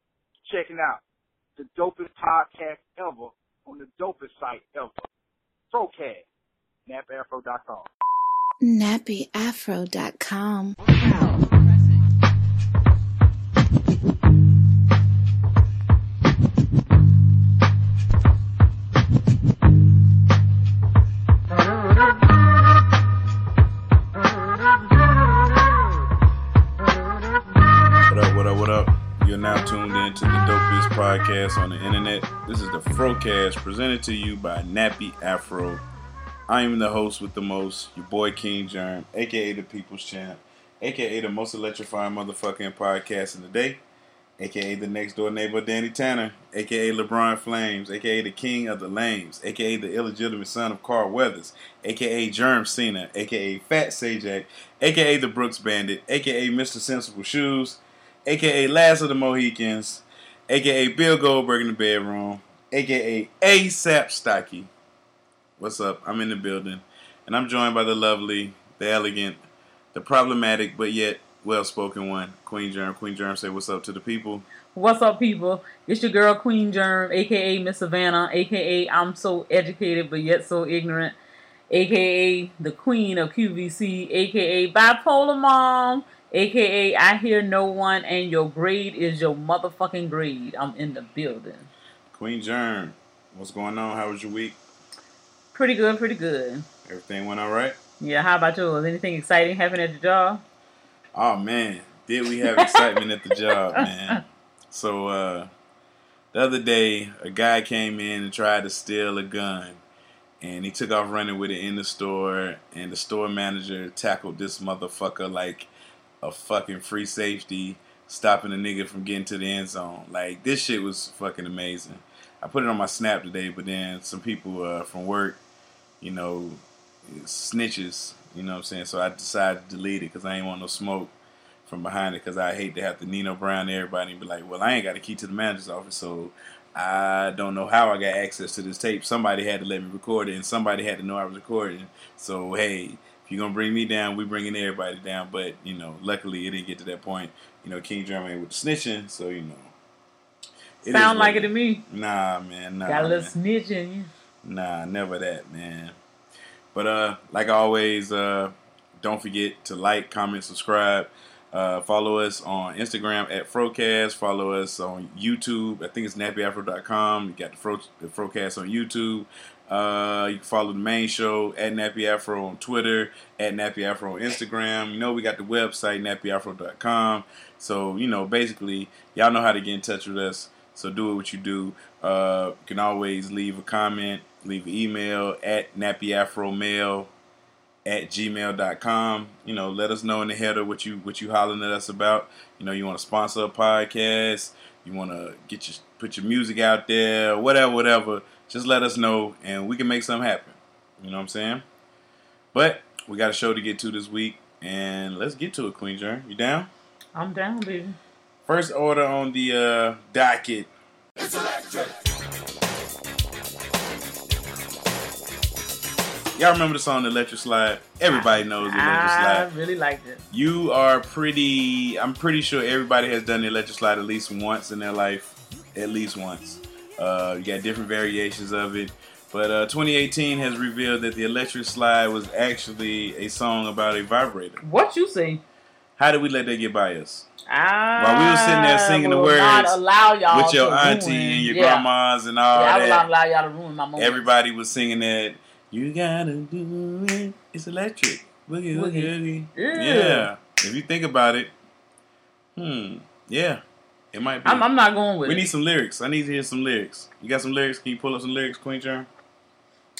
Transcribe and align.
Checking 0.52 0.77
out 0.80 0.99
the 1.57 1.63
dopest 1.77 2.09
podcast 2.21 2.77
ever 2.99 3.30
on 3.66 3.77
the 3.80 3.88
dopest 3.99 4.30
site 4.40 4.62
ever. 4.76 4.90
Frocast, 5.73 6.26
nappafro.com. 6.90 7.84
nappyafro.com. 8.63 10.76
What 10.77 11.55
podcast 31.26 31.57
on 31.57 31.71
the 31.71 31.84
internet. 31.84 32.23
This 32.48 32.62
is 32.62 32.70
the 32.71 32.81
Frocast 32.81 33.55
presented 33.55 34.04
to 34.04 34.13
you 34.13 34.35
by 34.35 34.62
Nappy 34.62 35.12
Afro. 35.23 35.79
I 36.48 36.62
am 36.62 36.77
the 36.77 36.90
host 36.90 37.20
with 37.20 37.34
the 37.34 37.41
most, 37.41 37.90
your 37.95 38.05
boy 38.05 38.32
King 38.32 38.67
Germ, 38.67 39.05
aka 39.12 39.54
the 39.54 39.63
People's 39.63 40.04
Champ, 40.04 40.37
aka 40.84 41.20
the 41.21 41.29
most 41.29 41.55
electrifying 41.55 42.13
motherfucking 42.13 42.76
podcast 42.76 43.35
in 43.35 43.41
the 43.41 43.48
day, 43.48 43.79
aka 44.40 44.76
the 44.76 44.85
next 44.85 45.15
door 45.15 45.32
neighbor 45.32 45.62
Danny 45.62 45.90
Tanner, 45.90 46.34
aka 46.54 46.91
LeBron 46.91 47.39
Flames, 47.39 47.89
aka 47.89 48.21
the 48.21 48.29
King 48.29 48.67
of 48.67 48.79
the 48.79 48.87
Lames, 48.87 49.41
aka 49.43 49.77
the 49.77 49.95
illegitimate 49.95 50.48
son 50.48 50.71
of 50.71 50.84
Carl 50.84 51.10
Weathers, 51.10 51.54
aka 51.84 52.29
Germ 52.29 52.65
Cena, 52.65 53.10
aka 53.15 53.57
Fat 53.67 53.87
Sajak, 53.87 54.45
aka 54.79 55.17
the 55.17 55.27
Brooks 55.27 55.57
Bandit, 55.57 56.04
aka 56.07 56.49
Mr. 56.49 56.77
Sensible 56.77 57.23
Shoes, 57.23 57.79
aka 58.27 58.67
Last 58.67 59.01
of 59.01 59.10
the 59.10 59.15
Mohicans, 59.15 60.04
aka 60.49 60.88
Bill 60.90 61.18
Goldberg 61.18 61.62
in 61.62 61.68
the 61.68 61.74
bedroom, 61.74 62.41
aka 62.71 63.29
ASAP 63.41 64.12
Stocky. 64.12 64.68
What's 65.59 65.79
up? 65.79 66.01
I'm 66.06 66.22
in 66.22 66.29
the 66.29 66.35
building, 66.35 66.81
and 67.25 67.35
I'm 67.35 67.47
joined 67.47 67.74
by 67.74 67.84
the 67.84 67.96
lovely, 67.96 68.53
the 68.78 68.90
elegant, 68.90 69.38
the 69.94 70.01
problematic, 70.01 70.78
but 70.78 70.94
yet 70.94 71.19
well-spoken 71.44 72.09
one, 72.09 72.34
Queen 72.44 72.72
Germ. 72.72 72.94
Queen 72.94 73.16
Germ, 73.16 73.35
say 73.35 73.50
what's 73.50 73.69
up 73.69 73.84
to 73.84 73.91
the 73.91 74.00
people. 74.00 74.44
What's 74.73 75.01
up, 75.01 75.19
people? 75.19 75.63
It's 75.88 76.03
your 76.03 76.12
girl 76.12 76.35
Queen 76.35 76.72
Germ, 76.72 77.12
aka 77.12 77.59
Miss 77.59 77.78
Savannah, 77.78 78.29
aka 78.31 78.90
I'm 78.90 79.16
so 79.16 79.47
educated 79.50 80.09
but 80.09 80.22
yet 80.22 80.46
so 80.46 80.68
ignorant, 80.68 81.16
aka 81.72 82.51
the 82.59 82.72
Queen 82.72 83.18
of 83.18 83.34
QVC, 83.34 84.12
aka 84.12 84.72
Bipolar 84.72 85.40
Mom, 85.40 86.03
aka 86.36 86.96
I 86.96 87.18
hear 87.18 87.41
no 87.41 87.66
one, 87.66 88.03
and 88.06 88.30
your 88.30 88.50
grade 88.50 88.94
is 88.96 89.22
your 89.22 89.36
motherfucking 89.36 90.09
grade. 90.09 90.56
I'm 90.59 90.75
in 90.75 90.94
the 90.94 91.01
building. 91.01 91.68
Queen 92.13 92.41
Germ, 92.41 92.94
what's 93.35 93.51
going 93.51 93.78
on? 93.78 93.96
How 93.96 94.09
was 94.09 94.22
your 94.22 94.31
week? 94.31 94.53
Pretty 95.53 95.75
good, 95.75 95.97
pretty 95.97 96.16
good. 96.16 96.63
Everything 96.90 97.25
went 97.25 97.40
all 97.40 97.51
right? 97.51 97.74
Yeah, 98.01 98.22
how 98.22 98.35
about 98.35 98.57
yours? 98.57 98.85
Anything 98.85 99.16
exciting 99.16 99.56
happen 99.56 99.79
at 99.79 99.94
the 99.94 100.00
job? 100.00 100.41
Oh 101.16 101.38
man, 101.38 101.81
did 102.07 102.28
we 102.28 102.40
have 102.40 102.57
excitement 102.57 103.12
at 103.12 103.24
the 103.24 103.34
job, 103.34 103.74
man? 103.75 104.25
So 104.69 105.07
uh, 105.07 105.47
the 106.34 106.41
other 106.41 106.62
day, 106.62 107.12
a 107.22 107.29
guy 107.29 107.62
came 107.62 108.00
in 108.01 108.24
and 108.24 108.34
tried 108.34 108.63
to 108.63 108.69
steal 108.69 109.18
a 109.18 109.24
gun, 109.24 109.75
and 110.41 110.66
he 110.66 110.72
took 110.72 110.91
off 110.91 111.09
running 111.09 111.40
with 111.40 111.51
it 111.51 111.59
in 111.59 111.78
the 111.78 111.85
store, 111.85 112.56
and 112.74 112.91
the 112.91 112.97
store 112.97 113.29
manager 113.29 113.90
tackled 113.90 114.38
this 114.38 114.59
motherfucker 114.59 115.31
like 115.31 115.68
a 116.28 116.31
fucking 116.31 116.81
free 116.81 117.06
safety, 117.06 117.78
stopping 118.08 118.52
the 118.52 118.58
nigga 118.58 118.88
from 118.88 119.03
getting 119.03 119.25
to 119.25 119.38
the 119.38 119.52
end 119.52 119.69
zone. 119.69 120.06
Like 120.09 120.44
this 120.44 120.62
shit 120.62 120.81
was 120.81 121.09
fucking 121.18 121.46
amazing. 121.46 122.00
I 122.41 122.47
put 122.47 122.63
it 122.63 122.69
on 122.69 122.78
my 122.78 122.86
snap 122.86 123.24
today, 123.24 123.50
but 123.50 123.66
then 123.66 124.02
some 124.02 124.22
people 124.22 124.63
uh, 124.63 124.84
from 124.84 125.06
work, 125.06 125.38
you 126.00 126.12
know, 126.12 126.52
snitches. 127.24 128.13
You 128.36 128.44
know 128.44 128.53
what 128.53 128.58
I'm 128.58 128.63
saying? 128.63 128.86
So 128.86 129.02
I 129.02 129.09
decided 129.09 129.69
to 129.69 129.75
delete 129.75 130.03
it 130.03 130.13
because 130.13 130.25
I 130.25 130.38
ain't 130.38 130.46
want 130.46 130.62
no 130.62 130.68
smoke 130.68 131.09
from 131.66 131.81
behind 131.81 132.16
it 132.16 132.24
because 132.24 132.38
I 132.38 132.53
hate 132.53 132.75
to 132.75 132.81
have 132.81 133.00
to 133.00 133.06
Nino 133.06 133.34
Brown 133.34 133.69
everybody 133.69 134.12
and 134.12 134.19
be 134.19 134.28
like, 134.28 134.50
well, 134.50 134.62
I 134.62 134.74
ain't 134.74 134.84
got 134.84 134.96
a 134.96 135.00
key 135.00 135.16
to 135.16 135.28
the 135.28 135.34
manager's 135.34 135.69
office, 135.69 135.96
so 135.96 136.31
I 136.75 137.34
don't 137.36 137.56
know 137.56 137.68
how 137.68 137.92
I 137.92 137.97
got 137.97 138.16
access 138.16 138.53
to 138.56 138.62
this 138.62 138.78
tape. 138.78 139.06
Somebody 139.06 139.46
had 139.46 139.62
to 139.62 139.66
let 139.66 139.81
me 139.81 139.90
record 139.92 140.30
it, 140.30 140.36
and 140.36 140.46
somebody 140.46 140.84
had 140.84 140.97
to 140.97 141.06
know 141.06 141.18
I 141.18 141.25
was 141.25 141.36
recording. 141.36 141.88
So 142.18 142.53
hey, 142.53 142.97
if 143.25 143.31
you're 143.31 143.40
gonna 143.40 143.53
bring 143.53 143.74
me 143.74 143.86
down, 143.86 144.16
we 144.16 144.24
bringing 144.25 144.56
everybody 144.56 144.97
down. 144.97 145.30
But 145.31 145.56
you 145.63 145.74
know, 145.74 145.96
luckily 146.02 146.47
it 146.47 146.52
didn't 146.52 146.68
get 146.68 146.78
to 146.80 146.86
that 146.86 147.02
point. 147.02 147.31
You 147.63 147.72
know, 147.72 147.81
King 147.81 148.06
German 148.06 148.40
with 148.41 148.50
the 148.50 148.56
snitching, 148.56 149.09
so 149.09 149.30
you 149.30 149.41
know. 149.41 149.56
it 150.86 150.91
Sound 150.91 151.18
like 151.18 151.36
it 151.36 151.41
to 151.41 151.47
me. 151.50 151.84
Nah, 151.91 152.40
man. 152.40 152.78
Nah, 152.78 152.88
Got 152.88 153.06
a 153.06 153.08
little 153.08 153.22
man. 153.24 153.31
snitch 153.31 153.72
in 153.72 153.94
you. 153.96 154.03
Nah, 154.44 154.86
never 154.86 155.18
that, 155.18 155.52
man. 155.52 155.91
But 156.75 156.88
uh, 156.88 157.16
like 157.31 157.50
always, 157.50 158.12
uh, 158.12 158.52
don't 159.02 159.22
forget 159.22 159.63
to 159.66 159.75
like, 159.75 160.12
comment, 160.12 160.44
subscribe. 160.44 161.07
Uh, 161.52 161.80
follow 161.81 162.19
us 162.19 162.42
on 162.42 162.75
Instagram 162.75 163.31
at 163.31 163.50
Frocast. 163.52 164.13
Follow 164.16 164.52
us 164.52 164.78
on 164.80 165.09
YouTube. 165.18 165.81
I 165.81 165.88
think 165.88 166.06
it's 166.06 166.16
nappyafro.com. 166.16 167.28
You 167.28 167.34
got 167.34 167.52
the, 167.52 167.57
Fro- 167.57 167.80
the 168.02 168.07
Frocast 168.07 168.57
on 168.57 168.68
YouTube. 168.68 169.25
Uh, 169.69 170.27
you 170.29 170.35
can 170.37 170.45
follow 170.45 170.71
the 170.73 170.79
main 170.79 171.07
show 171.07 171.53
at 171.55 171.73
Nappy 171.73 172.07
Afro 172.07 172.45
on 172.45 172.57
Twitter, 172.57 173.11
at 173.39 173.53
Nappy 173.53 173.83
Afro 173.83 174.13
on 174.13 174.21
Instagram. 174.21 174.93
You 174.93 174.99
know, 174.99 175.13
we 175.13 175.21
got 175.21 175.37
the 175.37 175.43
website, 175.43 176.01
nappyafro.com. 176.01 177.23
So, 177.57 177.95
you 177.97 178.07
know, 178.07 178.25
basically, 178.25 178.89
y'all 179.15 179.31
know 179.31 179.41
how 179.41 179.51
to 179.51 179.61
get 179.61 179.73
in 179.73 179.81
touch 179.81 180.07
with 180.07 180.17
us. 180.17 180.49
So 180.75 180.91
do 180.91 181.15
what 181.15 181.33
you 181.33 181.39
do. 181.39 181.73
Uh, 182.03 182.51
you 182.51 182.65
can 182.67 182.79
always 182.79 183.31
leave 183.31 183.57
a 183.57 183.61
comment, 183.61 184.21
leave 184.43 184.67
an 184.67 184.73
email 184.73 185.35
at 185.41 185.75
nappyafromail 185.75 187.07
at 187.85 188.09
gmail.com. 188.09 189.27
You 189.45 189.55
know, 189.55 189.71
let 189.71 189.91
us 189.91 190.03
know 190.03 190.21
in 190.21 190.27
the 190.27 190.35
header 190.35 190.63
what 190.63 190.85
you 190.85 190.97
what 190.97 191.21
you 191.21 191.31
hollering 191.31 191.63
at 191.63 191.71
us 191.71 191.89
about. 191.89 192.29
You 192.59 192.65
know, 192.65 192.71
you 192.71 192.85
want 192.85 192.97
to 192.97 193.01
sponsor 193.01 193.45
a 193.45 193.49
podcast, 193.49 194.51
you 194.83 194.93
want 194.93 195.11
to 195.11 195.35
get 195.47 195.67
your 195.67 195.77
put 195.97 196.17
your 196.17 196.25
music 196.25 196.59
out 196.59 196.87
there, 196.87 197.37
whatever, 197.37 197.71
whatever. 197.73 198.21
Just 198.47 198.67
let 198.67 198.83
us 198.83 198.97
know 198.97 199.35
and 199.44 199.67
we 199.67 199.75
can 199.78 199.88
make 199.88 200.03
something 200.03 200.28
happen. 200.28 200.53
You 201.03 201.09
know 201.09 201.17
what 201.17 201.23
I'm 201.23 201.28
saying? 201.28 201.61
But 202.53 202.81
we 203.07 203.17
got 203.17 203.29
a 203.29 203.33
show 203.33 203.53
to 203.53 203.61
get 203.61 203.79
to 203.79 203.91
this 203.91 204.07
week, 204.07 204.38
and 204.61 205.17
let's 205.17 205.35
get 205.35 205.53
to 205.56 205.67
it, 205.67 205.73
Queen 205.73 205.97
Germ. 205.97 206.23
You 206.28 206.35
down? 206.35 206.69
I'm 207.13 207.33
down, 207.33 207.59
baby. 207.59 207.94
First 208.47 208.72
order 208.72 209.03
on 209.03 209.33
the 209.33 209.51
uh, 209.51 209.95
docket. 210.13 210.67
Y'all 216.38 216.51
remember 216.51 216.73
the 216.73 216.79
song 216.79 217.03
"The 217.03 217.09
Electric 217.09 217.39
Slide"? 217.39 217.80
Everybody 218.01 218.44
knows 218.44 218.71
the 218.71 218.77
Electric 218.77 219.09
Slide. 219.09 219.50
I 219.53 219.57
really 219.57 219.75
liked 219.75 220.07
it. 220.07 220.19
You 220.31 220.71
are 220.71 221.00
pretty. 221.00 221.97
I'm 222.00 222.13
pretty 222.13 222.42
sure 222.42 222.63
everybody 222.63 223.09
has 223.09 223.24
done 223.24 223.42
the 223.42 223.47
Electric 223.47 223.77
Slide 223.77 223.97
at 223.97 224.06
least 224.06 224.31
once 224.31 224.71
in 224.71 224.80
their 224.80 224.92
life. 224.92 225.33
At 225.75 225.89
least 225.89 226.18
once. 226.18 226.59
Uh, 227.00 227.36
you 227.38 227.44
got 227.44 227.62
different 227.63 227.89
variations 227.89 228.51
of 228.51 228.75
it. 228.75 228.92
But 229.31 229.51
uh, 229.51 229.65
2018 229.65 230.38
has 230.39 230.57
revealed 230.57 231.01
that 231.01 231.15
the 231.15 231.24
Electric 231.25 231.65
Slide 231.65 232.07
was 232.07 232.31
actually 232.33 233.18
a 233.18 233.27
song 233.27 233.68
about 233.68 233.97
a 233.97 234.03
vibrator. 234.03 234.59
What 234.69 234.95
you 234.95 235.07
say? 235.09 235.42
How 235.97 236.12
did 236.12 236.21
we 236.21 236.30
let 236.30 236.45
that 236.45 236.57
get 236.57 236.71
by 236.74 236.95
us? 236.95 237.25
I 237.50 238.03
While 238.03 238.19
we 238.24 238.31
were 238.31 238.38
sitting 238.38 238.62
there 238.63 238.80
singing 238.80 239.09
the 239.12 239.19
words 239.19 239.39
allow 239.71 240.13
y'all 240.13 240.38
With 240.44 240.53
your 240.53 240.74
auntie 240.74 241.12
ruin- 241.12 241.21
and 241.21 241.42
your 241.45 241.56
yeah. 241.56 241.62
grandmas 241.62 242.25
and 242.25 242.39
all 242.39 242.62
Yeah, 242.62 242.74
I 242.75 242.80
will 242.80 242.88
not 242.88 242.97
that. 242.97 243.07
allow 243.09 243.24
y'all 243.25 243.44
to 243.51 243.56
ruin 243.56 243.75
my 243.75 243.86
moment. 243.86 244.03
Everybody 244.03 244.51
was 244.51 244.71
singing 244.71 245.00
that. 245.01 245.36
You 245.71 245.94
gotta 245.94 246.36
do 246.38 247.06
it. 247.09 247.33
It's 247.53 247.68
electric. 247.68 248.25
Boogie, 248.50 248.75
boogie, 248.77 248.94
Boogie. 249.03 249.03
boogie. 249.03 249.45
Yeah. 249.56 249.83
Yeah. 249.83 250.36
If 250.57 250.74
you 250.74 250.81
think 250.81 251.03
about 251.03 251.36
it, 251.36 251.47
hmm. 252.56 252.97
Yeah. 253.27 253.62
It 254.15 254.21
might 254.21 254.44
be. 254.44 254.50
I'm, 254.50 254.63
I'm 254.63 254.75
not 254.75 254.94
going 254.94 255.19
with 255.19 255.27
we 255.27 255.35
it. 255.35 255.38
need 255.39 255.45
some 255.47 255.62
lyrics. 255.62 256.00
I 256.01 256.07
need 256.07 256.25
to 256.25 256.31
hear 256.31 256.44
some 256.44 256.63
lyrics. 256.63 257.09
You 257.21 257.27
got 257.29 257.41
some 257.41 257.51
lyrics? 257.51 257.79
Can 257.79 257.91
you 257.91 257.97
pull 257.97 258.15
up 258.15 258.21
some 258.21 258.33
lyrics, 258.33 258.57
Queen 258.57 258.79
Charm? 258.79 259.06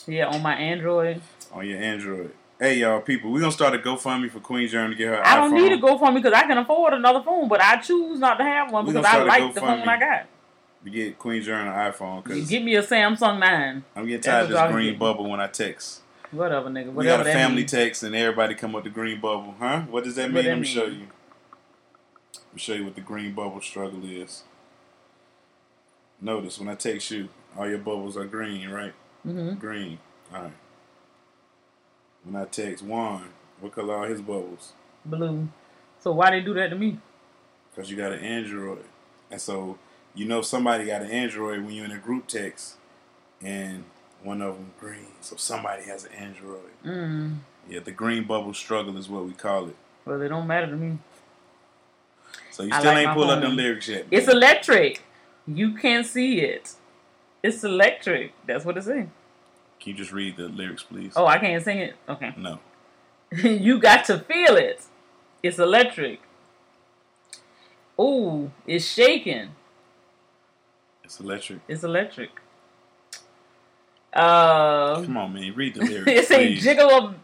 yeah, 0.08 0.28
on 0.28 0.42
my 0.42 0.56
Android. 0.56 1.22
on 1.52 1.68
your 1.68 1.80
Android. 1.80 2.32
Hey 2.60 2.76
y'all, 2.76 3.02
people, 3.02 3.32
we're 3.32 3.42
gonna 3.42 3.52
start 3.52 3.76
a 3.76 3.78
GoFundMe 3.80 4.32
for 4.32 4.40
Queen 4.40 4.68
Germ 4.70 4.92
to 4.92 4.96
get 4.96 5.08
her. 5.10 5.28
I 5.28 5.36
don't 5.36 5.52
iPhone. 5.52 5.70
need 5.70 5.82
to 5.82 5.86
GoFundMe 5.86 6.16
because 6.16 6.32
I 6.34 6.44
can 6.44 6.58
afford 6.58 6.94
another 6.94 7.22
phone, 7.22 7.50
but 7.50 7.60
I 7.60 7.76
choose 7.82 8.20
not 8.20 8.36
to 8.38 8.44
have 8.46 8.72
one 8.72 8.86
because 8.86 9.04
I 9.06 9.24
like 9.24 9.54
the 9.54 9.60
phone 9.60 9.82
I 9.88 10.00
got. 10.00 10.26
to 10.86 10.90
get 10.90 11.20
Queen 11.20 11.42
Germ 11.44 11.68
an 11.68 11.74
iPhone 11.92 12.24
because 12.24 12.50
Give 12.50 12.64
me 12.64 12.76
a 12.76 12.84
Samsung 12.84 13.40
Nine. 13.40 13.84
I'm 13.96 14.06
getting 14.06 14.22
tired 14.22 14.44
of 14.44 14.50
this 14.52 14.72
green 14.72 14.86
getting. 14.86 15.00
bubble 15.00 15.30
when 15.30 15.42
I 15.42 15.48
text. 15.48 16.02
Whatever, 16.32 16.70
nigga. 16.70 16.92
Whatever 16.94 16.98
We 16.98 17.06
got 17.06 17.20
a 17.22 17.24
family 17.26 17.58
means. 17.58 17.72
text 17.72 18.04
and 18.04 18.16
everybody 18.16 18.56
come 18.56 18.72
with 18.72 18.86
the 18.86 18.90
green 18.90 19.20
bubble, 19.20 19.56
huh? 19.60 19.82
What 19.90 20.06
does 20.06 20.16
that 20.16 20.28
mean? 20.28 20.36
What 20.36 20.46
Let 20.46 20.60
me 20.60 20.66
show 20.66 20.86
you. 20.86 21.08
Me 22.56 22.62
show 22.62 22.74
you 22.74 22.86
what 22.86 22.96
the 22.96 23.02
green 23.02 23.34
bubble 23.34 23.60
struggle 23.60 24.00
is. 24.06 24.44
Notice 26.22 26.58
when 26.58 26.70
I 26.70 26.76
text 26.76 27.12
you, 27.12 27.28
all 27.58 27.68
your 27.68 27.80
bubbles 27.80 28.16
are 28.16 28.24
green, 28.24 28.70
right? 28.70 28.94
hmm 29.24 29.56
Green. 29.56 30.00
All 30.34 30.44
right. 30.44 30.52
When 32.24 32.42
I 32.42 32.46
text 32.46 32.82
Juan, 32.82 33.26
what 33.60 33.74
color 33.74 33.96
are 33.96 34.08
his 34.08 34.22
bubbles? 34.22 34.72
Blue. 35.04 35.50
So 36.00 36.14
why 36.14 36.32
they 36.32 36.40
do 36.40 36.54
that 36.54 36.70
to 36.70 36.78
me? 36.78 36.98
Because 37.70 37.92
you 37.92 37.98
got 37.98 38.14
an 38.14 38.20
Android. 38.20 38.86
And 39.30 39.42
so 39.42 39.78
you 40.14 40.26
know 40.26 40.42
somebody 40.42 40.86
got 40.86 41.02
an 41.02 41.12
Android 41.12 41.62
when 41.66 41.74
you're 41.74 41.84
in 41.86 41.92
a 41.92 41.98
group 41.98 42.26
text 42.28 42.76
and 43.42 43.84
one 44.24 44.42
of 44.42 44.56
them 44.56 44.72
green. 44.80 45.08
So 45.20 45.36
somebody 45.36 45.84
has 45.84 46.06
an 46.06 46.14
Android. 46.14 46.72
Mm. 46.86 47.38
Yeah, 47.70 47.82
the 47.82 47.92
green 47.92 48.24
bubble 48.24 48.54
struggle 48.54 48.98
is 48.98 49.10
what 49.10 49.26
we 49.26 49.34
call 49.34 49.68
it. 49.68 49.76
Well, 50.06 50.20
they 50.20 50.30
don't 50.30 50.48
matter 50.48 50.68
to 50.68 50.78
me. 50.78 51.00
So 52.56 52.64
you 52.64 52.72
still 52.72 52.86
like 52.86 53.06
ain't 53.06 53.14
pulled 53.14 53.30
up 53.30 53.42
them 53.42 53.58
lyrics 53.58 53.90
yet. 53.90 54.06
It's 54.12 54.30
electric. 54.30 55.04
You 55.46 55.74
can't 55.74 56.06
see 56.06 56.40
it. 56.40 56.72
It's 57.44 57.66
electric. 57.66 58.32
That's 58.48 58.64
what 58.64 58.78
it's 58.78 58.86
saying. 58.86 59.12
Can 59.82 59.92
you 59.92 59.94
just 59.94 60.14
read 60.14 60.38
the 60.38 60.48
lyrics, 60.48 60.82
please? 60.82 61.12
Oh, 61.18 61.26
I 61.26 61.38
can't 61.38 61.62
sing 61.62 61.80
it. 61.80 61.96
Okay. 62.08 62.34
No. 62.38 62.60
you 63.44 63.78
got 63.78 64.06
to 64.06 64.20
feel 64.20 64.56
it. 64.56 64.86
It's 65.44 65.60
electric. 65.60 66.22
Ooh, 68.00 68.54
it's 68.66 68.86
shaking. 68.86 69.50
It's 71.04 71.20
electric. 71.20 71.60
It's 71.68 71.84
electric. 71.84 72.30
Uh, 74.14 75.02
Come 75.02 75.18
on, 75.18 75.34
man. 75.34 75.54
Read 75.56 75.74
the 75.74 75.82
lyrics. 75.84 76.08
it's 76.08 76.32
a 76.32 76.56
jiggle 76.56 76.90
of. 76.90 77.16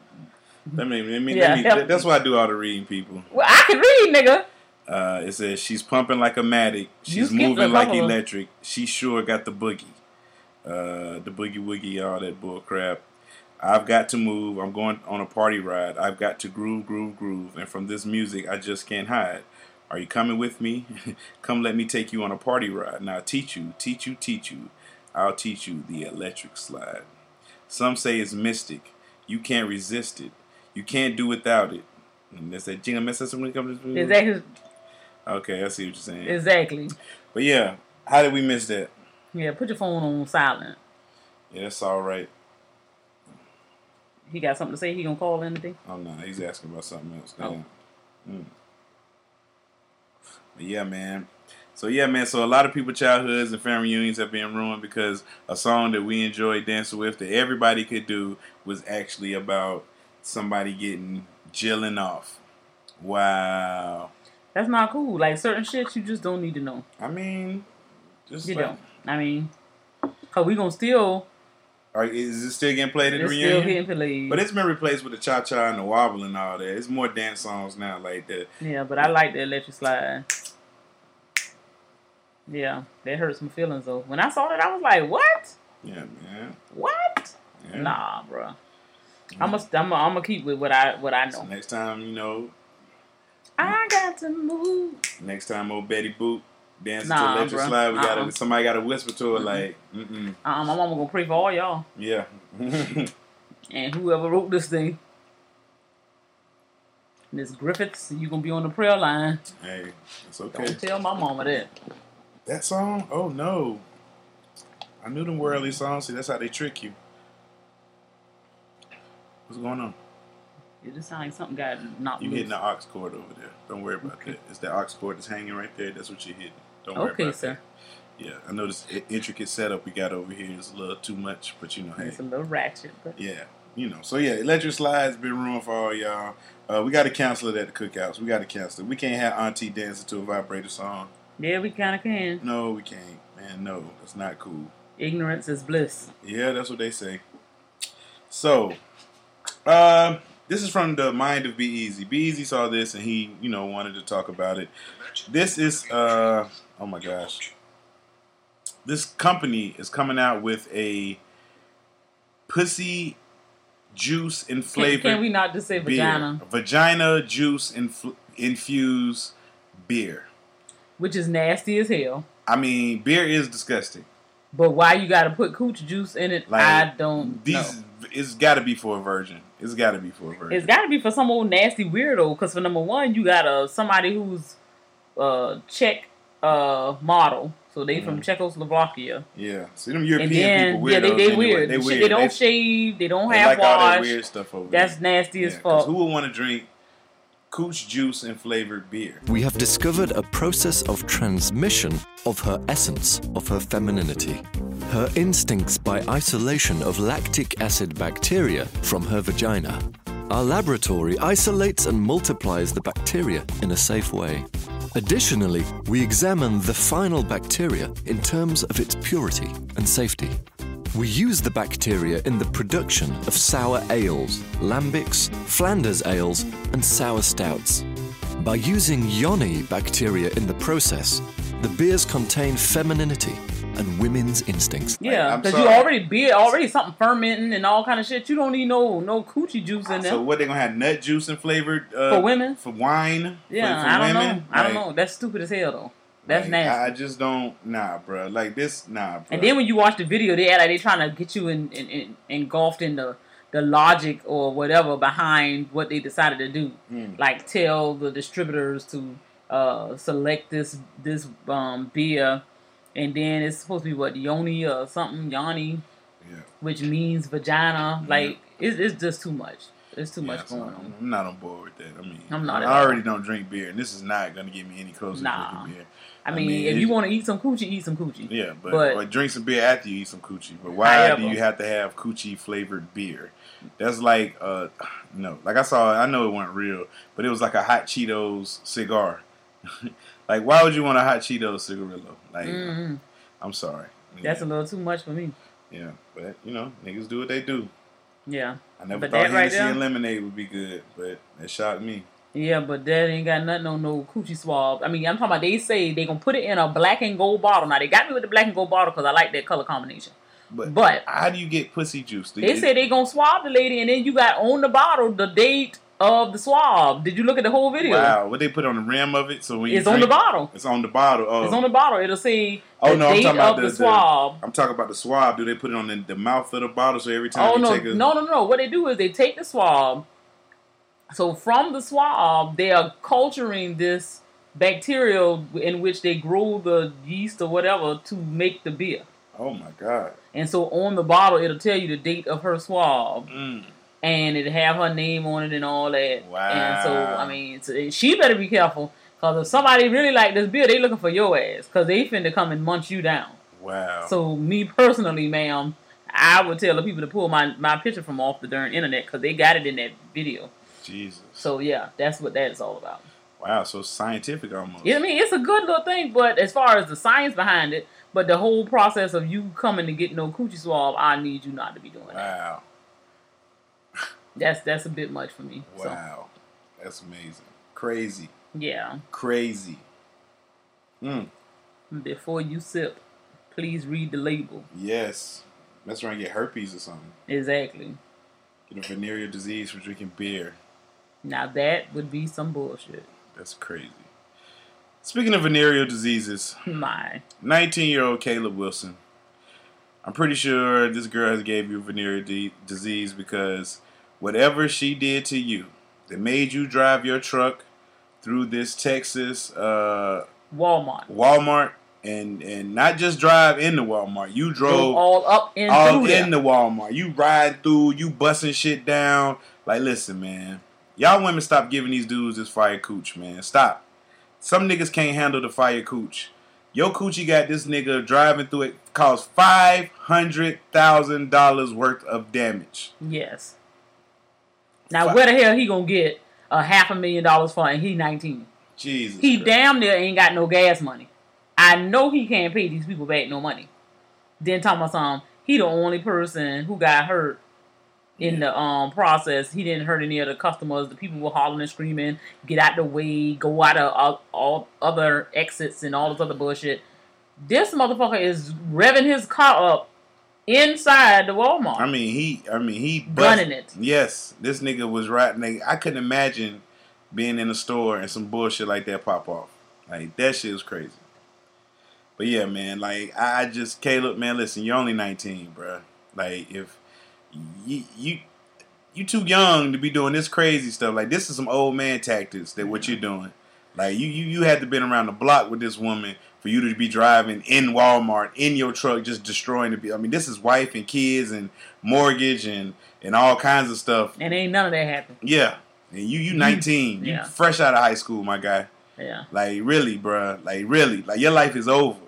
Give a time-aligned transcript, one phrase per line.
[0.73, 2.85] Let me, let me, Yeah, let me, help that's why I do all the reading,
[2.85, 3.23] people.
[3.31, 4.45] Well, I can read, nigga.
[4.87, 6.89] Uh, it says she's pumping like a matic.
[7.03, 8.49] She's moving like electric.
[8.61, 9.85] She sure got the boogie.
[10.65, 13.01] Uh, the boogie woogie, all that bull crap.
[13.59, 14.57] I've got to move.
[14.57, 15.97] I'm going on a party ride.
[15.97, 17.57] I've got to groove, groove, groove.
[17.57, 19.43] And from this music, I just can't hide.
[19.91, 20.85] Are you coming with me?
[21.41, 23.01] Come let me take you on a party ride.
[23.01, 24.69] Now teach you, teach you, teach you.
[25.13, 27.01] I'll teach you the electric slide.
[27.67, 28.93] Some say it's mystic.
[29.27, 30.31] You can't resist it.
[30.73, 31.83] You can't do without it.
[32.35, 34.41] And that's that jingle message when it comes to Exactly.
[35.27, 36.27] Okay, I see what you're saying.
[36.27, 36.89] Exactly.
[37.33, 37.75] But yeah,
[38.05, 38.89] how did we miss that?
[39.33, 40.77] Yeah, put your phone on silent.
[41.53, 42.29] Yeah, that's all right.
[44.31, 44.93] He got something to say.
[44.93, 45.77] He gonna call anything.
[45.87, 47.35] Oh no, he's asking about something else.
[47.39, 47.63] Oh.
[48.29, 48.45] Mm.
[50.55, 51.27] But yeah, man.
[51.75, 52.25] So yeah, man.
[52.25, 55.91] So a lot of people childhoods and family reunions have been ruined because a song
[55.91, 59.85] that we enjoyed dancing with that everybody could do was actually about
[60.21, 62.39] somebody getting jilling off.
[63.01, 64.11] Wow.
[64.53, 65.17] That's not cool.
[65.19, 66.83] Like certain shit, you just don't need to know.
[66.99, 67.63] I mean,
[68.29, 68.79] just You like, don't.
[69.07, 69.49] I mean,
[70.31, 71.25] cause we gonna still.
[71.95, 74.29] are, is it still getting played at the It's still getting played.
[74.29, 76.67] But it's been replaced with the cha cha and the wobble and all that.
[76.67, 80.25] It's more dance songs now, like the yeah, but I like the electric slide.
[82.51, 83.99] Yeah, that hurts my feelings though.
[84.07, 85.53] When I saw that, I was like, "What?
[85.83, 86.55] yeah, man.
[86.73, 87.33] What?
[87.71, 87.81] Yeah.
[87.81, 88.49] Nah, bro.
[89.39, 91.49] I'm gonna I'm gonna I'm gonna keep with what I what I So know.
[91.49, 92.49] next time, you know,
[93.57, 94.95] I got to move.
[95.21, 96.41] next time old Betty Boop
[96.83, 98.31] dances Nah, to electric slide, we gotta Uh-uh.
[98.31, 101.85] somebody gotta whisper to her like, mm Uh, my mama gonna pray for all y'all
[101.97, 102.25] yeah.
[103.71, 104.97] and whoever wrote this thing.
[107.31, 109.39] Miss Griffiths, you gonna be on the prayer line.
[109.61, 109.91] hey,
[110.27, 110.65] it's okay.
[110.65, 111.67] Don't tell my mama that.
[112.45, 113.07] That song?
[113.11, 113.79] Oh no.
[115.05, 116.05] I knew them worldly songs.
[116.07, 116.93] See, that's how they trick you.
[119.47, 119.93] What's going on?
[120.85, 122.37] It just sounds like something got knocked You loose.
[122.37, 123.49] hitting the aux cord over there.
[123.69, 124.31] Don't worry about Okay.
[124.31, 124.39] that.
[124.49, 125.91] It's the aux cord that's hanging right there.
[125.91, 126.51] That's what you're hitting.
[126.85, 127.23] Don't worry about that.
[127.23, 127.47] Okay, about sir.
[128.17, 128.25] that.
[128.25, 131.55] Yeah, I know this intricate setup we got over here is a little too much,
[131.59, 133.45] but you know, hey, It's a little ratchet, but yeah,
[133.75, 133.99] you know.
[134.01, 136.35] So yeah, electric slide's been ruined for all y'all.
[136.69, 138.19] Uh, we got to cancel it at the cookouts.
[138.19, 138.87] We got to cancel it.
[138.87, 141.09] We can't have Auntie dancing to a vibrator song.
[141.39, 142.39] yeah, we kind of can.
[142.43, 143.19] No, we can't.
[143.37, 144.67] Man, no, that's not cool.
[144.99, 146.11] Ignorance is bliss.
[146.23, 147.21] Yeah, that's what they say.
[148.29, 148.73] So,
[149.65, 150.17] uh,
[150.51, 152.03] this is from the mind of Be Easy.
[152.03, 154.67] Be Easy saw this and he, you know, wanted to talk about it.
[155.29, 157.53] This is, uh, oh my gosh.
[158.85, 161.17] This company is coming out with a
[162.49, 163.15] pussy
[163.95, 166.03] juice and Can, can we not just say beer.
[166.03, 169.31] vagina, Vagina juice infl- infused
[169.87, 170.25] beer.
[170.97, 172.25] which is nasty as hell?
[172.45, 174.03] I mean, beer is disgusting.
[174.51, 176.51] But why you got to put cooch juice in it?
[176.51, 177.83] Like, I don't These, know.
[178.11, 179.39] it's got to be for a virgin.
[179.61, 180.57] It's got to be for a virgin.
[180.57, 182.33] It's got to be for some old nasty weirdo.
[182.35, 184.55] Because for number one, you got a somebody who's
[185.17, 186.07] uh Czech
[186.41, 191.25] uh model, so they from Czechoslovakia, Yeah, see them European then people yeah, they they
[191.25, 191.35] anyway.
[191.35, 191.69] weird.
[191.69, 192.01] They weird.
[192.03, 192.97] They don't they, shave.
[192.97, 194.07] They don't they have like all that wash.
[194.07, 195.11] weird stuff over That's there.
[195.13, 195.85] nasty as Yeah, 'cause fuck.
[195.87, 196.63] Who would want to drink
[197.51, 199.19] cooch juice and flavored beer?
[199.27, 201.93] We have discovered a process of transmission
[202.25, 204.41] of her essence, of her femininity.
[204.91, 209.79] Her instincts by isolation of lactic acid bacteria from her vagina.
[210.31, 214.45] Our laboratory isolates and multiplies the bacteria in a safe way.
[214.95, 220.29] Additionally, we examine the final bacteria in terms of its purity and safety.
[220.95, 226.43] We use the bacteria in the production of sour ales, lambics, Flanders ales,
[226.73, 227.85] and sour stouts.
[228.39, 231.21] By using yoni bacteria in the process,
[231.61, 233.33] the beers contain femininity
[233.77, 234.97] and women's instincts.
[234.99, 238.27] Yeah, because you already be already something fermenting and all kind of shit.
[238.27, 241.01] You don't need no no coochie juice in there So what they gonna have nut
[241.01, 242.55] juice and flavored uh, For women?
[242.57, 243.37] for wine?
[243.49, 244.37] yeah, for, for I don't women?
[244.37, 244.43] know.
[244.51, 244.91] I don't know.
[244.91, 245.91] That's stupid as hell though.
[246.27, 246.91] That's like, nasty.
[246.91, 248.27] I just don't nah, bro.
[248.27, 249.25] Like this, nah, bro.
[249.31, 251.71] and then when you watch the video, they like they trying to get you in,
[251.71, 253.15] in, in engulfed in the
[253.51, 256.71] the logic or whatever behind what they decided to do.
[256.91, 257.19] Mm.
[257.19, 259.17] Like tell the distributors to
[259.49, 262.43] uh, select this this um, beer,
[262.95, 265.81] and then it's supposed to be what yoni or something yoni,
[266.29, 266.37] yeah.
[266.61, 268.05] which means vagina.
[268.07, 269.65] Like it's, it's just too much.
[269.97, 270.93] It's too Yeah, much going on.
[271.01, 271.99] I'm not on board with that.
[271.99, 274.65] I mean, I'm not I already don't drink beer, and this is not gonna get
[274.65, 275.49] me any closer Nah.
[275.49, 275.85] to drinking beer.
[276.23, 278.29] I I mean, mean, if you want to eat some coochie, eat some coochie.
[278.29, 280.55] Yeah, but, But- or drink some beer after you eat some coochie.
[280.63, 283.31] But why do you have to have coochie flavored beer?
[283.77, 284.67] That's like uh
[285.13, 286.85] no, like I saw I know it wasn't real,
[287.15, 289.21] but it was like a hot Cheetos cigar.
[290.29, 292.15] like why would you want a hot Cheetos cigarillo?
[292.33, 292.99] Like Mhm.
[293.41, 293.87] I'm sorry.
[294.21, 295.31] That's a little too much for me.
[295.71, 297.67] yeah, but you know, niggas do what they do.
[298.27, 298.57] Yeah.
[298.79, 302.03] I never But thought that right and lemonade would be good, but it shocked me.
[302.33, 304.83] Yeah, but that ain't got nothing on no coochie swab.
[304.83, 307.17] I mean, I'm talking about they say they gonna put it in a black and
[307.17, 307.67] gold bottle.
[307.67, 309.63] Now they got me with the black and gold bottle because I like that color
[309.65, 310.13] combination.
[310.49, 312.31] But, But- how do you get pussy juice?
[312.31, 315.11] Do They say they gonna swab the lady, and then you got on the bottle
[315.11, 317.03] the date of the swab.
[317.03, 317.95] Did you look at the whole video?
[317.97, 319.43] Wow, what they put on the rim of it?
[319.43, 320.49] So when It's on the bottle.
[320.53, 321.27] It's on the bottle.
[321.29, 321.99] Oh, It's on the bottle.
[321.99, 324.35] It'll say Oh, the no, I'm talking about the- the, the- swab.
[324.41, 325.37] I'm talking about the swab.
[325.37, 327.55] Do they put it on the, the mouth of the bottle so every time Oh
[327.57, 328.43] you no, take a no, no, no!
[328.45, 330.05] What they do is they take the swab.
[331.13, 334.21] So from the swab, they are culturing this
[334.55, 339.03] bacteria in which they grow the yeast or whatever to make the beer.
[339.39, 340.13] Oh my god.
[340.33, 343.63] And so on the bottle, it'll tell you the date of her swab, Mm.
[344.03, 346.23] and it'll have her name on it and all that.
[346.23, 350.49] And so, I mean, so she better be careful because if somebody really like this
[350.49, 353.31] beer, they looking for your ass because they finna come and munch you down.
[353.61, 354.05] Wow.
[354.07, 355.75] So me personally, ma'am,
[356.13, 359.05] I would tell the people to pull my, my picture from off the darn internet
[359.05, 360.49] because they got it in that video.
[360.83, 361.21] Jesus.
[361.33, 363.01] So yeah, that's what that is all about.
[363.41, 363.63] Wow.
[363.63, 364.85] So scientific almost.
[364.85, 367.73] Yeah, I mean it's a good little thing, but as far as the science behind
[367.73, 371.45] it, but the whole process of you coming to get no coochie swab, I need
[371.45, 372.15] you not to be doing that.
[372.15, 372.63] Wow.
[374.35, 375.63] That's that's a bit much for me.
[375.77, 376.27] So Wow.
[376.81, 377.45] That's amazing.
[377.75, 378.29] Crazy.
[378.55, 379.79] yeah, Crazy.
[381.01, 381.29] Mm.
[382.03, 382.99] before you sip,
[383.55, 384.63] please read the label.
[384.75, 385.43] Yes.
[385.85, 387.11] That's and get herpes or something.
[387.27, 387.97] Exactly.
[388.73, 390.53] Get a venereal disease from drinking beer.
[391.23, 393.05] Now that would be some bullshit.
[393.37, 393.89] That's crazy.
[395.03, 398.97] Speaking of venereal diseases, My 19 year old Caleb Wilson.
[400.03, 403.81] I'm pretty sure this girl has gave you venereal de- disease because
[404.19, 405.67] whatever she did to you
[406.07, 407.65] that made you drive your truck
[408.21, 410.25] through this Texas uh,
[410.55, 411.07] Walmart.
[411.07, 411.71] Walmart
[412.03, 414.35] and and not just drive into Walmart.
[414.35, 416.93] You Drove all up and all in the Walmart.
[416.93, 419.37] You ride through, you busting shit down.
[419.65, 420.61] Like, listen, man.
[421.01, 423.41] Y'all women stop giving these dudes this fire cooch, man.
[423.41, 423.83] Stop.
[424.39, 426.29] Some niggas can't handle the fire cooch.
[426.73, 432.31] Your coochie got this nigga driving through it caused five hundred thousand dollars worth of
[432.31, 432.93] damage.
[433.01, 433.55] Yes.
[434.91, 435.15] Now Fuck.
[435.15, 438.45] where the hell he gonna get a half a million dollars for and he 19?
[438.77, 439.19] Jesus.
[439.19, 439.47] He Christ.
[439.47, 441.09] damn near ain't got no gas money.
[441.57, 443.67] I know he can't pay these people back no money.
[444.39, 447.39] Then talking about some, he the only person who got hurt
[448.21, 449.51] in the um process.
[449.51, 450.87] He didn't hurt any of the customers.
[450.87, 453.33] The people were hollering and screaming, "Get out the way!
[453.33, 456.81] Go out of all, all other exits and all this other bullshit."
[457.47, 459.89] This motherfucker is revving his car up
[460.45, 462.43] inside the Walmart, I mean, he.
[462.51, 463.73] I mean, he bust- gunning it.
[463.79, 465.35] Yes, this nigga was right.
[465.35, 466.61] Nigga, I couldn't imagine
[467.13, 469.49] being in a store and some bullshit like that pop off.
[469.89, 470.91] Like that shit was crazy.
[472.17, 472.79] But yeah, man.
[472.79, 474.37] Like I just Caleb, man.
[474.37, 475.81] Listen, you're only 19, bruh.
[476.15, 476.77] Like if
[477.65, 478.19] you you
[478.93, 480.93] you too young to be doing this crazy stuff.
[480.93, 483.33] Like this is some old man tactics that what you're doing.
[483.75, 486.67] Like you you you had to been around the block with this woman for you
[486.67, 489.93] to be driving in Walmart in your truck, just destroying the.
[489.93, 491.49] I mean, this is wife and kids and
[491.81, 494.17] mortgage and and all kinds of stuff.
[494.19, 495.17] And ain't none of that happened.
[495.21, 495.57] Yeah,
[495.91, 498.67] and you you 19, you fresh out of high school, my guy.
[498.97, 499.25] Yeah.
[499.31, 500.43] Like really, bruh.
[500.43, 501.99] Like really, like your life is over.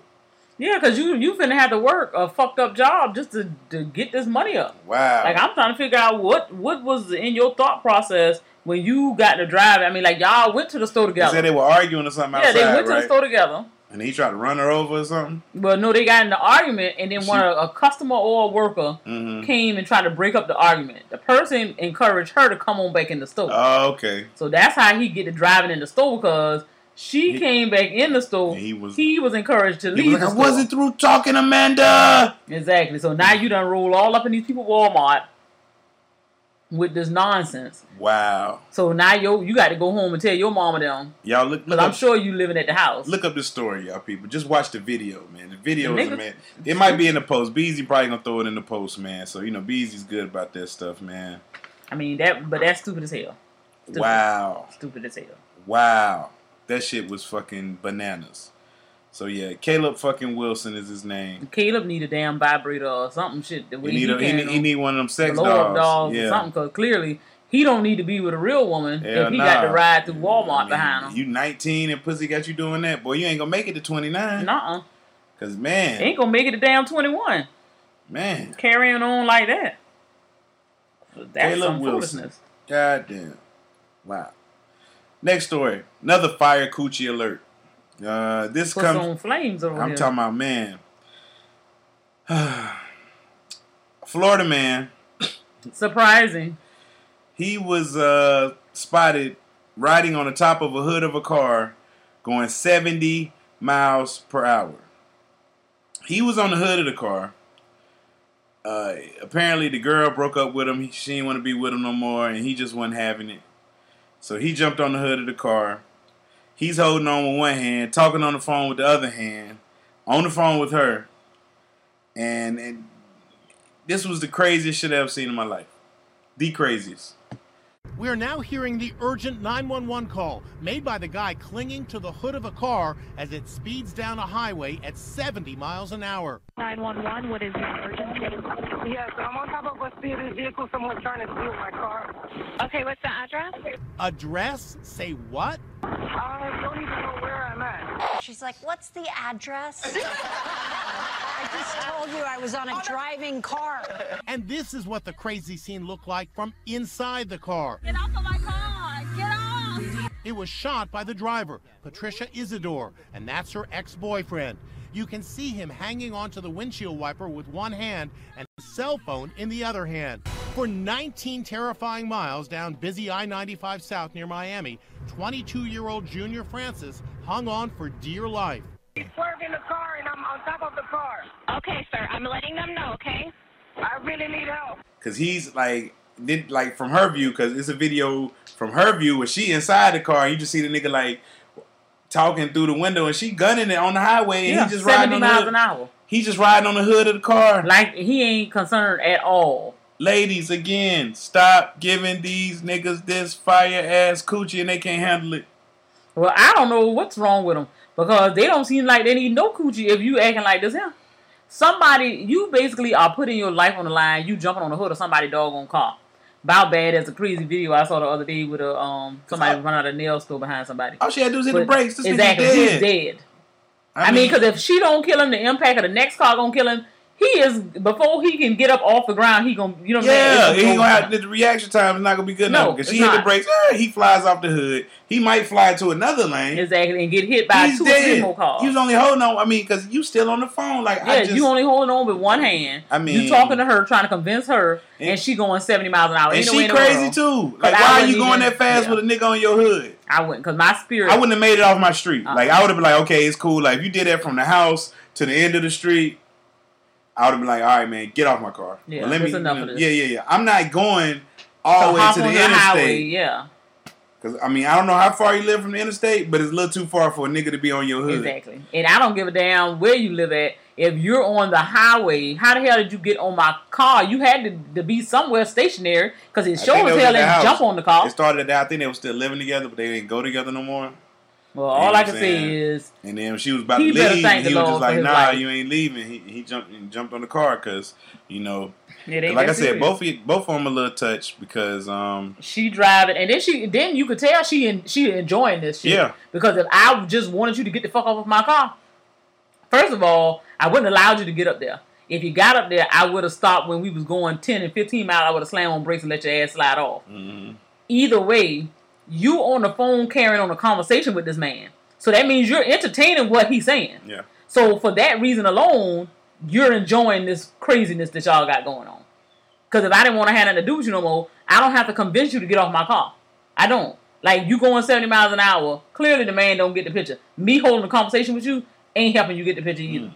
[0.56, 3.84] Yeah, cause you you finna have to work a fucked up job just to, to
[3.84, 4.76] get this money up.
[4.86, 5.24] Wow.
[5.24, 9.14] Like I'm trying to figure out what what was in your thought process when you
[9.18, 9.80] got to drive.
[9.82, 11.34] I mean, like y'all went to the store they together.
[11.36, 13.64] said they were arguing or something yeah, outside, they went to the store together.
[13.90, 15.42] And he tried to run her over or something.
[15.54, 18.48] Well, no, they got in the argument, and then She- one of a customer or
[18.48, 21.04] a worker hmm came and tried to break up the argument.
[21.10, 23.50] The person encouraged her to come on back in the store.
[23.52, 24.26] Oh, okay.
[24.34, 27.90] so that's how he get to driving in the store because she He- came back
[27.90, 28.56] in the store.
[28.56, 28.96] He was.
[28.96, 32.36] He was encouraged to leave was like, I wasn't through talking, Amanda.
[32.48, 32.98] Exactly.
[32.98, 35.24] So now you done roll all up in these people Walmart
[36.70, 37.84] with this nonsense.
[37.98, 38.60] Wow.
[38.70, 41.14] So now yo, you got to go home and tell your mama them.
[41.22, 41.64] Y'all look.
[41.64, 43.06] Because I'm sure you living at the house.
[43.06, 44.28] Look up the story, y'all people.
[44.28, 45.50] Just watch the video, man.
[45.50, 46.34] The video is man.
[46.64, 47.54] It might be in the post.
[47.54, 49.26] Beezy probably gonna throw it in the post, man.
[49.26, 51.40] So you know Beezy's good about that stuff, man.
[51.90, 53.36] I mean that, but that's stupid as hell.
[53.84, 54.00] Stupid.
[54.00, 54.68] Wow.
[54.72, 55.26] Stupid as hell.
[55.66, 56.30] Wow.
[56.66, 58.50] That shit was fucking bananas.
[59.12, 61.48] So yeah, Caleb fucking Wilson is his name.
[61.52, 63.70] Caleb need a damn vibrator or something shit.
[63.70, 65.76] The way He need, a, he, need, he need one of them sex dolls.
[65.76, 66.50] dolls or something.
[66.50, 69.60] Because clearly he don't need to be with a real woman Hell if he got
[69.62, 71.16] to ride through Walmart I mean, behind him.
[71.16, 73.12] You 19 and pussy got you doing that, boy.
[73.12, 74.44] You ain't gonna make it to 29.
[74.46, 74.80] Nuh-uh.
[75.38, 77.46] Cause man, Ain't gonna make it to damn 21.
[78.08, 79.76] man, Carrying on like that.
[81.16, 82.18] That's Caleb some Wilson.
[82.18, 82.40] foolishness.
[82.68, 83.38] god damn,
[84.04, 84.30] wow.
[85.24, 87.40] Next story, another fire coochie alert.
[88.04, 88.98] Uh, this Put comes.
[88.98, 89.96] on flames over I'm here.
[89.96, 90.78] talking about man.
[94.06, 94.90] Florida man,
[95.72, 96.58] Surprising.
[97.34, 99.36] he was uh, spotted
[99.78, 101.74] riding on the top of a hood of a car,
[102.22, 104.74] going 70 miles per hour.
[106.06, 107.32] He was on the hood of the car.
[108.62, 110.90] Uh, apparently, the girl broke up with him.
[110.90, 113.40] She didn't want to be with him no more, and he just wasn't having it.
[114.24, 115.82] So he jumped on the hood of the car.
[116.54, 119.58] He's holding on with one hand, talking on the phone with the other hand,
[120.06, 121.08] on the phone with her.
[122.16, 122.88] And, and
[123.86, 125.66] this was the craziest shit I've ever seen in my life.
[126.38, 127.16] The craziest.
[127.96, 132.10] We are now hearing the urgent 911 call made by the guy clinging to the
[132.10, 136.40] hood of a car as it speeds down a highway at 70 miles an hour.
[136.58, 138.90] 911, what is your emergency?
[138.90, 140.68] Yes, I'm on top of a speeding vehicle.
[140.72, 142.14] Someone's trying to steal my car.
[142.62, 143.54] Okay, what's the address?
[144.00, 144.76] Address?
[144.82, 145.60] Say what?
[145.84, 148.22] I don't even know where I'm at.
[148.22, 149.96] She's like, What's the address?
[152.24, 153.82] I just told you I was on a driving car.
[154.26, 157.80] And this is what the crazy scene looked like from inside the car.
[157.84, 159.02] Get off of my car!
[159.16, 160.10] Get off!
[160.24, 164.58] It was shot by the driver, Patricia Isidore, and that's her ex boyfriend.
[164.94, 168.96] You can see him hanging onto the windshield wiper with one hand and his cell
[168.96, 170.26] phone in the other hand.
[170.54, 176.44] For 19 terrifying miles down busy I 95 South near Miami, 22 year old Junior
[176.44, 178.62] Francis hung on for dear life.
[178.94, 179.83] He's swerving the car and I'm on
[180.44, 181.20] top of the car.
[181.58, 183.30] Okay, sir, I'm letting them know, okay?
[183.76, 184.78] I really need help.
[185.02, 189.18] Cause he's like, did like from her view, cause it's a video from her view
[189.18, 191.20] where she inside the car, and you just see the nigga like
[192.08, 194.84] talking through the window, and she gunning it on the highway, and Yeah, he just
[194.84, 195.48] riding on the hood.
[195.48, 195.88] an hour.
[196.06, 197.64] He just riding on the hood of the car.
[197.64, 199.74] Like he ain't concerned at all.
[199.98, 205.44] Ladies, again, stop giving these niggas this fire ass coochie, and they can't handle it.
[206.14, 209.34] Well, I don't know what's wrong with them because they don't seem like they need
[209.34, 210.74] no coochie if you acting like this.
[210.74, 210.92] Here,
[211.48, 214.26] somebody you basically are putting your life on the line.
[214.26, 215.98] You jumping on the hood of somebody doggone car.
[216.42, 219.58] About bad as a crazy video I saw the other day with a um somebody
[219.60, 220.98] run out of nail store behind somebody.
[221.00, 221.96] All she had to do was hit the brakes.
[221.96, 222.80] This exactly, nigga he's dead.
[222.80, 223.18] dead.
[223.96, 226.52] I, mean, because if she don't kill him, the impact of the next car gonna
[226.52, 226.84] kill him.
[227.16, 229.46] He is before he can get up off the ground.
[229.48, 232.16] He gonna you know what Yeah, I'm he gonna have the reaction time is not
[232.16, 233.46] gonna be good No, enough because she hit the brakes.
[233.70, 234.86] eh, he flies off the hood.
[235.08, 236.58] He might fly to another lane.
[236.58, 238.36] exactly and get hit by He's two dead.
[238.36, 238.62] cars.
[238.62, 239.38] He was only holding on.
[239.38, 240.82] I mean, because you still on the phone.
[240.82, 242.82] Like Yeah, I just, you only holding on with one hand.
[242.90, 245.90] I mean- you talking to her, trying to convince her, and, And- she going seventy
[245.90, 246.30] miles an hour.
[246.32, 247.56] and Ain't she the crazy too.
[247.60, 248.94] Like, why are you going even- that fast yeah.
[248.94, 249.96] with a nigga on your hood?
[250.10, 251.10] I wouldn't, cause my spirit.
[251.12, 252.26] I wouldn't have made it off my street.
[252.26, 252.34] Uh-uh.
[252.34, 253.62] Like I would have been like, okay, it's cool.
[253.62, 256.18] Like if you did that from the house to the end of the street,
[257.16, 258.78] I would have been like, all right, man, get off my car.
[258.88, 259.80] Yeah, But let me, enough you of this.
[259.80, 260.24] Yeah, yeah, yeah.
[260.26, 261.20] I'm not going
[261.64, 262.52] all the way to the on interstate.
[262.58, 262.98] highway.
[263.02, 263.46] Yeah,
[264.20, 266.50] Because I mean, I don't know how far you live from the interstate, but it's
[266.50, 268.18] a little too far for a nigga to be on your hood.
[268.26, 268.62] exactly.
[268.74, 270.56] And I don't give a damn where you live at.
[270.76, 274.02] If you're on the highway, how the hell did you get on my car?
[274.02, 277.76] You had to, to be somewhere stationary because it sure as hell didn't jump on
[277.76, 278.08] the car.
[278.08, 278.66] It started at that.
[278.66, 280.92] I think they were still living together, but they didn't go together no more.
[281.54, 283.84] Well, You know all I can say is And then when she was about to
[283.84, 286.78] leave, he was Lord just like, "Nah, life." you ain't leaving." He he jumped he
[286.90, 287.94] jumped on the car because
[288.26, 288.72] you know,
[289.06, 289.80] like I said, serious.
[289.80, 293.66] both of both of them a little touched because um she driving, and then she
[293.66, 295.92] then you could tell she en- she enjoying this shit.
[295.92, 296.12] Yeah.
[296.32, 298.74] Because if I just wanted you to get the fuck off of my car,
[299.70, 301.80] first of all, I wouldn't allowed you to get up there.
[302.08, 304.72] If you got up there, I would have stopped when we was going ten and
[304.72, 305.22] fifteen miles.
[305.26, 307.02] I would have slammed on brakes and let your ass slide off.
[307.08, 307.54] mhm.
[307.88, 308.66] Either way,
[309.08, 311.68] you on the phone carrying on a conversation with this man.
[311.98, 313.98] So that means you're entertaining what he's saying.
[314.06, 314.22] Yeah.
[314.46, 316.08] So for that reason alone,
[316.46, 319.02] you're enjoying this craziness that y'all got going on.
[319.70, 321.60] Because if I didn't want to have nothing to do with you no more, I
[321.60, 323.14] don't have to convince you to get off my car.
[323.56, 323.96] I don't.
[324.22, 327.18] Like you going 70 miles an hour, clearly the man don't get the picture.
[327.36, 328.64] Me holding a conversation with you
[328.96, 330.06] ain't helping you get the picture either.
[330.06, 330.14] Mm.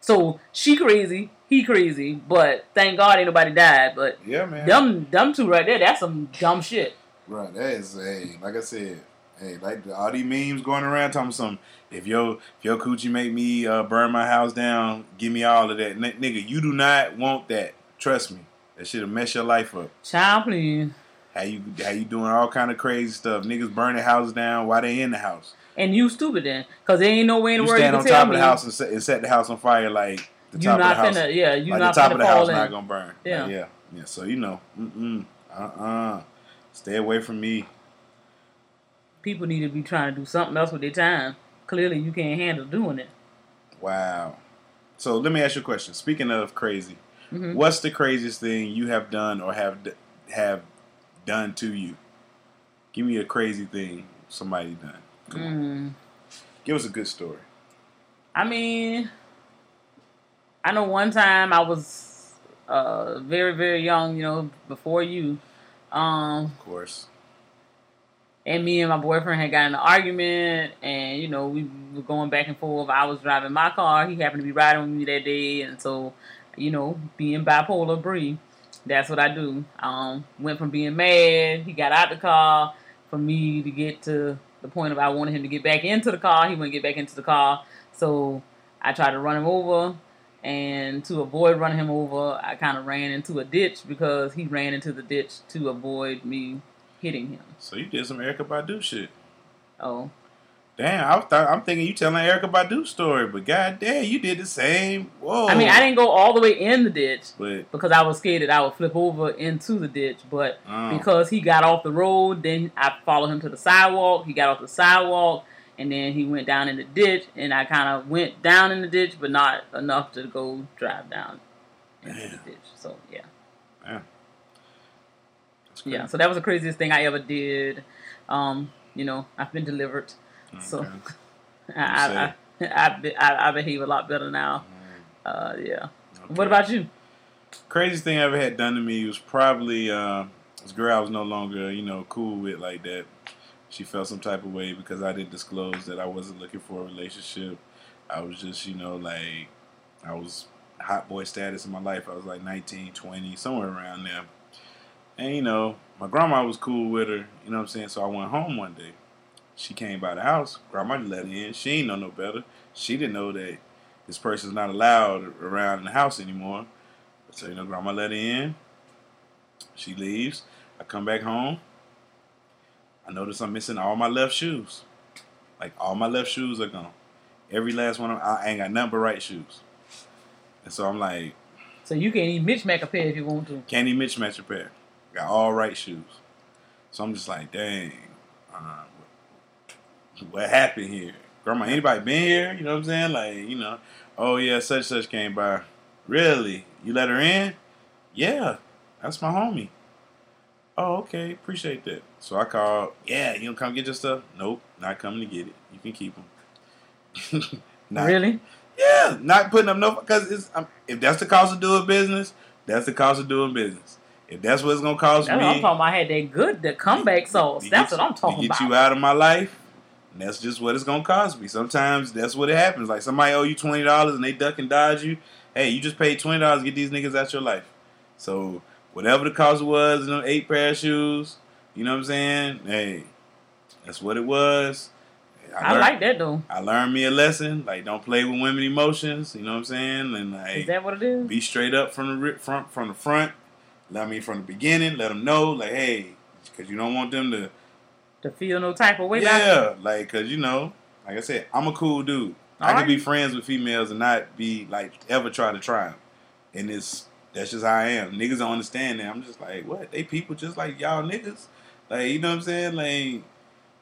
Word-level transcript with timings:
So 0.00 0.40
she 0.52 0.76
crazy, 0.76 1.30
he 1.48 1.62
crazy, 1.62 2.14
but 2.14 2.64
thank 2.74 2.96
God 2.96 3.18
ain't 3.18 3.26
nobody 3.26 3.52
died. 3.52 3.92
But 3.94 4.18
Yeah, 4.26 4.46
man. 4.46 4.66
dumb, 4.66 5.04
dumb 5.10 5.32
two 5.32 5.48
right 5.48 5.66
there, 5.66 5.78
that's 5.78 6.00
some 6.00 6.28
dumb 6.38 6.60
shit. 6.60 6.96
Right, 7.28 7.52
that 7.54 7.72
is 7.74 7.94
hey, 7.94 8.36
like 8.40 8.56
I 8.56 8.60
said, 8.60 9.00
hey, 9.40 9.56
like 9.60 9.80
all 9.94 10.12
these 10.12 10.24
memes 10.24 10.62
going 10.62 10.84
around 10.84 11.10
talking 11.10 11.32
some. 11.32 11.58
If 11.90 12.06
your 12.06 12.34
if 12.34 12.64
your 12.64 12.76
coochie 12.78 13.10
make 13.10 13.32
me 13.32 13.66
uh, 13.66 13.82
burn 13.82 14.12
my 14.12 14.26
house 14.26 14.52
down, 14.52 15.04
give 15.18 15.32
me 15.32 15.42
all 15.44 15.70
of 15.70 15.76
that, 15.78 15.92
N- 15.92 16.02
nigga. 16.20 16.46
You 16.48 16.60
do 16.60 16.72
not 16.72 17.16
want 17.16 17.48
that. 17.48 17.74
Trust 17.98 18.30
me, 18.30 18.40
that 18.76 18.86
shit'll 18.86 19.08
mess 19.08 19.34
your 19.34 19.44
life 19.44 19.74
up. 19.74 19.90
Child, 20.04 20.44
please. 20.44 20.90
How 21.34 21.42
you 21.42 21.62
how 21.82 21.90
you 21.90 22.04
doing 22.04 22.30
all 22.30 22.48
kind 22.48 22.70
of 22.70 22.78
crazy 22.78 23.12
stuff? 23.12 23.44
Niggas 23.44 23.74
burning 23.74 24.02
houses 24.02 24.32
down 24.32 24.66
while 24.66 24.80
they 24.80 25.00
in 25.00 25.10
the 25.10 25.18
house. 25.18 25.54
And 25.76 25.94
you 25.94 26.08
stupid 26.08 26.44
then, 26.44 26.64
cause 26.86 27.00
there 27.00 27.10
ain't 27.10 27.26
no 27.26 27.40
way 27.40 27.54
in 27.54 27.60
the 27.60 27.64
You 27.64 27.68
world 27.68 27.78
you 27.78 27.82
stand 27.82 27.92
can 27.94 28.00
on 28.00 28.06
top 28.06 28.28
of 28.28 28.34
the 28.34 28.40
house 28.40 28.64
and 28.64 28.72
set, 28.72 28.90
and 28.90 29.02
set 29.02 29.20
the 29.20 29.28
house 29.28 29.50
on 29.50 29.58
fire 29.58 29.90
like 29.90 30.30
the 30.52 30.58
You 30.58 30.64
top 30.68 30.78
not 30.78 30.90
of 30.92 30.96
the 30.96 31.02
house. 31.02 31.16
finna- 31.26 31.34
yeah, 31.34 31.54
you 31.54 31.72
like 31.72 31.80
not 31.80 31.94
the 31.94 32.00
top 32.00 32.12
of 32.12 32.18
the 32.18 32.26
house 32.26 32.48
in. 32.48 32.54
not 32.54 32.70
gonna 32.70 32.86
burn. 32.86 33.12
Yeah. 33.24 33.42
Like, 33.42 33.50
yeah, 33.52 33.66
yeah. 33.94 34.04
So 34.04 34.22
you 34.24 34.36
know, 34.36 34.60
mm 34.80 34.90
mm, 34.92 35.24
uh 35.52 35.82
uh, 35.82 36.22
stay 36.76 36.96
away 36.96 37.20
from 37.20 37.40
me. 37.40 37.64
people 39.22 39.44
need 39.44 39.58
to 39.60 39.68
be 39.68 39.82
trying 39.82 40.14
to 40.14 40.20
do 40.20 40.24
something 40.24 40.56
else 40.56 40.70
with 40.70 40.82
their 40.82 40.90
time. 40.92 41.34
Clearly, 41.66 41.98
you 41.98 42.12
can't 42.12 42.38
handle 42.38 42.64
doing 42.64 43.00
it. 43.00 43.08
Wow. 43.80 44.36
So 44.98 45.16
let 45.18 45.32
me 45.32 45.42
ask 45.42 45.56
you 45.56 45.62
a 45.62 45.64
question. 45.64 45.94
Speaking 45.94 46.30
of 46.30 46.54
crazy, 46.54 46.96
Mhm. 47.32 47.54
what's 47.56 47.80
the 47.80 47.90
craziest 47.90 48.38
thing 48.40 48.70
you 48.70 48.86
have 48.86 49.10
done 49.10 49.40
or 49.40 49.52
have 49.52 49.82
d- 49.82 49.90
have 50.32 50.62
done 51.24 51.54
to 51.54 51.74
you? 51.74 51.96
Give 52.92 53.04
me 53.04 53.16
a 53.16 53.24
crazy 53.24 53.64
thing 53.64 54.06
somebody 54.28 54.74
done. 54.74 55.02
Come 55.28 55.42
on. 55.42 55.52
Mm. 55.54 55.92
Give 56.62 56.76
us 56.76 56.84
a 56.84 56.88
good 56.88 57.08
story. 57.08 57.40
I 58.32 58.44
mean, 58.44 59.10
I 60.64 60.70
know 60.70 60.84
one 60.84 61.10
time 61.10 61.52
I 61.52 61.60
was 61.60 62.32
uh, 62.68 63.18
very, 63.18 63.54
very 63.56 63.82
young, 63.82 64.16
you 64.16 64.22
know, 64.22 64.50
before 64.68 65.02
you. 65.02 65.38
Um, 65.96 66.44
Of 66.46 66.58
course. 66.60 67.06
and 68.44 68.64
me 68.64 68.80
and 68.82 68.90
my 68.90 68.98
boyfriend 68.98 69.40
had 69.40 69.50
gotten 69.50 69.74
an 69.74 69.80
argument, 69.80 70.74
and 70.82 71.20
you 71.20 71.28
know 71.28 71.48
we 71.48 71.68
were 71.94 72.02
going 72.02 72.30
back 72.30 72.48
and 72.48 72.56
forth. 72.58 72.88
I 72.90 73.06
was 73.06 73.20
driving 73.20 73.52
my 73.52 73.70
car; 73.70 74.06
he 74.08 74.16
happened 74.16 74.42
to 74.42 74.46
be 74.46 74.52
riding 74.52 74.82
with 74.82 74.90
me 74.90 75.04
that 75.06 75.24
day, 75.24 75.62
and 75.62 75.80
so 75.80 76.12
you 76.56 76.70
know, 76.70 76.98
being 77.16 77.44
bipolar, 77.44 78.00
Bree, 78.00 78.38
that's 78.84 79.08
what 79.08 79.18
I 79.18 79.34
do. 79.34 79.64
Um, 79.78 80.24
went 80.38 80.58
from 80.58 80.70
being 80.70 80.96
mad, 80.96 81.62
he 81.62 81.72
got 81.72 81.92
out 81.92 82.10
the 82.10 82.16
car, 82.16 82.74
for 83.10 83.18
me 83.18 83.62
to 83.62 83.70
get 83.70 84.02
to 84.02 84.38
the 84.62 84.68
point 84.68 84.92
of 84.92 84.98
I 84.98 85.08
wanted 85.10 85.34
him 85.34 85.42
to 85.42 85.48
get 85.48 85.62
back 85.62 85.84
into 85.84 86.10
the 86.10 86.18
car. 86.18 86.48
He 86.48 86.54
wouldn't 86.54 86.72
get 86.72 86.82
back 86.82 86.96
into 86.96 87.14
the 87.14 87.22
car, 87.22 87.64
so 87.92 88.42
I 88.82 88.92
tried 88.92 89.12
to 89.12 89.18
run 89.18 89.36
him 89.36 89.46
over. 89.46 89.96
And 90.46 91.04
to 91.06 91.22
avoid 91.22 91.58
running 91.58 91.76
him 91.76 91.90
over, 91.90 92.38
I 92.40 92.54
kind 92.54 92.78
of 92.78 92.86
ran 92.86 93.10
into 93.10 93.40
a 93.40 93.44
ditch 93.44 93.80
because 93.86 94.34
he 94.34 94.44
ran 94.46 94.74
into 94.74 94.92
the 94.92 95.02
ditch 95.02 95.38
to 95.48 95.68
avoid 95.68 96.24
me 96.24 96.60
hitting 97.00 97.30
him. 97.30 97.40
So 97.58 97.74
you 97.74 97.86
did 97.86 98.06
some 98.06 98.18
Erykah 98.18 98.46
Badu 98.46 98.80
shit. 98.80 99.10
Oh, 99.80 100.10
Damn, 100.76 101.10
I 101.10 101.20
thought 101.22 101.48
I'm 101.48 101.62
thinking 101.62 101.86
you 101.86 101.94
telling 101.94 102.22
Erykah 102.22 102.52
Badu 102.52 102.86
story, 102.86 103.26
but 103.26 103.44
god 103.44 103.78
damn, 103.80 104.04
you 104.04 104.20
did 104.20 104.38
the 104.38 104.46
same. 104.46 105.10
Whoa. 105.20 105.48
I 105.48 105.56
mean, 105.56 105.68
I 105.68 105.80
didn't 105.80 105.96
go 105.96 106.10
all 106.10 106.32
the 106.34 106.40
way 106.40 106.52
in 106.52 106.84
the 106.84 106.90
ditch 106.90 107.22
But 107.38 107.72
because 107.72 107.90
I 107.90 108.02
was 108.02 108.18
scared 108.18 108.42
that 108.42 108.50
I 108.50 108.60
would 108.60 108.74
flip 108.74 108.94
over 108.94 109.30
into 109.30 109.80
the 109.80 109.88
ditch. 109.88 110.18
But 110.30 110.60
Oh. 110.68 110.96
because 110.96 111.28
he 111.30 111.40
got 111.40 111.64
off 111.64 111.82
the 111.82 111.90
road, 111.90 112.44
then 112.44 112.70
I 112.76 112.92
followed 113.04 113.30
him 113.30 113.40
to 113.40 113.48
the 113.48 113.56
sidewalk. 113.56 114.26
He 114.26 114.32
got 114.32 114.50
off 114.50 114.60
the 114.60 114.68
sidewalk, 114.68 115.44
and 115.78 115.92
then 115.92 116.12
he 116.12 116.24
went 116.24 116.46
down 116.46 116.68
in 116.68 116.76
the 116.76 116.84
ditch, 116.84 117.24
and 117.36 117.52
I 117.52 117.64
kind 117.64 117.88
of 117.88 118.08
went 118.08 118.42
down 118.42 118.72
in 118.72 118.80
the 118.80 118.86
ditch, 118.88 119.14
but 119.20 119.30
not 119.30 119.64
enough 119.74 120.12
to 120.12 120.24
go 120.24 120.66
drive 120.76 121.10
down 121.10 121.40
into 122.02 122.18
Damn. 122.18 122.30
the 122.30 122.50
ditch. 122.50 122.66
So 122.76 122.96
yeah, 123.12 123.22
Damn. 123.84 124.04
Yeah. 125.84 126.06
So 126.06 126.16
that 126.16 126.28
was 126.28 126.36
the 126.36 126.42
craziest 126.42 126.78
thing 126.78 126.92
I 126.92 127.04
ever 127.04 127.18
did. 127.18 127.84
Um, 128.28 128.72
you 128.94 129.04
know, 129.04 129.26
I've 129.36 129.52
been 129.52 129.64
delivered, 129.64 130.12
so 130.60 130.78
Okay. 131.70 131.78
I, 131.80 132.34
I, 132.60 132.64
I, 132.64 132.86
I, 132.86 132.98
be- 133.00 133.16
I, 133.16 133.48
I 133.48 133.50
behave 133.52 133.82
a 133.82 133.86
lot 133.86 134.08
better 134.08 134.30
now. 134.30 134.64
Uh, 135.24 135.54
yeah. 135.62 135.88
What 136.28 136.46
about 136.46 136.68
you? 136.70 136.86
craziest 137.68 138.04
thing 138.04 138.18
I 138.18 138.22
ever 138.22 138.36
had 138.36 138.56
done 138.56 138.74
to 138.74 138.80
me 138.80 139.04
was 139.06 139.18
probably 139.18 139.90
uh, 139.90 140.24
this 140.62 140.72
girl 140.72 140.96
I 140.96 141.00
was 141.00 141.10
no 141.10 141.22
longer, 141.22 141.70
you 141.72 141.82
know, 141.82 142.04
cool 142.08 142.36
with 142.36 142.58
like 142.58 142.82
that. 142.84 143.04
She 143.76 143.84
felt 143.84 144.08
some 144.08 144.20
type 144.20 144.42
of 144.42 144.54
way 144.54 144.72
because 144.72 145.02
I 145.02 145.12
didn't 145.12 145.30
disclose 145.30 145.84
that 145.84 146.00
I 146.00 146.06
wasn't 146.06 146.40
looking 146.40 146.60
for 146.60 146.80
a 146.80 146.84
relationship. 146.84 147.58
I 148.08 148.22
was 148.22 148.40
just, 148.40 148.66
you 148.66 148.74
know, 148.74 148.96
like 148.96 149.48
I 150.02 150.14
was 150.14 150.46
hot 150.80 151.10
boy 151.10 151.24
status 151.24 151.66
in 151.66 151.72
my 151.72 151.80
life. 151.82 152.08
I 152.08 152.14
was 152.14 152.24
like 152.24 152.42
19, 152.42 152.94
20, 152.94 153.36
somewhere 153.36 153.68
around 153.68 154.04
there. 154.04 154.22
And 155.18 155.36
you 155.36 155.42
know, 155.42 155.76
my 156.00 156.06
grandma 156.06 156.42
was 156.42 156.56
cool 156.56 156.90
with 156.90 157.08
her, 157.08 157.26
you 157.44 157.50
know 157.50 157.58
what 157.58 157.64
I'm 157.64 157.66
saying? 157.66 157.88
So 157.88 158.02
I 158.02 158.06
went 158.06 158.30
home 158.30 158.56
one 158.56 158.72
day. 158.72 158.92
She 159.56 159.74
came 159.74 160.00
by 160.00 160.14
the 160.14 160.22
house. 160.22 160.58
Grandma 160.72 160.96
let 160.96 161.26
her 161.26 161.30
in. 161.30 161.52
She 161.52 161.72
ain't 161.72 161.88
know 161.88 161.96
no 161.96 162.08
better. 162.08 162.44
She 162.72 162.96
didn't 162.96 163.12
know 163.12 163.30
that 163.32 163.58
this 164.06 164.16
person's 164.16 164.54
not 164.54 164.70
allowed 164.70 165.38
around 165.42 165.80
in 165.80 165.84
the 165.84 165.90
house 165.90 166.18
anymore. 166.18 166.64
So, 167.30 167.48
you 167.48 167.54
know, 167.54 167.66
grandma 167.66 167.92
let 167.92 168.10
her 168.10 168.16
in. 168.16 168.54
She 169.74 169.94
leaves. 169.94 170.44
I 170.80 170.84
come 170.84 171.04
back 171.04 171.20
home. 171.20 171.60
I 173.08 173.12
notice 173.12 173.40
I'm 173.40 173.52
missing 173.52 173.78
all 173.78 173.96
my 173.96 174.08
left 174.08 174.34
shoes. 174.34 174.82
Like, 175.60 175.72
all 175.78 175.94
my 175.94 176.06
left 176.06 176.28
shoes 176.30 176.60
are 176.60 176.66
gone. 176.66 176.90
Every 177.50 177.72
last 177.72 177.98
one 177.98 178.10
of 178.10 178.18
them, 178.18 178.26
I 178.26 178.48
ain't 178.48 178.58
got 178.58 178.70
nothing 178.70 178.90
but 178.90 178.98
right 178.98 179.22
shoes. 179.22 179.60
And 180.64 180.72
so 180.72 180.88
I'm 180.88 180.98
like, 180.98 181.34
So 181.84 181.94
you 181.94 182.10
can't 182.10 182.28
even 182.28 182.46
mismatch 182.46 182.82
a 182.82 182.86
pair 182.86 183.06
if 183.06 183.16
you 183.16 183.24
want 183.24 183.46
to. 183.48 183.62
can't 183.68 183.86
even 183.88 184.06
mismatch 184.06 184.38
a 184.38 184.42
pair. 184.42 184.72
Got 185.14 185.28
all 185.28 185.52
right 185.52 185.76
shoes. 185.76 186.02
So 186.90 187.04
I'm 187.04 187.14
just 187.14 187.28
like, 187.28 187.52
dang, 187.52 187.92
uh, 188.52 188.82
what, 190.18 190.32
what 190.32 190.50
happened 190.50 190.88
here? 190.92 191.14
Grandma, 191.44 191.66
anybody 191.66 192.00
been 192.00 192.22
here? 192.22 192.52
You 192.54 192.64
know 192.64 192.72
what 192.72 192.78
I'm 192.78 192.84
saying? 192.84 193.12
Like, 193.12 193.36
you 193.36 193.56
know, 193.56 193.78
oh 194.18 194.36
yeah, 194.36 194.58
such 194.58 194.86
such 194.86 195.08
came 195.08 195.34
by. 195.34 195.60
Really? 196.08 196.64
You 196.84 196.92
let 196.92 197.08
her 197.08 197.20
in? 197.20 197.54
Yeah, 198.14 198.56
that's 199.00 199.20
my 199.22 199.30
homie. 199.30 199.68
Oh, 200.76 200.96
okay, 200.98 201.32
appreciate 201.32 201.84
that. 201.84 202.02
So 202.20 202.36
I 202.36 202.44
called. 202.44 202.92
Yeah, 203.06 203.34
you 203.34 203.44
gonna 203.44 203.56
come 203.56 203.74
get 203.74 203.86
your 203.86 203.94
stuff? 203.94 204.22
Nope, 204.38 204.60
not 204.80 204.98
coming 204.98 205.20
to 205.20 205.26
get 205.26 205.46
it. 205.48 205.54
You 205.72 205.78
can 205.82 205.92
keep 205.92 206.14
them. 206.14 207.62
not, 207.90 208.06
Really? 208.06 208.40
Yeah, 208.78 209.16
not 209.20 209.50
putting 209.50 209.68
up 209.68 209.76
no 209.76 209.92
because 209.94 210.30
it's 210.30 210.50
um, 210.54 210.66
if 210.86 211.00
that's 211.00 211.18
the 211.20 211.26
cost 211.26 211.54
of 211.54 211.60
doing 211.60 211.86
business, 211.86 212.34
that's 212.66 212.86
the 212.86 212.92
cost 212.92 213.20
of 213.20 213.28
doing 213.28 213.54
business. 213.54 213.98
If 214.28 214.42
that's 214.42 214.62
what 214.62 214.72
it's 214.72 214.82
gonna 214.82 214.98
cost 214.98 215.28
That's 215.28 215.38
me, 215.40 215.46
what 215.46 215.56
I'm 215.56 215.62
talking 215.62 215.76
about. 215.76 215.82
I 215.86 215.96
had 215.98 216.08
that 216.08 216.32
good, 216.32 216.62
the 216.62 216.72
comeback 216.74 217.26
sauce. 217.28 217.68
That's 217.70 217.90
get 217.90 217.98
what 217.98 218.08
I'm 218.08 218.14
talking 218.14 218.40
get 218.40 218.46
about. 218.46 218.60
you 218.60 218.74
out 218.74 218.92
of 218.92 218.98
my 218.98 219.12
life, 219.12 219.56
and 220.12 220.20
that's 220.20 220.40
just 220.40 220.60
what 220.60 220.74
it's 220.74 220.84
gonna 220.84 221.04
cost 221.04 221.40
me. 221.40 221.48
Sometimes 221.48 222.12
that's 222.12 222.34
what 222.34 222.50
it 222.50 222.56
happens. 222.56 222.88
Like 222.88 223.02
somebody 223.02 223.32
owe 223.34 223.44
you 223.44 223.54
twenty 223.54 223.84
dollars 223.84 224.14
and 224.16 224.24
they 224.24 224.32
duck 224.32 224.58
and 224.58 224.68
dodge 224.68 225.04
you. 225.04 225.16
Hey, 225.54 225.70
you 225.70 225.80
just 225.80 225.96
paid 225.96 226.18
twenty 226.18 226.40
dollars 226.40 226.62
to 226.62 226.64
get 226.66 226.74
these 226.74 226.90
niggas 226.90 227.16
out 227.16 227.32
your 227.32 227.40
life. 227.40 227.64
So 228.18 228.62
whatever 228.92 229.24
the 229.24 229.30
cost 229.30 229.62
was 229.62 230.02
in 230.02 230.10
them 230.10 230.22
eight 230.26 230.48
pair 230.48 230.70
of 230.70 230.76
shoes, 230.76 231.36
you 231.76 231.84
know 231.84 231.92
what 231.92 231.98
I'm 231.98 232.04
saying? 232.04 232.60
Hey, 232.64 233.04
that's 233.84 234.02
what 234.02 234.16
it 234.16 234.24
was. 234.24 234.90
I 235.56 235.70
learned- 235.70 235.80
like 235.80 236.00
that 236.00 236.18
though. 236.18 236.42
I 236.50 236.60
learned 236.60 236.92
me 236.92 237.04
a 237.04 237.10
lesson. 237.10 237.64
Like, 237.64 237.84
don't 237.84 238.04
play 238.04 238.24
with 238.24 238.40
women 238.40 238.62
emotions. 238.64 239.34
You 239.34 239.42
know 239.42 239.52
what 239.52 239.58
I'm 239.58 239.64
saying? 239.64 240.14
And 240.16 240.32
like, 240.32 240.56
Is 240.56 240.66
that 240.66 240.82
what 240.82 240.94
it 240.94 241.02
is? 241.02 241.26
be 241.26 241.40
straight 241.40 241.74
up 241.74 241.94
from 241.94 242.20
the 242.20 242.32
front, 242.34 242.70
from 242.70 242.88
the 242.88 242.94
front. 242.94 243.32
Let 243.90 244.08
me 244.08 244.20
from 244.20 244.38
the 244.38 244.44
beginning. 244.44 244.96
Let 244.96 245.08
them 245.08 245.24
know, 245.24 245.52
like, 245.52 245.70
hey, 245.70 246.14
because 246.44 246.70
you 246.70 246.76
don't 246.76 246.94
want 246.94 247.10
them 247.12 247.30
to. 247.30 247.50
To 248.22 248.30
feel 248.30 248.58
no 248.58 248.72
type 248.72 248.98
of 248.98 249.08
way. 249.08 249.22
yeah, 249.22 249.74
like, 249.80 250.08
cause 250.08 250.26
you 250.26 250.36
know, 250.38 250.72
like 251.06 251.18
I 251.18 251.20
said, 251.20 251.46
I'm 251.54 251.68
a 251.68 251.72
cool 251.72 252.02
dude. 252.02 252.34
I 252.58 252.72
can 252.72 252.86
be 252.88 252.98
friends 252.98 253.34
with 253.34 253.44
females 253.44 253.90
and 253.90 253.98
not 254.00 254.36
be 254.36 254.66
like 254.70 254.94
ever 255.08 255.30
try 255.30 255.52
to 255.52 255.58
try 255.58 255.88
them. 255.88 255.94
And 256.54 256.70
it's 256.70 257.06
that's 257.32 257.50
just 257.50 257.64
how 257.64 257.74
I 257.74 257.88
am. 257.88 258.12
Niggas 258.12 258.38
don't 258.38 258.52
understand 258.52 258.98
that. 259.00 259.06
I'm 259.14 259.22
just 259.22 259.40
like, 259.40 259.68
what? 259.68 259.92
They 259.92 260.02
people 260.02 260.34
just 260.34 260.56
like 260.56 260.80
y'all 260.80 261.02
niggas. 261.02 261.44
Like, 261.88 262.10
you 262.10 262.18
know 262.18 262.28
what 262.30 262.34
I'm 262.36 262.40
saying? 262.42 262.74
Like, 262.74 263.22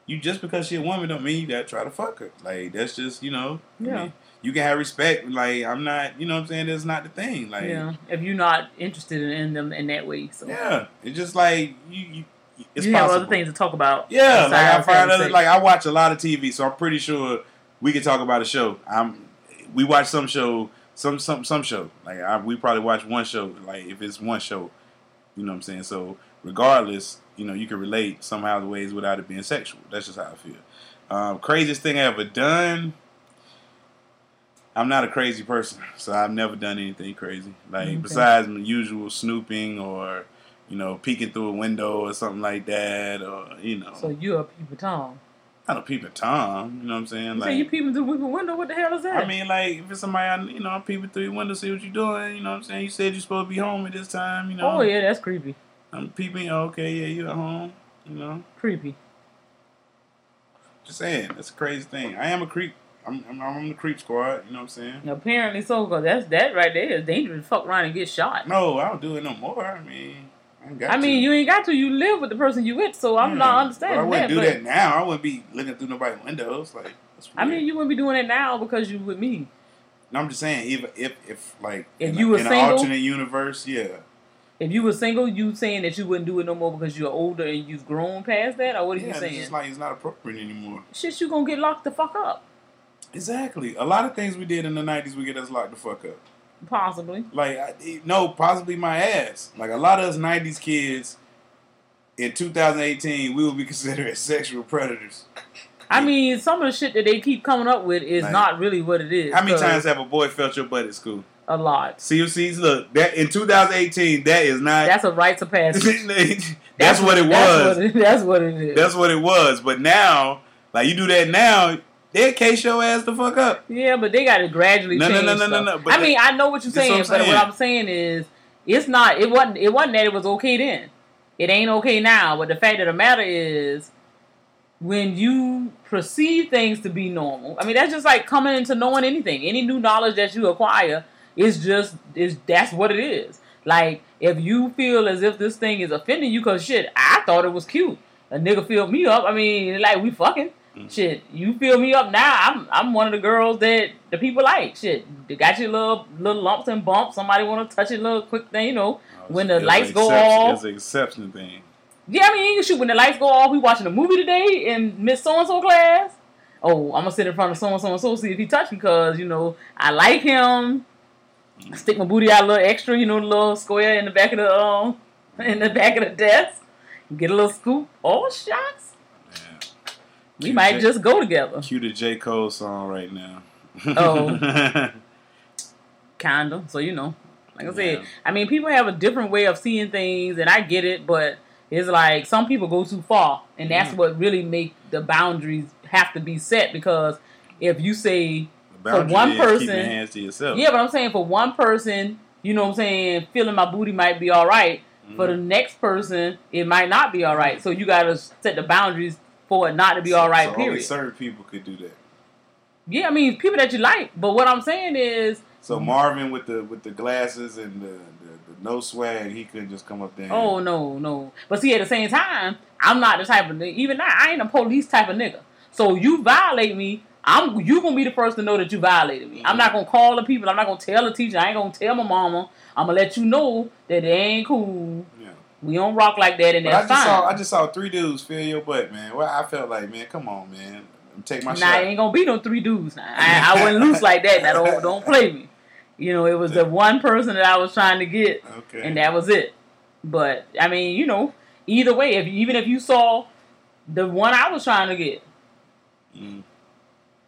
you 0.05 0.19
just 0.19 0.41
because 0.41 0.67
she 0.67 0.75
a 0.75 0.81
woman 0.81 1.09
don't 1.09 1.23
mean 1.23 1.41
you 1.41 1.47
gotta 1.47 1.63
try 1.63 1.83
to 1.83 1.89
fuck 1.91 2.19
her. 2.19 2.31
Like, 2.43 2.73
that's 2.73 2.95
just 2.95 3.23
you 3.23 3.31
know. 3.31 3.59
I 3.81 3.83
Yeah. 3.83 3.95
mean, 4.03 4.13
you 4.41 4.53
can 4.53 4.61
have 4.61 4.77
respect. 4.77 5.27
Like, 5.27 5.63
I'm 5.65 5.83
not. 5.83 6.19
You 6.19 6.27
know 6.27 6.35
what 6.35 6.41
I'm 6.41 6.47
saying? 6.47 6.67
That's 6.67 6.85
not 6.85 7.03
the 7.03 7.09
thing. 7.09 7.49
Like, 7.49 7.63
yeah. 7.65 7.93
If 8.09 8.21
you're 8.21 8.35
not 8.35 8.69
interested 8.77 9.21
in 9.21 9.53
them 9.53 9.73
in 9.73 9.87
that 9.87 10.05
way, 10.05 10.29
so 10.31 10.45
yeah, 10.47 10.85
it's 11.03 11.15
just 11.17 11.33
like 11.35 11.73
you, 11.89 12.05
you 12.07 12.25
it's 12.75 12.85
you 12.85 12.93
have 12.93 13.07
possible. 13.07 13.21
other 13.23 13.29
things 13.29 13.47
to 13.47 13.53
talk 13.53 13.73
about. 13.73 14.11
Yeah, 14.11 14.43
like 14.47 14.53
I 14.53 14.81
find 14.83 15.09
other 15.11 15.29
like 15.29 15.47
I 15.47 15.57
watch 15.59 15.85
a 15.87 15.91
lot 15.91 16.11
of 16.11 16.19
TV, 16.19 16.53
so 16.53 16.65
I'm 16.65 16.75
pretty 16.75 16.99
sure 16.99 17.41
we 17.81 17.91
can 17.91 18.03
talk 18.03 18.21
about 18.21 18.41
a 18.41 18.45
show. 18.45 18.79
I'm 18.87 19.27
we 19.73 19.83
watch 19.83 20.07
some 20.07 20.27
show, 20.27 20.69
some 20.93 21.17
some 21.17 21.43
some 21.43 21.63
show. 21.63 21.89
Like 22.05 22.19
I, 22.21 22.37
we 22.37 22.55
probably 22.55 22.83
watch 22.83 23.03
one 23.03 23.25
show. 23.25 23.55
Like 23.65 23.85
if 23.87 24.01
it's 24.03 24.21
one 24.21 24.39
show, 24.39 24.69
you 25.35 25.43
know 25.43 25.51
what 25.53 25.55
I'm 25.55 25.61
saying. 25.63 25.83
So 25.83 26.17
regardless, 26.43 27.19
you 27.35 27.45
know 27.45 27.53
you 27.53 27.67
can 27.67 27.79
relate 27.79 28.23
somehow 28.23 28.59
the 28.59 28.67
ways 28.67 28.93
without 28.93 29.19
it 29.19 29.27
being 29.27 29.43
sexual. 29.43 29.79
That's 29.91 30.05
just 30.07 30.17
how 30.17 30.31
I 30.31 30.35
feel. 30.35 30.55
Um, 31.09 31.39
craziest 31.39 31.81
thing 31.81 31.97
I 31.97 32.03
ever 32.03 32.23
done. 32.23 32.93
I'm 34.75 34.89
not 34.89 35.03
a 35.05 35.07
crazy 35.07 35.43
person, 35.43 35.81
so 35.95 36.11
I've 36.13 36.31
never 36.31 36.55
done 36.55 36.77
anything 36.77 37.13
crazy. 37.15 37.53
Like 37.71 37.87
Okay. 37.87 37.95
besides 37.97 38.47
my 38.47 38.59
usual 38.59 39.09
snooping 39.09 39.79
or 39.79 40.25
you 40.67 40.75
know 40.77 40.95
peeking 40.95 41.31
through 41.31 41.47
a 41.47 41.51
window 41.53 41.99
or 42.01 42.13
something 42.13 42.41
like 42.41 42.65
that, 42.65 43.21
or 43.21 43.55
you 43.61 43.77
know. 43.79 43.93
So 43.93 44.09
you're 44.09 44.41
a 44.41 44.43
peeper 44.43 44.75
Tom. 44.75 45.19
Not 45.67 45.77
a 45.77 45.81
peeping 45.81 46.11
tom, 46.13 46.81
you 46.81 46.87
know 46.87 46.93
what 46.93 46.99
I'm 46.99 47.07
saying? 47.07 47.35
You 47.37 47.41
say 47.41 47.55
you 47.55 47.63
Like, 47.63 47.71
peeping 47.71 47.91
through 47.91 48.17
the 48.19 48.25
window? 48.27 48.55
What 48.55 48.67
the 48.67 48.75
hell 48.75 48.93
is 48.93 49.01
that? 49.01 49.23
I 49.23 49.27
mean, 49.27 49.47
like 49.47 49.79
if 49.79 49.89
it's 49.89 49.99
somebody, 49.99 50.27
I, 50.27 50.43
you 50.53 50.59
know, 50.59 50.69
I'm 50.69 50.83
peeping 50.83 51.09
through 51.09 51.23
your 51.23 51.31
window, 51.31 51.55
see 51.55 51.71
what 51.71 51.81
you're 51.81 51.91
doing. 51.91 52.37
You 52.37 52.43
know 52.43 52.51
what 52.51 52.57
I'm 52.57 52.63
saying? 52.63 52.83
You 52.83 52.89
said 52.89 53.13
you're 53.13 53.21
supposed 53.21 53.47
to 53.47 53.49
be 53.49 53.57
home 53.59 53.83
at 53.87 53.93
this 53.93 54.07
time. 54.07 54.51
You 54.51 54.57
know. 54.57 54.69
oh 54.77 54.81
yeah, 54.81 55.01
that's 55.01 55.19
creepy. 55.19 55.55
I'm 55.95 56.09
peeping. 56.09 56.49
oh, 56.49 56.63
Okay, 56.65 56.91
yeah, 56.91 57.07
you 57.07 57.27
at 57.27 57.35
home. 57.35 57.73
You 58.05 58.15
know. 58.15 58.43
Creepy. 58.59 58.95
Just 60.83 60.99
saying, 60.99 61.31
that's 61.35 61.49
a 61.49 61.53
crazy 61.53 61.83
thing. 61.83 62.15
I 62.15 62.27
am 62.29 62.41
a 62.41 62.47
creep. 62.47 62.73
I'm, 63.07 63.23
I'm, 63.29 63.41
I'm 63.41 63.69
the 63.69 63.73
creep 63.75 63.99
squad. 63.99 64.45
You 64.47 64.53
know 64.53 64.59
what 64.59 64.61
I'm 64.63 64.67
saying? 64.67 65.07
Apparently 65.07 65.61
so, 65.61 65.85
cause 65.87 66.03
that's 66.03 66.27
that 66.27 66.55
right 66.55 66.73
there 66.73 66.89
is 66.99 67.05
dangerous. 67.05 67.45
Fuck 67.45 67.65
around 67.65 67.85
and 67.85 67.93
get 67.93 68.09
shot. 68.09 68.47
No, 68.47 68.77
I 68.79 68.89
don't 68.89 69.01
do 69.01 69.15
it 69.15 69.23
no 69.23 69.33
more. 69.35 69.65
I 69.65 69.81
mean, 69.83 70.29
I 70.63 70.69
ain't 70.69 70.79
got 70.79 70.91
I 70.91 70.97
mean, 70.97 71.23
you 71.23 71.31
ain't 71.31 71.47
got 71.47 71.65
to. 71.65 71.73
You 71.73 71.91
live 71.91 72.21
with 72.21 72.29
the 72.31 72.35
person 72.35 72.65
you 72.65 72.75
with, 72.75 72.95
so 72.95 73.17
I'm 73.17 73.31
Yeah, 73.31 73.35
not 73.37 73.61
understanding 73.61 73.99
I 73.99 74.03
wouldn't 74.03 74.29
that. 74.29 74.33
do 74.35 74.41
that 74.41 74.63
now. 74.63 74.95
I 74.95 75.03
wouldn't 75.03 75.23
be 75.23 75.43
looking 75.53 75.75
through 75.75 75.87
nobody's 75.87 76.23
windows. 76.23 76.73
Like, 76.75 76.93
that's 77.15 77.29
I 77.37 77.45
mean, 77.45 77.65
you 77.65 77.75
wouldn't 77.75 77.89
be 77.89 77.95
doing 77.95 78.17
it 78.17 78.27
now 78.27 78.57
because 78.57 78.89
you 78.91 78.99
with 78.99 79.19
me. 79.19 79.47
No, 80.11 80.19
I'm 80.19 80.29
just 80.29 80.39
saying, 80.39 80.67
even 80.67 80.89
if, 80.95 81.13
if 81.27 81.55
like, 81.61 81.87
If 81.99 82.11
in, 82.11 82.17
you 82.17 82.29
were 82.29 82.37
in 82.37 82.45
an 82.47 82.53
alternate 82.53 82.97
universe, 82.97 83.67
yeah. 83.67 83.87
If 84.59 84.71
you 84.71 84.83
were 84.83 84.93
single, 84.93 85.27
you 85.27 85.53
saying 85.53 85.81
that 85.81 85.97
you 85.97 86.05
wouldn't 86.07 86.25
do 86.27 86.39
it 86.39 86.45
no 86.45 86.55
more 86.55 86.77
because 86.77 86.97
you're 86.97 87.11
older 87.11 87.43
and 87.45 87.67
you've 87.67 87.85
grown 87.85 88.23
past 88.23 88.57
that, 88.57 88.75
or 88.77 88.87
what 88.87 88.97
are 88.97 89.01
yeah, 89.01 89.05
you 89.07 89.11
it's 89.11 89.19
saying? 89.19 89.35
just 89.35 89.51
like 89.51 89.67
it's 89.69 89.77
not 89.77 89.91
appropriate 89.91 90.41
anymore. 90.41 90.83
Shit, 90.93 91.19
you 91.19 91.29
gonna 91.29 91.45
get 91.45 91.59
locked 91.59 91.83
the 91.83 91.91
fuck 91.91 92.15
up, 92.15 92.43
Exactly. 93.13 93.75
A 93.75 93.83
lot 93.83 94.05
of 94.05 94.15
things 94.15 94.35
we 94.37 94.45
did 94.45 94.65
in 94.65 94.75
the 94.75 94.81
'90s 94.81 95.15
would 95.15 95.25
get 95.25 95.37
us 95.37 95.49
locked 95.49 95.71
the 95.71 95.77
fuck 95.77 96.05
up. 96.05 96.17
possibly. 96.69 97.25
Like, 97.33 97.57
I, 97.57 98.01
no, 98.05 98.29
possibly 98.29 98.75
my 98.75 98.97
ass. 98.97 99.51
Like 99.57 99.71
a 99.71 99.77
lot 99.77 99.99
of 99.99 100.05
us 100.05 100.17
'90s 100.17 100.59
kids 100.59 101.17
in 102.17 102.31
2018, 102.33 103.35
we 103.35 103.43
will 103.43 103.53
be 103.53 103.65
considered 103.73 104.07
as 104.07 104.19
sexual 104.19 104.63
predators. 104.63 105.25
I 105.89 106.03
mean, 106.03 106.39
some 106.39 106.61
of 106.61 106.71
the 106.71 106.75
shit 106.75 106.93
that 106.95 107.05
they 107.05 107.19
keep 107.21 107.43
coming 107.43 107.67
up 107.67 107.83
with 107.83 108.01
is 108.03 108.23
Like, 108.23 108.31
not 108.31 108.59
really 108.59 108.81
what 108.81 109.01
it 109.01 109.13
is. 109.13 109.33
How 109.33 109.43
many 109.43 109.57
times 109.57 109.83
have 109.83 109.99
a 109.99 110.05
boy 110.05 110.29
felt 110.29 110.55
your 110.57 110.65
butt 110.65 110.85
at 110.85 110.95
school? 110.95 111.23
A 111.47 111.57
lot. 111.57 111.99
COCs, 111.99 112.57
look, 112.57 112.91
that 112.93 113.13
in 113.13 113.29
2018, 113.29 114.23
that 114.23 114.45
is 114.45 114.61
not. 114.61 114.87
That's 114.87 115.03
a 115.03 115.11
rites 115.11 115.43
of 115.43 115.51
passage. 115.51 115.83
that's, 116.77 116.99
what 116.99 117.19
it 117.19 117.27
was. 117.27 117.77
That's 117.77 117.77
what 117.77 117.85
it, 117.85 117.93
that's 117.93 118.23
what 118.23 118.41
it 118.41 118.55
is. 118.55 118.75
That's 118.75 118.95
what 118.95 119.11
it 119.11 119.21
was. 119.21 119.61
But 119.61 119.79
now, 119.79 120.41
like 120.73 120.87
you 120.87 120.95
do 120.95 121.05
that 121.05 121.29
now, 121.29 121.77
they 122.13 122.33
case 122.33 122.63
your 122.63 122.81
ass 122.81 123.03
the 123.03 123.15
fuck 123.15 123.37
up. 123.37 123.65
Yeah, 123.67 123.95
but 123.97 124.11
they 124.11 124.25
got 124.25 124.39
to 124.39 124.47
gradually 124.47 124.97
No, 124.97 125.07
no, 125.07 125.15
change 125.15 125.25
no, 125.25 125.35
no, 125.35 125.47
no, 125.47 125.63
no, 125.63 125.77
but 125.77 125.93
I 125.93 126.01
mean, 126.01 126.17
I 126.19 126.31
know 126.31 126.49
what 126.49 126.63
you're 126.63 126.73
saying, 126.73 126.91
what 126.93 127.07
but 127.09 127.19
saying. 127.19 127.27
what 127.27 127.37
I'm 127.37 127.51
saying 127.51 127.89
is, 127.89 128.25
it's 128.65 128.87
not. 128.87 129.19
It 129.19 129.29
wasn't. 129.29 129.57
It 129.57 129.71
wasn't 129.71 129.93
that 129.93 130.05
it 130.05 130.13
was 130.13 130.25
okay 130.25 130.57
then. 130.57 130.89
It 131.37 131.49
ain't 131.49 131.69
okay 131.69 131.99
now. 131.99 132.37
But 132.37 132.47
the 132.47 132.55
fact 132.55 132.79
of 132.79 132.87
the 132.87 132.93
matter 132.93 133.21
is, 133.21 133.91
when 134.79 135.15
you 135.15 135.73
perceive 135.83 136.49
things 136.49 136.79
to 136.81 136.89
be 136.89 137.09
normal, 137.09 137.57
I 137.59 137.65
mean, 137.65 137.75
that's 137.75 137.91
just 137.91 138.05
like 138.05 138.25
coming 138.25 138.55
into 138.55 138.73
knowing 138.73 139.03
anything. 139.03 139.43
Any 139.43 139.61
new 139.61 139.79
knowledge 139.79 140.15
that 140.15 140.33
you 140.33 140.47
acquire 140.47 141.05
is 141.35 141.63
just 141.63 141.95
is 142.15 142.37
that's 142.45 142.71
what 142.73 142.91
it 142.91 142.99
is. 142.99 143.39
Like 143.65 144.01
if 144.19 144.39
you 144.39 144.69
feel 144.71 145.07
as 145.07 145.21
if 145.21 145.37
this 145.37 145.57
thing 145.57 145.79
is 145.81 145.91
offending 145.91 146.31
you, 146.31 146.43
cause 146.43 146.63
shit, 146.63 146.89
I 146.95 147.23
thought 147.25 147.45
it 147.45 147.53
was 147.53 147.65
cute. 147.65 147.97
A 148.31 148.37
nigga 148.37 148.65
filled 148.67 148.91
me 148.91 149.05
up. 149.05 149.23
I 149.25 149.33
mean, 149.33 149.81
like 149.81 150.01
we 150.01 150.11
fucking. 150.11 150.51
Mm. 150.75 150.91
Shit, 150.91 151.23
you 151.31 151.57
fill 151.57 151.79
me 151.79 151.93
up 151.93 152.11
now. 152.11 152.37
I'm 152.41 152.67
I'm 152.71 152.93
one 152.93 153.07
of 153.07 153.13
the 153.13 153.19
girls 153.19 153.59
that 153.59 153.91
the 154.11 154.17
people 154.17 154.43
like. 154.43 154.75
Shit, 154.75 155.05
they 155.27 155.35
got 155.35 155.57
your 155.57 155.69
little 155.69 156.05
little 156.19 156.41
lumps 156.41 156.67
and 156.67 156.83
bumps. 156.83 157.15
Somebody 157.15 157.43
want 157.45 157.69
to 157.69 157.75
touch 157.75 157.91
it, 157.91 158.01
little 158.01 158.23
quick 158.23 158.49
thing, 158.49 158.67
you 158.67 158.73
know. 158.73 158.99
when 159.29 159.47
the 159.47 159.59
lights 159.61 159.91
go 159.91 160.09
off, 160.11 160.55
It's 160.55 160.63
an 160.65 160.73
exception 160.75 161.31
thing. 161.31 161.61
yeah, 162.07 162.23
I 162.25 162.33
mean, 162.33 162.55
you 162.55 162.63
shoot, 162.63 162.77
when 162.77 162.89
the 162.89 162.93
lights 162.93 163.17
go 163.17 163.27
off, 163.27 163.51
we 163.51 163.57
watching 163.57 163.87
a 163.87 163.89
movie 163.89 164.17
today 164.17 164.65
in 164.67 164.95
Miss 165.03 165.23
So 165.23 165.39
and 165.39 165.47
So 165.47 165.61
class. 165.61 166.11
Oh, 166.61 166.87
I'm 166.93 167.03
gonna 167.03 167.11
sit 167.11 167.25
in 167.27 167.33
front 167.35 167.51
of 167.51 167.57
so 167.57 167.67
and 167.71 167.79
so 167.81 167.91
and 167.91 168.01
so 168.01 168.15
see 168.17 168.31
if 168.31 168.37
he 168.37 168.45
touch 168.45 168.69
me 168.71 168.77
because 168.77 169.17
you 169.17 169.25
know 169.25 169.55
I 169.77 169.91
like 169.91 170.21
him. 170.21 170.85
Stick 171.75 171.97
my 171.97 172.05
booty 172.05 172.31
out 172.31 172.43
a 172.43 172.47
little 172.47 172.65
extra, 172.65 172.97
you 172.97 173.05
know, 173.05 173.19
the 173.19 173.25
little 173.25 173.55
square 173.55 173.97
in 173.97 174.05
the 174.05 174.11
back 174.11 174.31
of 174.33 174.37
the 174.37 174.53
um 174.53 174.97
in 175.39 175.59
the 175.59 175.69
back 175.69 175.97
of 175.97 176.03
the 176.03 176.09
desk. 176.15 176.61
Get 177.15 177.31
a 177.31 177.33
little 177.35 177.49
scoop. 177.51 177.87
Oh, 178.03 178.29
shots. 178.29 178.93
We 180.39 180.45
Cute 180.47 180.55
might 180.55 180.73
J- 180.73 180.81
just 180.81 181.01
go 181.01 181.19
together. 181.21 181.61
Cue 181.61 181.79
the 181.79 181.91
J 181.93 182.17
Cole 182.17 182.49
song 182.49 182.89
right 182.89 183.11
now. 183.11 183.41
Oh. 183.87 184.89
Kinda. 186.17 186.63
So 186.67 186.79
you 186.79 186.93
know, 186.93 187.15
like 187.55 187.67
I 187.67 187.73
said, 187.73 187.99
Yeah. 187.99 188.05
I 188.25 188.31
mean, 188.31 188.47
people 188.47 188.69
have 188.69 188.87
a 188.87 188.91
different 188.91 189.31
way 189.31 189.45
of 189.45 189.57
seeing 189.57 189.91
things, 189.91 190.37
and 190.37 190.49
I 190.49 190.61
get 190.61 190.83
it, 190.85 191.05
but 191.05 191.37
it's 191.71 191.87
like 191.87 192.25
some 192.25 192.47
people 192.47 192.67
go 192.67 192.83
too 192.83 193.01
far, 193.01 193.43
and 193.57 193.69
that's 193.71 193.91
Yeah. 193.91 193.95
what 193.97 194.19
really 194.19 194.43
make 194.43 194.75
the 194.91 195.01
boundaries 195.01 195.65
have 195.87 196.13
to 196.13 196.19
be 196.19 196.37
set. 196.37 196.73
Because 196.73 197.17
if 197.59 197.79
you 197.79 197.93
say 197.93 198.47
for 198.93 199.05
one 199.05 199.31
is 199.31 199.35
keep 199.37 199.41
your 199.43 199.47
person, 199.57 199.67
hands 199.69 200.09
to 200.11 200.21
yourself. 200.21 200.57
yeah, 200.57 200.71
but 200.71 200.79
I'm 200.79 200.89
saying 200.89 201.11
for 201.11 201.23
one 201.25 201.53
person, 201.53 202.19
you 202.41 202.53
know 202.53 202.63
what 202.63 202.69
I'm 202.69 202.75
saying, 202.75 203.27
feeling 203.33 203.55
my 203.55 203.69
booty 203.71 203.91
might 203.91 204.19
be 204.19 204.29
all 204.29 204.45
right. 204.47 204.81
For 205.15 205.27
Mm-hmm. 205.27 205.31
the 205.31 205.37
next 205.37 205.79
person, 205.79 206.39
it 206.51 206.65
might 206.65 206.89
not 206.89 207.13
be 207.13 207.23
all 207.23 207.37
right. 207.37 207.61
So 207.61 207.69
you 207.69 207.85
got 207.85 208.03
to 208.03 208.17
set 208.17 208.55
the 208.55 208.63
boundaries 208.63 209.17
for 209.47 209.69
it 209.69 209.75
not 209.75 209.93
to 209.93 210.01
be 210.01 210.13
all 210.13 210.29
right. 210.29 210.45
So 210.49 210.53
only 210.55 210.65
period. 210.65 210.83
certain 210.83 211.11
people 211.11 211.43
could 211.45 211.63
do 211.63 211.77
that. 211.77 211.95
Yeah, 212.87 213.07
I 213.07 213.11
mean 213.11 213.37
people 213.37 213.57
that 213.57 213.71
you 213.71 213.79
like, 213.79 214.11
but 214.15 214.33
what 214.33 214.47
I'm 214.47 214.61
saying 214.61 214.95
is, 214.95 215.41
So 215.61 215.79
Marvin 215.79 216.31
with 216.31 216.45
the 216.47 216.63
with 216.63 216.81
the 216.83 216.91
glasses 216.91 217.57
and 217.59 217.81
the, 217.81 217.87
the, 217.87 217.93
the 217.93 218.63
no 218.63 218.79
swag, 218.79 219.31
he 219.31 219.45
couldn't 219.45 219.69
just 219.69 219.85
come 219.87 220.01
up 220.01 220.15
there. 220.15 220.25
and- 220.25 220.33
Oh 220.33 220.59
no, 220.59 220.97
no. 220.97 221.31
But 221.49 221.61
see, 221.61 221.73
at 221.73 221.81
the 221.81 221.85
same 221.87 222.09
time, 222.09 222.57
I'm 222.79 222.99
not 222.99 223.19
the 223.19 223.25
type 223.25 223.47
of 223.49 223.55
nigga. 223.57 223.73
Even 223.75 223.97
now, 223.97 224.07
I 224.07 224.31
ain't 224.31 224.41
a 224.41 224.45
police 224.45 224.87
type 224.87 225.07
of 225.09 225.15
nigga. 225.17 225.39
So 225.71 225.95
you 225.95 226.23
violate 226.23 226.75
me, 226.77 227.03
I'm 227.27 227.59
you 227.59 227.81
gonna 227.81 227.95
be 227.95 228.03
the 228.03 228.11
first 228.11 228.37
to 228.37 228.43
know 228.43 228.55
that 228.57 228.71
you 228.71 228.77
violated 228.79 229.31
me. 229.31 229.41
I'm 229.43 229.57
not 229.57 229.73
gonna 229.73 229.85
call 229.85 230.15
the 230.15 230.23
people. 230.23 230.47
I'm 230.49 230.55
not 230.55 230.67
gonna 230.67 230.79
tell 230.79 231.03
the 231.05 231.11
teacher. 231.11 231.39
I 231.39 231.47
ain't 231.47 231.55
gonna 231.55 231.71
tell 231.73 231.95
my 231.95 232.03
mama. 232.03 232.49
I'm 232.77 232.85
gonna 232.87 232.99
let 232.99 233.17
you 233.17 233.25
know 233.25 233.69
that 233.87 234.03
it 234.03 234.07
ain't 234.07 234.47
cool. 234.47 235.05
Yeah. 235.19 235.29
We 235.63 235.73
don't 235.75 235.95
rock 235.95 236.17
like 236.19 236.37
that, 236.37 236.53
and 236.55 236.65
But 236.65 236.73
I 236.73 236.77
that's 236.81 236.89
just 236.89 237.03
fine. 237.03 237.21
saw 237.21 237.25
I 237.27 237.33
just 237.35 237.49
saw 237.49 237.67
three 237.67 237.89
dudes 237.89 238.21
fill 238.21 238.39
your 238.39 238.61
butt, 238.61 238.91
man. 238.91 239.15
Well, 239.15 239.27
I 239.27 239.43
felt 239.47 239.69
like, 239.69 239.89
man, 239.91 240.05
come 240.05 240.29
on, 240.29 240.51
man, 240.51 240.83
take 241.25 241.43
my 241.43 241.53
nah, 241.53 241.57
shot. 241.59 241.83
ain't 241.83 241.97
gonna 241.97 242.11
be 242.11 242.25
no 242.25 242.37
three 242.39 242.59
dudes. 242.59 242.95
Now. 242.95 243.05
I, 243.07 243.53
I 243.55 243.55
wasn't 243.63 243.83
loose 243.83 244.01
like 244.03 244.21
that. 244.23 244.43
Now 244.43 244.53
don't 244.53 244.81
don't 244.83 245.03
play 245.05 245.31
me. 245.31 245.49
You 245.97 246.13
know, 246.13 246.25
it 246.27 246.37
was 246.37 246.51
the 246.51 246.65
one 246.65 246.99
person 246.99 247.33
that 247.35 247.45
I 247.45 247.57
was 247.57 247.73
trying 247.73 247.99
to 247.99 248.05
get, 248.05 248.43
Okay. 248.59 248.81
and 248.83 248.97
that 248.97 249.13
was 249.13 249.29
it. 249.29 249.53
But 250.03 250.45
I 250.59 250.67
mean, 250.67 250.95
you 250.95 251.07
know, 251.07 251.33
either 251.65 251.95
way, 251.95 252.15
if 252.17 252.27
even 252.27 252.55
if 252.55 252.67
you 252.67 252.79
saw 252.79 253.25
the 253.91 254.05
one 254.05 254.33
I 254.35 254.51
was 254.51 254.63
trying 254.63 254.89
to 254.89 254.95
get, 254.95 255.23
Mm. 256.15 256.43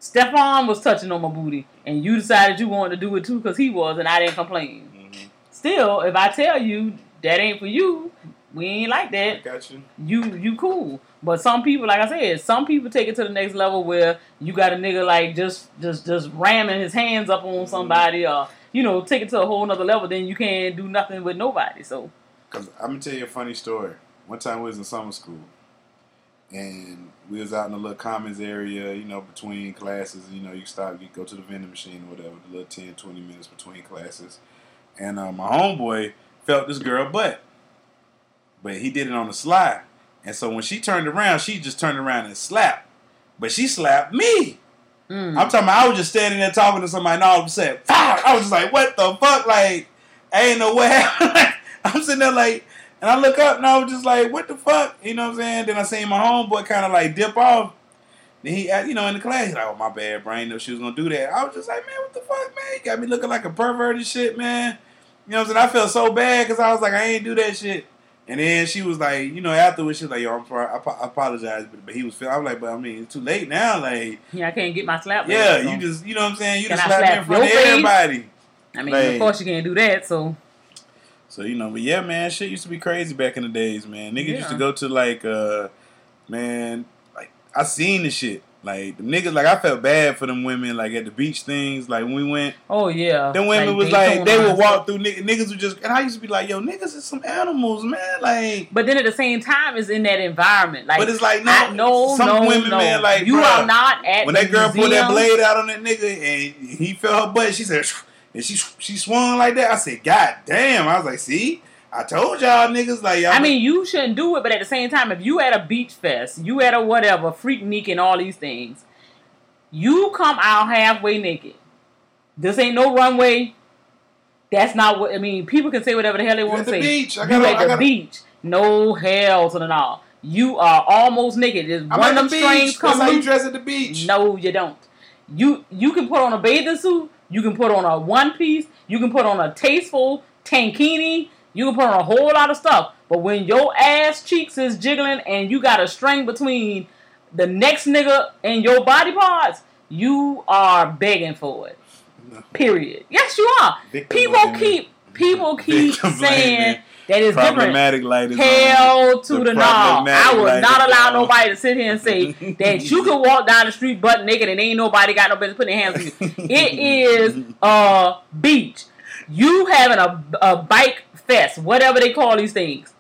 Stefan 0.08 0.68
was 0.68 0.80
touching 0.82 1.12
on 1.12 1.22
my 1.22 1.28
booty, 1.28 1.68
and 1.86 2.04
you 2.04 2.16
decided 2.16 2.60
you 2.60 2.70
wanted 2.70 2.96
to 2.96 3.02
do 3.06 3.14
it 3.18 3.26
too 3.26 3.40
because 3.40 3.58
he 3.58 3.70
was, 3.70 3.98
and 3.98 4.08
I 4.08 4.20
didn't 4.20 4.36
complain. 4.36 4.90
Mhm. 4.96 5.30
Still, 5.52 6.02
if 6.02 6.16
I 6.16 6.30
tell 6.30 6.62
you 6.62 6.94
that 7.22 7.40
ain't 7.40 7.60
for 7.60 7.66
you, 7.68 8.12
we 8.54 8.66
ain't 8.66 8.90
like 8.90 9.12
that. 9.12 9.44
got 9.44 9.70
you. 9.70 9.84
You 9.98 10.24
you 10.36 10.56
cool. 10.56 11.02
But 11.22 11.42
some 11.42 11.62
people, 11.62 11.88
like 11.88 12.00
I 12.00 12.08
said, 12.08 12.40
some 12.42 12.66
people 12.66 12.90
take 12.90 13.08
it 13.10 13.16
to 13.18 13.24
the 13.24 13.30
next 13.30 13.54
level 13.54 13.84
where 13.84 14.20
you 14.40 14.54
got 14.54 14.72
a 14.72 14.78
nigga 14.78 15.06
like 15.06 15.36
just 15.36 15.68
just 15.82 16.06
just 16.06 16.30
ramming 16.34 16.80
his 16.80 16.94
hands 16.94 17.30
up 17.30 17.44
on 17.44 17.68
somebody, 17.68 18.26
or 18.26 18.48
you 18.72 18.84
know, 18.84 19.02
take 19.02 19.22
it 19.24 19.30
to 19.30 19.42
a 19.42 19.46
whole 19.46 19.66
nother 19.66 19.84
level. 19.84 20.08
Then 20.08 20.26
you 20.26 20.36
can't 20.36 20.76
do 20.78 20.88
nothing 20.88 21.22
with 21.24 21.36
nobody. 21.36 21.84
So 21.84 22.10
Cause 22.50 22.70
I'm 22.80 22.92
gonna 22.92 23.00
tell 23.00 23.14
you 23.14 23.26
a 23.26 23.28
funny 23.28 23.54
story. 23.54 23.94
One 24.26 24.40
time 24.40 24.60
we 24.62 24.70
was 24.70 24.78
in 24.78 24.86
summer 24.86 25.12
school, 25.12 25.42
and 26.52 27.12
we 27.30 27.40
was 27.40 27.54
out 27.54 27.66
in 27.66 27.74
the 27.74 27.78
little 27.78 27.98
commons 27.98 28.40
area, 28.40 28.94
you 28.94 29.04
know, 29.04 29.22
between 29.22 29.74
classes. 29.74 30.24
You 30.32 30.42
know, 30.42 30.54
you 30.54 30.66
stop, 30.66 31.02
you 31.02 31.10
go 31.14 31.24
to 31.24 31.36
the 31.36 31.42
vending 31.42 31.70
machine 31.70 32.04
or 32.08 32.16
whatever, 32.16 32.36
the 32.46 32.52
little 32.52 32.66
10, 32.68 32.96
20 32.96 33.22
minutes 33.22 33.48
between 33.48 33.84
classes. 33.84 34.40
And 35.00 35.20
uh, 35.20 35.32
my 35.32 35.48
homeboy 35.48 36.14
felt 36.46 36.68
this 36.68 36.80
girl 36.80 37.10
butt, 37.10 37.42
but 38.64 38.78
he 38.78 38.90
did 38.90 39.08
it 39.08 39.14
on 39.14 39.28
the 39.28 39.34
slide. 39.34 39.82
And 40.24 40.36
so 40.36 40.50
when 40.50 40.64
she 40.64 40.80
turned 40.80 41.08
around, 41.08 41.40
she 41.40 41.60
just 41.60 41.80
turned 41.80 41.98
around 41.98 42.26
and 42.26 42.36
slapped, 42.36 42.88
but 43.40 43.52
she 43.52 43.68
slapped 43.68 44.14
me. 44.14 44.60
mm. 45.10 45.38
I'm 45.38 45.50
talking 45.50 45.64
about 45.64 45.86
I 45.86 45.88
was 45.88 45.98
just 45.98 46.10
standing 46.10 46.40
there 46.40 46.52
talking 46.52 46.82
to 46.82 46.88
somebody 46.88 47.16
and 47.16 47.24
all 47.24 47.42
of 47.42 47.46
a 47.46 47.50
sudden, 47.50 47.78
pow! 47.88 48.22
I 48.26 48.34
was 48.34 48.44
just 48.44 48.52
like, 48.52 48.74
what 48.74 48.98
the 48.98 49.16
fuck? 49.16 49.46
Like, 49.46 49.88
I 50.34 50.42
ain't 50.48 50.60
know 50.60 50.74
what 50.74 50.92
happened. 50.92 51.54
I'm 51.86 52.02
sitting 52.02 52.20
there 52.20 52.32
like, 52.32 52.66
And 53.02 53.12
I 53.12 53.20
look 53.20 53.38
up 53.38 53.58
and 53.58 53.66
I 53.66 53.78
was 53.78 53.92
just 53.92 54.06
like, 54.06 54.32
what 54.34 54.48
the 54.48 54.56
fuck? 54.58 54.98
You 55.04 55.14
know 55.14 55.26
what 55.26 55.32
I'm 55.32 55.38
saying? 55.38 55.66
Then 55.68 55.78
I 55.78 55.84
seen 55.84 56.10
my 56.10 56.18
homeboy 56.20 56.66
kind 56.66 56.86
of 56.86 56.92
like 56.92 57.16
dip 57.16 57.38
off. 57.38 57.74
Then 58.44 58.54
he, 58.54 58.64
you 58.88 58.94
know, 58.94 59.08
in 59.08 59.14
the 59.16 59.20
class, 59.20 59.48
he's 59.48 59.56
like, 59.56 59.66
oh, 59.68 59.76
my 59.76 59.90
bad, 59.90 60.24
brain. 60.24 60.52
I 60.52 60.58
she 60.58 60.72
was 60.72 60.80
going 60.80 60.96
to 60.96 61.04
do 61.04 61.10
that. 61.10 61.32
I 61.32 61.44
was 61.46 61.54
just 61.56 61.68
like, 61.68 61.86
man, 61.86 61.96
what 62.00 62.14
the 62.14 62.22
fuck, 62.22 62.56
man? 62.56 62.66
You 62.76 62.80
got 62.84 63.00
me 63.00 63.08
looking 63.08 63.30
like 63.30 63.46
a 63.46 63.50
pervert 63.50 63.96
and 63.98 64.06
shit, 64.06 64.38
man. 64.38 64.78
You 65.28 65.32
know 65.34 65.40
what 65.40 65.48
I'm 65.50 65.54
saying? 65.56 65.66
I 65.66 65.72
felt 65.72 65.92
so 65.92 66.12
bad 66.12 66.48
because 66.48 66.60
I 66.60 66.72
was 66.72 66.82
like, 66.82 66.94
I 66.94 67.04
ain't 67.04 67.24
do 67.24 67.36
that 67.36 67.56
shit. 67.58 67.86
And 68.30 68.40
then 68.40 68.66
she 68.66 68.82
was 68.82 69.00
like, 69.00 69.32
you 69.32 69.42
know, 69.42 69.52
afterwards, 69.52 70.00
she 70.00 70.06
was 70.06 70.12
like, 70.12 70.22
yo, 70.22 70.38
I'm 70.38 70.46
sorry. 70.48 70.66
I, 70.68 70.76
I 70.78 71.06
apologize. 71.06 71.66
But, 71.70 71.86
but 71.86 71.96
he 71.96 72.04
was 72.04 72.16
feeling, 72.16 72.34
I'm 72.34 72.44
like, 72.44 72.60
but 72.60 72.72
I 72.74 72.78
mean, 72.78 73.04
it's 73.04 73.14
too 73.14 73.22
late 73.22 73.48
now. 73.48 73.80
Like, 73.82 74.20
Yeah, 74.34 74.48
I 74.48 74.52
can't 74.52 74.74
get 74.76 74.86
my 74.86 75.00
slap. 75.00 75.28
yeah, 75.30 75.58
you 75.60 75.78
just, 75.78 76.06
you 76.06 76.14
know 76.16 76.24
what 76.24 76.32
I'm 76.32 76.38
saying? 76.38 76.62
You 76.64 76.68
Can 76.68 76.78
just 76.78 76.88
I 76.90 76.98
slapped 77.00 77.02
me 77.02 77.08
slap 77.08 77.18
in 77.20 77.26
front 77.26 77.44
of 77.44 77.50
face? 77.50 77.68
everybody. 77.68 78.30
I 78.76 78.84
mean, 78.84 78.94
Like- 78.94 79.14
of 79.14 79.20
course 79.20 79.40
you 79.40 79.46
can't 79.46 79.64
do 79.64 79.74
that. 79.76 80.06
So 80.08 80.36
So 81.30 81.44
you 81.44 81.56
know, 81.56 81.70
but 81.70 81.82
yeah, 81.82 82.02
man, 82.02 82.30
shit 82.30 82.50
used 82.50 82.64
to 82.64 82.70
be 82.70 82.80
crazy 82.80 83.14
back 83.14 83.38
in 83.38 83.44
the 83.44 83.50
days, 83.50 83.86
man. 83.86 84.14
Niggas 84.16 84.38
used 84.38 84.50
to 84.50 84.58
go 84.58 84.72
to 84.72 84.88
like, 84.88 85.26
uh, 85.26 85.68
man, 86.30 86.86
like 87.16 87.32
I 87.56 87.64
seen 87.64 88.04
the 88.04 88.10
shit. 88.10 88.44
Like 88.64 88.98
the 88.98 89.04
niggas, 89.04 89.34
like 89.34 89.46
I 89.46 89.56
felt 89.58 89.82
bad 89.82 90.18
for 90.18 90.26
them 90.26 90.44
women, 90.44 90.76
like 90.76 90.92
at 90.94 91.06
the 91.06 91.12
beach 91.12 91.44
things. 91.44 91.88
Like 91.88 92.04
when 92.04 92.16
we 92.16 92.24
went, 92.30 92.56
oh 92.70 92.88
yeah, 92.90 93.32
them 93.32 93.48
women 93.48 93.70
Like 93.70 93.78
was 93.78 93.92
like 93.92 94.26
they 94.26 94.38
would 94.38 94.58
walk 94.58 94.86
through. 94.86 94.98
Niggas, 94.98 95.24
niggas 95.24 95.50
would 95.50 95.60
just, 95.60 95.78
and 95.78 95.88
I 95.88 96.02
used 96.02 96.16
to 96.16 96.22
be 96.22 96.28
like, 96.28 96.50
yo, 96.50 96.60
niggas 96.60 96.96
is 96.96 97.06
some 97.06 97.22
animals, 97.24 97.86
man. 97.86 98.00
Like, 98.20 98.70
But 98.74 98.86
then 98.86 98.98
at 98.98 99.06
the 99.06 99.12
same 99.12 99.40
time, 99.40 99.78
it's 99.78 99.90
in 99.90 100.04
that 100.04 100.20
environment. 100.20 100.88
Like, 100.88 100.98
But 101.00 101.08
it's 101.08 101.22
like, 101.22 101.46
no, 101.46 101.52
I, 101.52 101.72
no, 101.72 102.18
some 102.18 102.28
no, 102.28 102.48
women, 102.48 102.72
no. 102.72 102.78
man, 102.78 103.02
like, 103.02 103.26
you 103.26 103.36
bruh, 103.36 103.60
are 103.60 103.66
not 103.66 104.04
at 104.06 104.26
when 104.26 104.36
that 104.36 104.52
girl 104.52 104.70
pulled 104.72 104.92
that 104.92 105.12
blade 105.12 105.40
out 105.40 105.58
on 105.58 105.68
that 105.68 105.82
nigga 105.82 106.04
and 106.04 106.70
he 106.70 106.94
felt 106.94 107.28
her 107.28 107.34
butt, 107.34 107.54
she 107.54 107.64
said, 107.64 107.86
and 108.34 108.44
she 108.44 108.56
she 108.80 108.98
swung 108.98 109.38
like 109.38 109.56
that. 109.56 109.72
I 109.72 109.76
said, 109.76 110.04
God 110.04 110.36
damn! 110.46 110.88
I 110.88 110.98
was 110.98 111.06
like, 111.06 111.20
see, 111.20 111.62
I 111.92 112.04
told 112.04 112.42
y'all 112.42 112.68
niggas 112.70 113.02
like 113.02 113.22
y'all. 113.22 113.32
I 113.34 113.40
mean, 113.40 113.62
you 113.62 113.86
shouldn't 113.86 114.16
do 114.16 114.36
it, 114.38 114.44
but 114.44 114.52
at 114.52 114.60
the 114.60 114.66
same 114.66 114.90
time, 114.90 115.12
if 115.12 115.24
you 115.26 115.40
at 115.40 115.56
a 115.56 115.66
beach 115.66 115.94
fest, 115.94 116.40
you 116.44 116.62
at 116.62 116.74
a 116.74 116.82
whatever, 116.82 117.32
freak 117.32 117.64
freaknik 117.64 117.88
and 117.90 118.00
all 118.00 118.18
these 118.18 118.36
things, 118.36 118.84
you 119.72 120.12
come 120.16 120.38
out 120.42 120.68
halfway 120.68 121.18
naked. 121.18 121.56
This 122.38 122.58
ain't 122.60 122.76
no 122.76 122.94
runway. 122.94 123.56
That's 124.52 124.76
not 124.76 125.00
what 125.00 125.14
I 125.14 125.18
mean. 125.18 125.46
People 125.46 125.72
can 125.72 125.84
say 125.84 125.96
whatever 125.96 126.18
the 126.18 126.24
hell 126.24 126.36
they 126.36 126.44
want 126.44 126.60
to 126.66 126.72
say. 126.72 126.82
beach. 126.82 127.18
I 127.18 127.24
you 127.24 127.30
gotta- 127.30 127.48
at 127.50 127.56
I 127.56 127.62
the 127.64 127.68
gotta- 127.70 127.80
beach. 127.80 128.20
No 128.44 128.94
hell 128.94 129.50
to 129.50 129.60
the 129.60 129.68
no. 129.68 130.00
You 130.22 130.58
are 130.58 130.84
almost 130.88 131.38
naked. 131.38 131.68
There's 131.70 131.82
I'm 131.90 132.00
one 132.00 132.10
of 132.10 132.16
the 132.16 132.22
them 132.22 132.30
strings 132.30 132.72
beach. 132.72 132.80
come 132.80 132.98
That's 133.00 133.10
how 133.12 133.16
you 133.16 133.22
dress 133.24 133.46
at 133.46 133.54
the 133.54 133.60
beach. 133.60 134.06
No, 134.08 134.36
you 134.38 134.52
don't. 134.52 134.78
You 135.36 135.66
you 135.70 135.92
can 135.94 136.08
put 136.08 136.20
on 136.20 136.34
a 136.34 136.38
bathing 136.38 136.78
suit. 136.78 137.10
You 137.30 137.42
can 137.42 137.56
put 137.56 137.72
on 137.72 137.86
a 137.86 138.00
one 138.00 138.34
piece. 138.34 138.68
You 138.88 139.00
can 139.00 139.12
put 139.12 139.26
on 139.26 139.40
a 139.40 139.54
tasteful 139.54 140.24
tankini. 140.46 141.30
You 141.54 141.66
can 141.66 141.76
put 141.76 141.86
on 141.86 142.00
a 142.00 142.04
whole 142.04 142.32
lot 142.34 142.50
of 142.50 142.58
stuff. 142.58 142.94
But 143.10 143.20
when 143.20 143.46
your 143.46 143.76
ass 143.78 144.24
cheeks 144.24 144.58
is 144.58 144.78
jiggling 144.78 145.20
and 145.22 145.50
you 145.50 145.62
got 145.62 145.80
a 145.80 145.88
string 145.88 146.26
between 146.26 146.88
the 147.34 147.48
next 147.48 147.86
nigga 147.86 148.32
and 148.44 148.64
your 148.64 148.84
body 148.84 149.14
parts, 149.14 149.62
you 149.90 150.44
are 150.48 150.88
begging 150.92 151.36
for 151.36 151.70
it. 151.70 151.80
Period. 152.54 153.06
Yes, 153.10 153.38
you 153.38 153.46
are. 153.62 153.78
Victim 153.92 154.18
people 154.18 154.42
blaming. 154.42 154.60
keep 154.60 154.90
people 155.14 155.56
keep 155.58 155.94
Victim 155.94 156.12
saying 156.14 156.58
blaming. 156.58 156.82
That 157.08 157.20
different. 157.20 157.56
Problematic 157.56 158.04
light 158.04 158.32
is 158.32 158.38
Hell 158.38 159.18
on. 159.18 159.24
to 159.24 159.44
the, 159.44 159.54
no. 159.54 159.62
I 159.62 160.34
light 160.34 160.62
not 160.62 160.82
is 160.82 160.88
allow 160.88 161.12
nobody 161.14 161.50
to 161.50 161.56
sit 161.56 161.78
here 161.78 161.92
and 161.92 162.02
say 162.02 162.32
that 162.60 162.90
you 162.90 163.04
can 163.04 163.20
walk 163.22 163.48
down 163.48 163.66
the 163.66 163.72
street 163.72 164.02
butt 164.02 164.26
naked 164.26 164.50
and 164.50 164.60
ain't 164.60 164.78
nobody 164.78 165.14
got 165.14 165.30
no 165.30 165.36
business 165.38 165.58
putting 165.58 165.78
their 165.78 165.92
hands 165.92 165.96
on 165.98 166.28
you. 166.38 166.46
It 166.50 166.80
is 166.80 167.44
a 167.62 168.16
beach. 168.40 168.84
You 169.30 169.66
having 169.68 169.98
a, 169.98 170.24
a 170.42 170.56
bike 170.58 171.04
fest, 171.14 171.58
whatever 171.58 172.00
they 172.00 172.14
call 172.14 172.38
these 172.38 172.54
things. 172.54 172.94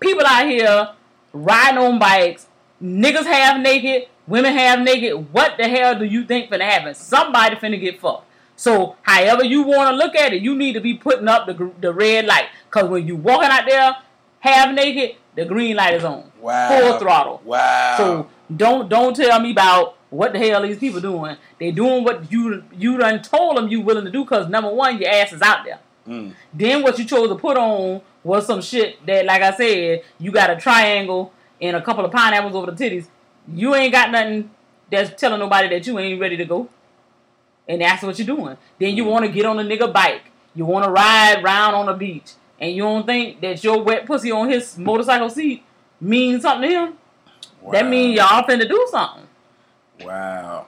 People 0.00 0.24
out 0.26 0.46
here 0.46 0.90
riding 1.32 1.78
on 1.78 1.98
bikes, 1.98 2.46
niggas 2.82 3.24
half 3.26 3.60
naked, 3.60 4.08
women 4.26 4.54
half 4.54 4.78
naked. 4.80 5.32
What 5.32 5.56
the 5.58 5.68
hell 5.68 5.98
do 5.98 6.04
you 6.04 6.24
think 6.24 6.50
finna 6.50 6.62
happen? 6.62 6.94
Somebody 6.94 7.56
finna 7.56 7.80
get 7.80 8.00
fucked. 8.00 8.27
So, 8.58 8.96
however 9.02 9.44
you 9.44 9.62
want 9.62 9.90
to 9.90 9.96
look 9.96 10.16
at 10.16 10.32
it, 10.32 10.42
you 10.42 10.56
need 10.56 10.72
to 10.72 10.80
be 10.80 10.94
putting 10.94 11.28
up 11.28 11.46
the, 11.46 11.70
the 11.80 11.94
red 11.94 12.26
light. 12.26 12.48
Because 12.64 12.90
when 12.90 13.06
you 13.06 13.14
walking 13.14 13.48
out 13.48 13.64
there 13.68 13.96
half 14.40 14.74
naked, 14.74 15.16
the 15.36 15.44
green 15.44 15.76
light 15.76 15.94
is 15.94 16.02
on. 16.02 16.32
Wow. 16.40 16.68
Full 16.68 16.98
throttle. 16.98 17.40
Wow. 17.44 17.94
So 17.96 18.30
don't 18.54 18.88
don't 18.88 19.14
tell 19.14 19.38
me 19.38 19.52
about 19.52 19.96
what 20.10 20.32
the 20.32 20.40
hell 20.40 20.62
these 20.62 20.78
people 20.78 21.00
doing. 21.00 21.36
They 21.60 21.70
doing 21.70 22.02
what 22.02 22.32
you 22.32 22.64
you 22.76 22.98
done 22.98 23.22
told 23.22 23.56
them 23.56 23.68
you 23.68 23.80
willing 23.80 24.04
to 24.04 24.10
do. 24.10 24.24
Because 24.24 24.48
number 24.48 24.74
one, 24.74 24.98
your 24.98 25.08
ass 25.08 25.32
is 25.32 25.40
out 25.40 25.64
there. 25.64 25.78
Mm. 26.08 26.34
Then 26.52 26.82
what 26.82 26.98
you 26.98 27.04
chose 27.04 27.28
to 27.28 27.36
put 27.36 27.56
on 27.56 28.00
was 28.24 28.44
some 28.44 28.60
shit 28.60 29.06
that, 29.06 29.24
like 29.24 29.42
I 29.42 29.52
said, 29.52 30.02
you 30.18 30.32
got 30.32 30.50
a 30.50 30.56
triangle 30.56 31.32
and 31.60 31.76
a 31.76 31.82
couple 31.82 32.04
of 32.04 32.10
pineapples 32.10 32.56
over 32.56 32.72
the 32.72 32.84
titties. 32.84 33.06
You 33.46 33.76
ain't 33.76 33.92
got 33.92 34.10
nothing 34.10 34.50
that's 34.90 35.20
telling 35.20 35.38
nobody 35.38 35.68
that 35.68 35.86
you 35.86 35.96
ain't 36.00 36.20
ready 36.20 36.36
to 36.36 36.44
go. 36.44 36.68
And 37.68 37.82
that's 37.82 38.02
what 38.02 38.18
you're 38.18 38.26
doing. 38.26 38.56
Then 38.78 38.96
you 38.96 39.02
mm-hmm. 39.02 39.12
want 39.12 39.26
to 39.26 39.30
get 39.30 39.44
on 39.46 39.58
a 39.58 39.62
nigga 39.62 39.92
bike. 39.92 40.22
You 40.54 40.64
want 40.64 40.84
to 40.84 40.90
ride 40.90 41.42
round 41.42 41.76
on 41.76 41.86
the 41.86 41.92
beach. 41.92 42.32
And 42.60 42.74
you 42.74 42.82
don't 42.82 43.06
think 43.06 43.40
that 43.42 43.62
your 43.62 43.82
wet 43.82 44.06
pussy 44.06 44.32
on 44.32 44.48
his 44.48 44.76
motorcycle 44.78 45.30
seat 45.30 45.62
means 46.00 46.42
something 46.42 46.68
to 46.68 46.74
him? 46.74 46.94
That 47.70 47.86
means 47.86 48.16
y'all 48.16 48.42
finna 48.44 48.68
do 48.68 48.86
something. 48.90 49.26
Wow. 50.02 50.66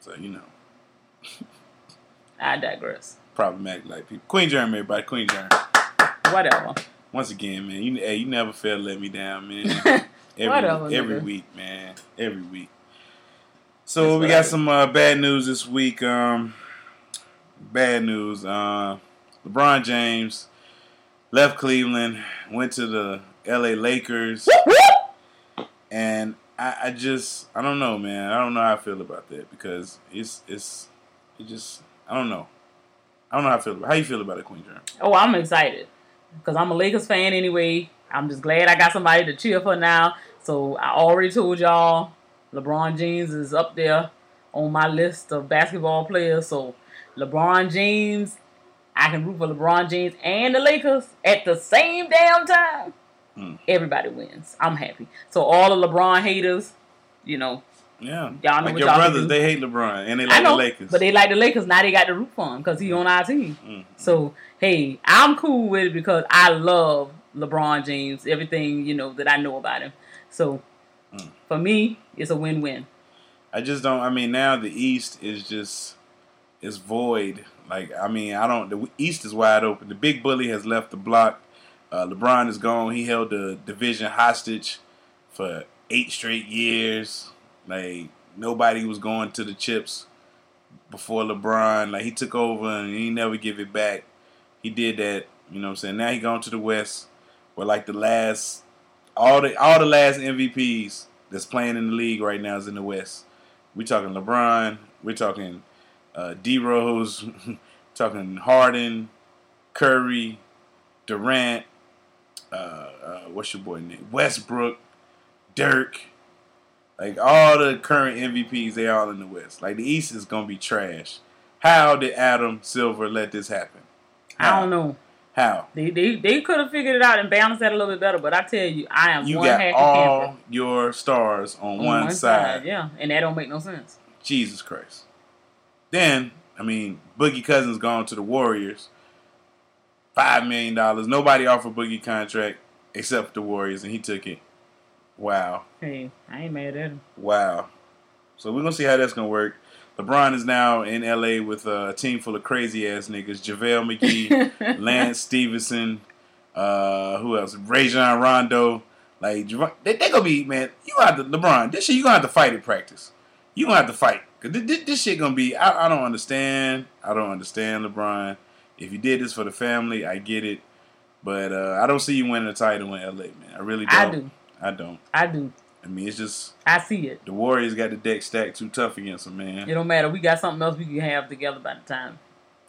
So 0.00 0.14
you 0.14 0.30
know, 0.30 0.42
I 2.40 2.56
digress. 2.58 3.16
problematic 3.34 3.86
like 3.86 4.08
people. 4.08 4.24
Queen 4.26 4.48
Germ, 4.48 4.74
everybody. 4.74 5.02
Queen 5.02 5.28
Germ. 5.28 5.48
Whatever. 6.30 6.74
Once 7.12 7.30
again, 7.30 7.66
man, 7.66 7.82
you 7.82 7.96
hey, 7.96 8.16
you 8.16 8.26
never 8.26 8.52
fail 8.52 8.76
to 8.76 8.82
let 8.82 9.00
me 9.00 9.08
down, 9.08 9.48
man. 9.48 9.66
Every 10.38 10.54
Whatever, 10.54 10.86
every 10.94 11.20
nigga. 11.20 11.22
week, 11.24 11.44
man. 11.56 11.94
Every 12.16 12.42
week. 12.42 12.68
So 13.88 14.18
we 14.18 14.28
got 14.28 14.44
some 14.44 14.68
uh, 14.68 14.86
bad 14.86 15.18
news 15.18 15.46
this 15.46 15.66
week. 15.66 16.02
Um, 16.02 16.52
bad 17.72 18.04
news. 18.04 18.44
Uh, 18.44 18.98
LeBron 19.46 19.82
James 19.82 20.48
left 21.30 21.56
Cleveland, 21.56 22.22
went 22.52 22.74
to 22.74 22.86
the 22.86 23.22
L.A. 23.46 23.74
Lakers, 23.76 24.46
and 25.90 26.34
I, 26.58 26.76
I 26.82 26.90
just 26.90 27.46
I 27.54 27.62
don't 27.62 27.78
know, 27.78 27.96
man. 27.96 28.30
I 28.30 28.38
don't 28.40 28.52
know 28.52 28.60
how 28.60 28.74
I 28.74 28.76
feel 28.76 29.00
about 29.00 29.26
that 29.30 29.50
because 29.50 29.98
it's 30.12 30.42
it's 30.46 30.88
it 31.38 31.46
just 31.46 31.80
I 32.06 32.14
don't 32.14 32.28
know. 32.28 32.46
I 33.32 33.36
don't 33.36 33.44
know 33.44 33.50
how 33.50 33.56
I 33.56 33.60
feel. 33.60 33.72
About, 33.72 33.88
how 33.88 33.94
you 33.94 34.04
feel 34.04 34.20
about 34.20 34.36
it, 34.36 34.44
Queen 34.44 34.62
Germ? 34.66 34.80
Oh, 35.00 35.14
I'm 35.14 35.34
excited 35.34 35.88
because 36.38 36.56
I'm 36.56 36.70
a 36.70 36.74
Lakers 36.74 37.06
fan 37.06 37.32
anyway. 37.32 37.88
I'm 38.10 38.28
just 38.28 38.42
glad 38.42 38.68
I 38.68 38.74
got 38.74 38.92
somebody 38.92 39.24
to 39.24 39.34
cheer 39.34 39.62
for 39.62 39.76
now. 39.76 40.16
So 40.42 40.76
I 40.76 40.90
already 40.90 41.30
told 41.30 41.58
y'all 41.58 42.12
LeBron 42.52 42.96
James 42.98 43.32
is 43.32 43.52
up 43.54 43.74
there 43.76 44.10
on 44.52 44.72
my 44.72 44.88
list 44.88 45.32
of 45.32 45.48
basketball 45.48 46.04
players. 46.04 46.46
So 46.46 46.74
LeBron 47.16 47.70
James, 47.72 48.36
I 48.96 49.10
can 49.10 49.26
root 49.26 49.38
for 49.38 49.46
LeBron 49.48 49.88
James 49.90 50.14
and 50.22 50.54
the 50.54 50.60
Lakers 50.60 51.06
at 51.24 51.44
the 51.44 51.56
same 51.56 52.08
damn 52.08 52.46
time. 52.46 52.94
Mm. 53.36 53.58
Everybody 53.68 54.08
wins. 54.08 54.56
I'm 54.58 54.76
happy. 54.76 55.06
So 55.30 55.42
all 55.42 55.78
the 55.78 55.86
LeBron 55.86 56.22
haters, 56.22 56.72
you 57.24 57.38
know, 57.38 57.62
Yeah, 58.00 58.32
Y'all 58.42 58.60
know 58.60 58.66
like 58.70 58.78
your 58.78 58.88
brothers, 58.88 59.26
they 59.28 59.42
hate 59.42 59.60
LeBron 59.60 60.08
and 60.08 60.20
they 60.20 60.26
like 60.26 60.42
know, 60.42 60.50
the 60.52 60.56
Lakers. 60.56 60.90
but 60.90 61.00
they 61.00 61.12
like 61.12 61.30
the 61.30 61.36
Lakers. 61.36 61.66
Now 61.66 61.82
they 61.82 61.92
got 61.92 62.04
to 62.04 62.14
root 62.14 62.30
for 62.34 62.46
him 62.54 62.58
because 62.58 62.80
he 62.80 62.92
on 62.92 63.06
our 63.06 63.24
team. 63.24 63.56
Mm. 63.64 63.84
So 63.96 64.34
hey, 64.58 64.98
I'm 65.04 65.36
cool 65.36 65.68
with 65.68 65.88
it 65.88 65.92
because 65.92 66.24
I 66.30 66.48
love 66.50 67.12
LeBron 67.36 67.84
James. 67.84 68.26
Everything 68.26 68.86
you 68.86 68.94
know 68.94 69.12
that 69.12 69.30
I 69.30 69.36
know 69.36 69.56
about 69.58 69.82
him. 69.82 69.92
So 70.30 70.62
Mm. 71.14 71.30
for 71.46 71.58
me, 71.58 71.98
it's 72.16 72.30
a 72.30 72.36
win-win. 72.36 72.86
I 73.52 73.60
just 73.60 73.82
don't. 73.82 74.00
I 74.00 74.10
mean, 74.10 74.30
now 74.30 74.56
the 74.56 74.70
East 74.70 75.22
is 75.22 75.48
just 75.48 75.96
is 76.60 76.76
void. 76.76 77.44
Like, 77.68 77.90
I 77.98 78.08
mean, 78.08 78.34
I 78.34 78.46
don't. 78.46 78.68
The 78.68 78.90
East 78.98 79.24
is 79.24 79.34
wide 79.34 79.64
open. 79.64 79.88
The 79.88 79.94
big 79.94 80.22
bully 80.22 80.48
has 80.48 80.66
left 80.66 80.90
the 80.90 80.96
block. 80.96 81.40
Uh, 81.90 82.06
LeBron 82.06 82.48
is 82.48 82.58
gone. 82.58 82.92
He 82.94 83.04
held 83.04 83.30
the 83.30 83.58
division 83.64 84.10
hostage 84.10 84.78
for 85.32 85.64
eight 85.90 86.10
straight 86.10 86.46
years. 86.46 87.30
Like 87.66 88.08
nobody 88.36 88.84
was 88.84 88.98
going 88.98 89.32
to 89.32 89.44
the 89.44 89.54
chips 89.54 90.06
before 90.90 91.22
LeBron. 91.24 91.90
Like 91.90 92.02
he 92.02 92.10
took 92.10 92.34
over 92.34 92.68
and 92.68 92.94
he 92.94 93.10
never 93.10 93.36
give 93.36 93.58
it 93.58 93.72
back. 93.72 94.04
He 94.62 94.70
did 94.70 94.98
that. 94.98 95.26
You 95.50 95.60
know 95.60 95.68
what 95.68 95.70
I'm 95.70 95.76
saying? 95.76 95.96
Now 95.96 96.10
he 96.10 96.18
gone 96.18 96.42
to 96.42 96.50
the 96.50 96.58
West, 96.58 97.06
where 97.54 97.66
like 97.66 97.86
the 97.86 97.94
last 97.94 98.64
all 99.18 99.40
the 99.40 99.56
all 99.56 99.78
the 99.78 99.86
last 99.86 100.20
MVPs 100.20 101.06
that's 101.30 101.44
playing 101.44 101.76
in 101.76 101.88
the 101.88 101.96
league 101.96 102.20
right 102.20 102.40
now 102.40 102.56
is 102.56 102.68
in 102.68 102.74
the 102.74 102.82
West. 102.82 103.24
We're 103.74 103.86
talking 103.86 104.10
LeBron. 104.10 104.78
We're 105.02 105.16
talking 105.16 105.62
uh, 106.14 106.34
D 106.42 106.58
Rose. 106.58 107.24
talking 107.98 108.36
Harden, 108.36 109.10
Curry, 109.74 110.38
Durant. 111.06 111.66
Uh, 112.50 112.54
uh, 112.54 113.20
what's 113.32 113.52
your 113.52 113.62
boy 113.62 113.80
name? 113.80 114.08
Westbrook, 114.10 114.78
Dirk. 115.54 116.00
Like 116.98 117.18
all 117.18 117.58
the 117.58 117.76
current 117.76 118.18
MVPs, 118.18 118.74
they 118.74 118.88
all 118.88 119.10
in 119.10 119.20
the 119.20 119.26
West. 119.26 119.60
Like 119.60 119.76
the 119.76 119.88
East 119.88 120.12
is 120.12 120.24
gonna 120.24 120.46
be 120.46 120.56
trash. 120.56 121.18
How 121.60 121.96
did 121.96 122.12
Adam 122.14 122.60
Silver 122.62 123.08
let 123.08 123.32
this 123.32 123.48
happen? 123.48 123.82
I 124.38 124.60
don't 124.60 124.70
know. 124.70 124.96
How? 125.38 125.68
They 125.72 125.90
they, 125.90 126.16
they 126.16 126.40
could 126.40 126.58
have 126.58 126.72
figured 126.72 126.96
it 126.96 127.02
out 127.02 127.20
and 127.20 127.30
balanced 127.30 127.60
that 127.60 127.72
a 127.72 127.76
little 127.76 127.92
bit 127.94 128.00
better, 128.00 128.18
but 128.18 128.34
I 128.34 128.42
tell 128.42 128.66
you, 128.66 128.88
I 128.90 129.12
am 129.12 129.24
You 129.24 129.36
one 129.36 129.46
got 129.46 129.72
all 129.72 130.20
camper 130.20 130.36
your 130.50 130.92
stars 130.92 131.56
on, 131.62 131.78
on 131.78 131.86
one, 131.86 132.10
side. 132.10 132.64
Yeah, 132.64 132.88
and 132.98 133.12
that 133.12 133.20
don't 133.20 133.36
make 133.36 133.48
no 133.48 133.60
sense. 133.60 133.98
Jesus 134.20 134.62
Christ. 134.62 135.04
Then, 135.92 136.32
I 136.58 136.64
mean, 136.64 137.00
Boogie 137.16 137.44
Cousins 137.44 137.78
gone 137.78 138.04
to 138.06 138.16
the 138.16 138.22
Warriors. 138.22 138.88
Five 140.12 140.44
million 140.44 140.74
dollars. 140.74 141.06
Nobody 141.06 141.46
offered 141.46 141.76
Boogie 141.76 142.02
contract 142.02 142.58
except 142.92 143.34
the 143.34 143.42
Warriors, 143.42 143.84
and 143.84 143.92
he 143.92 144.00
took 144.00 144.26
it. 144.26 144.40
Wow. 145.16 145.66
Hey, 145.80 146.10
I 146.28 146.42
ain't 146.42 146.52
mad 146.52 146.76
at 146.76 146.90
him. 146.90 147.00
Wow. 147.16 147.68
So 148.38 148.50
we're 148.50 148.62
gonna 148.62 148.72
see 148.72 148.82
how 148.82 148.96
that's 148.96 149.12
gonna 149.12 149.28
work. 149.28 149.54
LeBron 149.98 150.34
is 150.34 150.44
now 150.44 150.82
in 150.82 151.02
LA 151.02 151.42
with 151.44 151.66
a 151.66 151.92
team 151.92 152.20
full 152.20 152.36
of 152.36 152.44
crazy 152.44 152.86
ass 152.88 153.08
niggas. 153.08 153.40
JaVale 153.42 153.98
McGee, 153.98 154.78
Lance 154.80 155.20
Stephenson, 155.20 156.00
uh, 156.54 157.18
who 157.18 157.36
else? 157.36 157.54
Rajon 157.56 158.20
Rondo. 158.20 158.82
Like 159.20 159.48
they, 159.82 159.94
they 159.94 160.10
gonna 160.10 160.22
be 160.22 160.44
man. 160.44 160.70
You 160.84 160.94
gonna 160.96 161.10
have 161.10 161.16
to 161.16 161.24
LeBron. 161.24 161.72
This 161.72 161.86
shit 161.86 161.96
you 161.96 162.04
gonna 162.04 162.14
have 162.14 162.22
to 162.22 162.28
fight 162.28 162.54
in 162.54 162.60
practice. 162.60 163.10
You 163.54 163.66
gonna 163.66 163.78
have 163.78 163.88
to 163.88 163.92
fight 163.92 164.22
this, 164.40 164.62
this, 164.64 164.84
this 164.84 165.02
shit 165.02 165.18
gonna 165.18 165.34
be. 165.34 165.56
I, 165.56 165.86
I 165.86 165.88
don't 165.88 166.04
understand. 166.04 166.86
I 167.02 167.14
don't 167.14 167.30
understand 167.30 167.84
LeBron. 167.84 168.36
If 168.78 168.92
you 168.92 168.98
did 168.98 169.20
this 169.20 169.32
for 169.32 169.44
the 169.44 169.50
family, 169.50 170.06
I 170.06 170.18
get 170.18 170.44
it. 170.44 170.60
But 171.24 171.52
uh, 171.52 171.80
I 171.82 171.86
don't 171.86 171.98
see 171.98 172.14
you 172.14 172.26
winning 172.26 172.48
a 172.48 172.54
title 172.54 172.94
in 172.94 173.02
LA, 173.02 173.24
man. 173.24 173.54
I 173.54 173.58
really 173.58 173.86
don't. 173.86 173.98
I 173.98 174.10
do. 174.10 174.30
I 174.60 174.70
don't. 174.70 174.98
I 175.12 175.26
do. 175.26 175.52
I 175.84 175.86
mean, 175.88 176.08
it's 176.08 176.16
just 176.16 176.54
I 176.66 176.80
see 176.80 177.08
it. 177.08 177.24
the 177.24 177.32
Warriors 177.32 177.74
got 177.74 177.90
the 177.90 177.96
deck 177.96 178.22
stacked 178.22 178.56
too 178.56 178.68
tough 178.68 178.98
against 178.98 179.24
them, 179.24 179.36
man. 179.36 179.68
It 179.68 179.74
don't 179.74 179.86
matter. 179.86 180.08
We 180.08 180.18
got 180.20 180.38
something 180.40 180.60
else 180.60 180.76
we 180.76 180.84
can 180.84 180.98
have 181.00 181.28
together 181.28 181.60
by 181.60 181.74
the 181.74 181.80
time. 181.80 182.18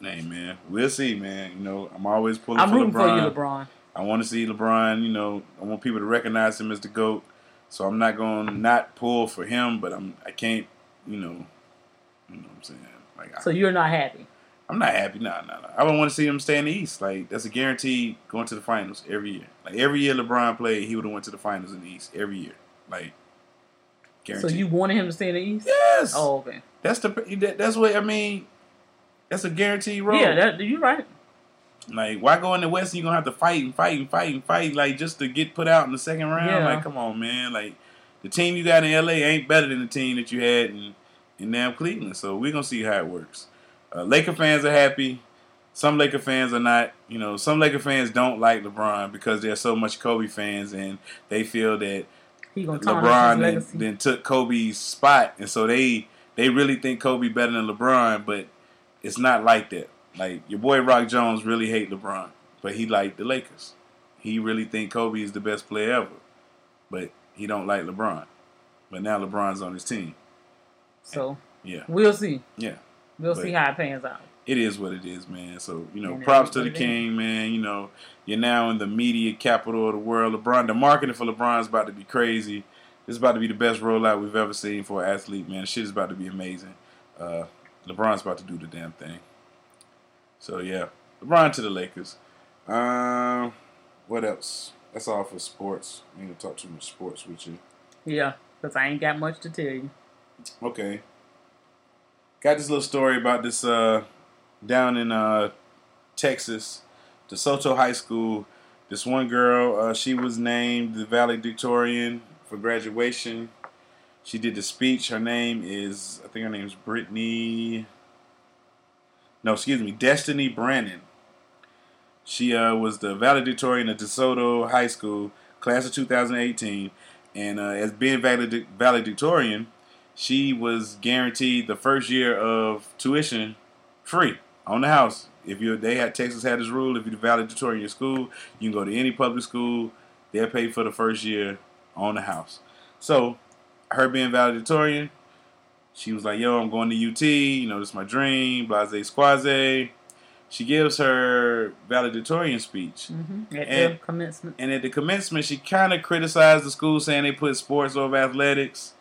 Hey 0.00 0.22
man, 0.22 0.56
we'll 0.68 0.88
see, 0.88 1.14
man. 1.14 1.52
You 1.52 1.58
know, 1.58 1.90
I'm 1.94 2.06
always 2.06 2.38
pulling 2.38 2.60
I'm 2.60 2.70
for 2.70 2.76
rooting 2.76 2.92
LeBron. 2.92 2.92
for 2.92 3.24
you, 3.24 3.30
LeBron. 3.30 3.66
I 3.94 4.02
want 4.02 4.22
to 4.22 4.28
see 4.28 4.46
LeBron. 4.46 5.02
You 5.02 5.12
know, 5.12 5.42
I 5.60 5.64
want 5.64 5.82
people 5.82 5.98
to 5.98 6.04
recognize 6.04 6.60
him 6.60 6.70
as 6.72 6.80
the 6.80 6.88
goat. 6.88 7.22
So 7.68 7.86
I'm 7.86 7.98
not 7.98 8.16
going 8.16 8.46
to 8.46 8.52
not 8.52 8.96
pull 8.96 9.26
for 9.26 9.44
him, 9.44 9.80
but 9.80 9.92
I'm 9.92 10.14
I 10.24 10.30
can't. 10.30 10.66
You 11.06 11.18
know, 11.18 11.46
you 12.28 12.36
know 12.36 12.42
what 12.42 12.56
I'm 12.56 12.62
saying. 12.62 12.86
Like 13.18 13.36
I, 13.36 13.40
So 13.42 13.50
you're 13.50 13.72
not 13.72 13.90
happy. 13.90 14.26
I'm 14.68 14.78
not 14.78 14.94
happy. 14.94 15.18
Nah, 15.18 15.40
nah, 15.42 15.60
nah. 15.60 15.70
I 15.76 15.84
don't 15.84 15.98
want 15.98 16.10
to 16.10 16.14
see 16.14 16.26
him 16.26 16.38
stay 16.38 16.56
in 16.58 16.64
the 16.64 16.72
East. 16.72 17.00
Like 17.02 17.28
that's 17.28 17.44
a 17.44 17.48
guarantee 17.48 18.16
going 18.28 18.46
to 18.46 18.54
the 18.54 18.60
finals 18.60 19.02
every 19.08 19.32
year. 19.32 19.46
Like 19.64 19.74
every 19.74 20.00
year 20.00 20.14
LeBron 20.14 20.56
played, 20.56 20.88
he 20.88 20.94
would 20.96 21.04
have 21.04 21.12
went 21.12 21.24
to 21.24 21.30
the 21.30 21.38
finals 21.38 21.72
in 21.72 21.82
the 21.82 21.88
East 21.88 22.12
every 22.14 22.38
year. 22.38 22.54
Like 22.90 23.12
guarantee. 24.24 24.48
So 24.48 24.54
you 24.54 24.66
wanted 24.66 24.96
him 24.96 25.06
to 25.06 25.12
stay 25.12 25.28
in 25.28 25.34
the 25.34 25.40
East? 25.40 25.66
Yes. 25.66 26.14
Oh, 26.16 26.38
okay. 26.38 26.62
That's 26.82 26.98
the 27.00 27.08
that, 27.08 27.58
that's 27.58 27.76
what 27.76 27.94
I 27.94 28.00
mean. 28.00 28.46
That's 29.28 29.44
a 29.44 29.50
guaranteed 29.50 30.02
role. 30.02 30.20
Yeah, 30.20 30.34
that, 30.34 30.60
you're 30.60 30.80
right. 30.80 31.06
Like, 31.88 32.20
why 32.20 32.38
go 32.38 32.54
in 32.54 32.60
the 32.60 32.68
West? 32.68 32.92
and 32.92 32.98
You 32.98 33.04
gonna 33.04 33.16
have 33.16 33.24
to 33.24 33.32
fight 33.32 33.62
and 33.62 33.74
fight 33.74 33.98
and 33.98 34.10
fight 34.10 34.34
and 34.34 34.44
fight, 34.44 34.74
like 34.74 34.98
just 34.98 35.18
to 35.20 35.28
get 35.28 35.54
put 35.54 35.68
out 35.68 35.86
in 35.86 35.92
the 35.92 35.98
second 35.98 36.28
round. 36.28 36.50
Yeah. 36.50 36.64
Like, 36.64 36.82
come 36.82 36.96
on, 36.96 37.18
man. 37.18 37.52
Like, 37.52 37.74
the 38.22 38.28
team 38.28 38.56
you 38.56 38.64
got 38.64 38.84
in 38.84 39.04
LA 39.04 39.12
ain't 39.12 39.48
better 39.48 39.66
than 39.68 39.80
the 39.80 39.86
team 39.86 40.16
that 40.16 40.30
you 40.32 40.40
had 40.40 40.70
in 40.70 40.94
in 41.38 41.50
damn 41.50 41.74
Cleveland. 41.74 42.16
So 42.16 42.36
we're 42.36 42.52
gonna 42.52 42.64
see 42.64 42.82
how 42.82 42.98
it 42.98 43.06
works. 43.06 43.46
Uh, 43.94 44.02
Laker 44.04 44.32
fans 44.32 44.64
are 44.64 44.72
happy. 44.72 45.20
Some 45.72 45.96
Laker 45.96 46.18
fans 46.18 46.52
are 46.52 46.60
not. 46.60 46.92
You 47.08 47.18
know, 47.18 47.36
some 47.36 47.58
Laker 47.58 47.78
fans 47.78 48.10
don't 48.10 48.40
like 48.40 48.62
LeBron 48.62 49.12
because 49.12 49.40
there's 49.42 49.60
so 49.60 49.74
much 49.74 49.98
Kobe 50.00 50.26
fans 50.26 50.72
and 50.72 50.98
they 51.28 51.44
feel 51.44 51.78
that 51.78 52.04
He 52.54 52.64
gonna 52.64 52.78
LeBron 52.80 53.30
his 53.36 53.40
then, 53.40 53.40
legacy. 53.40 53.78
then 53.78 53.96
took 53.96 54.24
Kobe's 54.24 54.78
spot, 54.78 55.34
and 55.38 55.48
so 55.48 55.66
they 55.66 56.08
they 56.36 56.48
really 56.48 56.76
think 56.76 57.00
Kobe 57.00 57.28
better 57.28 57.52
than 57.52 57.66
LeBron, 57.66 58.24
but 58.26 58.46
it's 59.02 59.18
not 59.18 59.44
like 59.44 59.70
that. 59.70 59.88
Like 60.18 60.42
your 60.48 60.58
boy 60.58 60.80
Rock 60.80 61.08
Jones 61.08 61.44
really 61.44 61.68
hate 61.70 61.90
LeBron, 61.90 62.30
but 62.62 62.74
he 62.74 62.86
like 62.86 63.16
the 63.16 63.24
Lakers. 63.24 63.74
He 64.18 64.38
really 64.38 64.64
think 64.64 64.90
Kobe 64.92 65.20
is 65.22 65.32
the 65.32 65.40
best 65.40 65.68
player 65.68 65.92
ever, 65.92 66.08
but 66.90 67.10
he 67.34 67.46
don't 67.46 67.66
like 67.66 67.82
LeBron. 67.84 68.26
But 68.90 69.02
now 69.02 69.18
LeBron's 69.24 69.62
on 69.62 69.72
his 69.74 69.84
team. 69.84 70.14
So 71.02 71.38
Yeah, 71.62 71.84
we'll 71.88 72.12
see. 72.12 72.42
yeah. 72.56 72.74
We'll 73.18 73.34
But- 73.34 73.42
see 73.42 73.52
how 73.52 73.70
it 73.70 73.76
pans 73.76 74.04
out. 74.04 74.20
It 74.46 74.58
is 74.58 74.78
what 74.78 74.92
it 74.92 75.04
is, 75.04 75.28
man. 75.28 75.60
So 75.60 75.86
you 75.94 76.02
know, 76.02 76.14
And 76.14 76.24
props 76.24 76.50
to 76.50 76.62
the 76.64 76.70
king, 76.70 77.14
man. 77.16 77.52
You 77.52 77.60
know, 77.60 77.90
you're 78.30 78.38
now 78.38 78.70
in 78.70 78.78
the 78.78 78.86
media 78.86 79.32
capital 79.32 79.88
of 79.88 79.94
the 79.94 79.98
world. 79.98 80.32
LeBron, 80.32 80.68
the 80.68 80.74
marketing 80.74 81.14
for 81.16 81.26
LeBron 81.26 81.60
is 81.60 81.66
about 81.66 81.88
to 81.88 81.92
be 81.92 82.04
crazy. 82.04 82.62
This 83.04 83.14
is 83.14 83.16
about 83.16 83.32
to 83.32 83.40
be 83.40 83.48
the 83.48 83.54
best 83.54 83.80
rollout 83.80 84.20
we've 84.20 84.36
ever 84.36 84.54
seen 84.54 84.84
for 84.84 85.04
an 85.04 85.10
athlete, 85.10 85.48
man. 85.48 85.66
Shit 85.66 85.82
is 85.82 85.90
about 85.90 86.10
to 86.10 86.14
be 86.14 86.28
amazing. 86.28 86.74
Uh, 87.18 87.44
LeBron's 87.88 88.22
about 88.22 88.38
to 88.38 88.44
do 88.44 88.56
the 88.56 88.68
damn 88.68 88.92
thing. 88.92 89.18
So 90.38 90.60
yeah, 90.60 90.86
LeBron 91.20 91.52
to 91.54 91.60
the 91.62 91.70
Lakers. 91.70 92.18
Um, 92.68 93.52
what 94.06 94.24
else? 94.24 94.72
That's 94.92 95.08
all 95.08 95.24
for 95.24 95.40
sports. 95.40 96.02
I 96.16 96.20
ain't 96.20 96.28
gonna 96.28 96.38
talk 96.38 96.56
too 96.56 96.68
much 96.68 96.86
sports 96.86 97.26
with 97.26 97.48
you. 97.48 97.58
Yeah, 98.04 98.34
because 98.60 98.76
I 98.76 98.86
ain't 98.86 99.00
got 99.00 99.18
much 99.18 99.40
to 99.40 99.50
tell 99.50 99.64
you. 99.64 99.90
Okay. 100.62 101.00
Got 102.40 102.58
this 102.58 102.70
little 102.70 102.82
story 102.82 103.16
about 103.16 103.42
this 103.42 103.64
uh 103.64 104.04
down 104.64 104.96
in 104.96 105.10
uh 105.10 105.50
Texas, 106.14 106.82
DeSoto 107.30 107.76
High 107.76 107.92
School. 107.92 108.46
This 108.88 109.06
one 109.06 109.28
girl, 109.28 109.78
uh, 109.78 109.94
she 109.94 110.14
was 110.14 110.36
named 110.36 110.96
the 110.96 111.06
valedictorian 111.06 112.22
for 112.46 112.56
graduation. 112.56 113.50
She 114.24 114.36
did 114.36 114.56
the 114.56 114.62
speech. 114.62 115.08
Her 115.08 115.20
name 115.20 115.62
is, 115.64 116.20
I 116.24 116.28
think 116.28 116.42
her 116.42 116.50
name 116.50 116.66
is 116.66 116.74
Brittany. 116.74 117.86
No, 119.44 119.52
excuse 119.52 119.80
me, 119.80 119.92
Destiny 119.92 120.48
Brannon. 120.48 121.02
She 122.24 122.54
uh, 122.54 122.74
was 122.74 122.98
the 122.98 123.14
valedictorian 123.14 123.88
at 123.88 123.98
DeSoto 123.98 124.70
High 124.70 124.88
School, 124.88 125.30
class 125.60 125.86
of 125.86 125.92
2018. 125.92 126.90
And 127.34 127.60
uh, 127.60 127.68
as 127.68 127.92
being 127.92 128.20
valedic- 128.20 128.66
valedictorian, 128.76 129.68
she 130.14 130.52
was 130.52 130.96
guaranteed 131.00 131.68
the 131.68 131.76
first 131.76 132.10
year 132.10 132.36
of 132.36 132.92
tuition 132.98 133.56
free 134.02 134.38
on 134.66 134.82
the 134.82 134.88
house. 134.88 135.29
If 135.46 135.60
you 135.60 135.76
they 135.76 135.96
had 135.96 136.14
Texas 136.14 136.42
had 136.42 136.60
this 136.60 136.68
rule, 136.68 136.96
if 136.96 137.04
you're 137.04 137.12
the 137.12 137.16
valedictorian 137.20 137.76
in 137.76 137.80
your 137.80 137.88
school, 137.88 138.30
you 138.58 138.70
can 138.70 138.72
go 138.72 138.84
to 138.84 138.94
any 138.94 139.10
public 139.10 139.42
school. 139.42 139.90
They'll 140.32 140.48
pay 140.48 140.70
for 140.70 140.84
the 140.84 140.92
first 140.92 141.24
year 141.24 141.58
on 141.96 142.14
the 142.14 142.20
house. 142.22 142.60
So, 142.98 143.38
her 143.90 144.08
being 144.08 144.30
valedictorian, 144.30 145.10
she 145.94 146.12
was 146.12 146.24
like, 146.24 146.38
"Yo, 146.38 146.60
I'm 146.60 146.70
going 146.70 146.90
to 146.90 146.96
UT. 147.10 147.22
You 147.22 147.68
know, 147.68 147.80
this 147.80 147.90
is 147.90 147.94
my 147.94 148.04
dream." 148.04 148.66
Blase 148.66 149.06
squaze. 149.06 149.88
She 150.52 150.64
gives 150.64 150.96
her 150.98 151.72
valedictorian 151.88 152.58
speech. 152.58 153.08
Mm-hmm. 153.10 153.56
At 153.56 153.68
And- 153.68 153.94
the 153.94 153.98
commencement. 153.98 154.56
And 154.58 154.72
at 154.72 154.82
the 154.82 154.90
commencement, 154.90 155.44
she 155.44 155.56
kind 155.56 155.92
of 155.92 156.02
criticized 156.02 156.64
the 156.64 156.72
school, 156.72 156.98
saying 156.98 157.22
they 157.22 157.32
put 157.32 157.56
sports 157.56 157.94
over 157.96 158.16
athletics. 158.16 158.94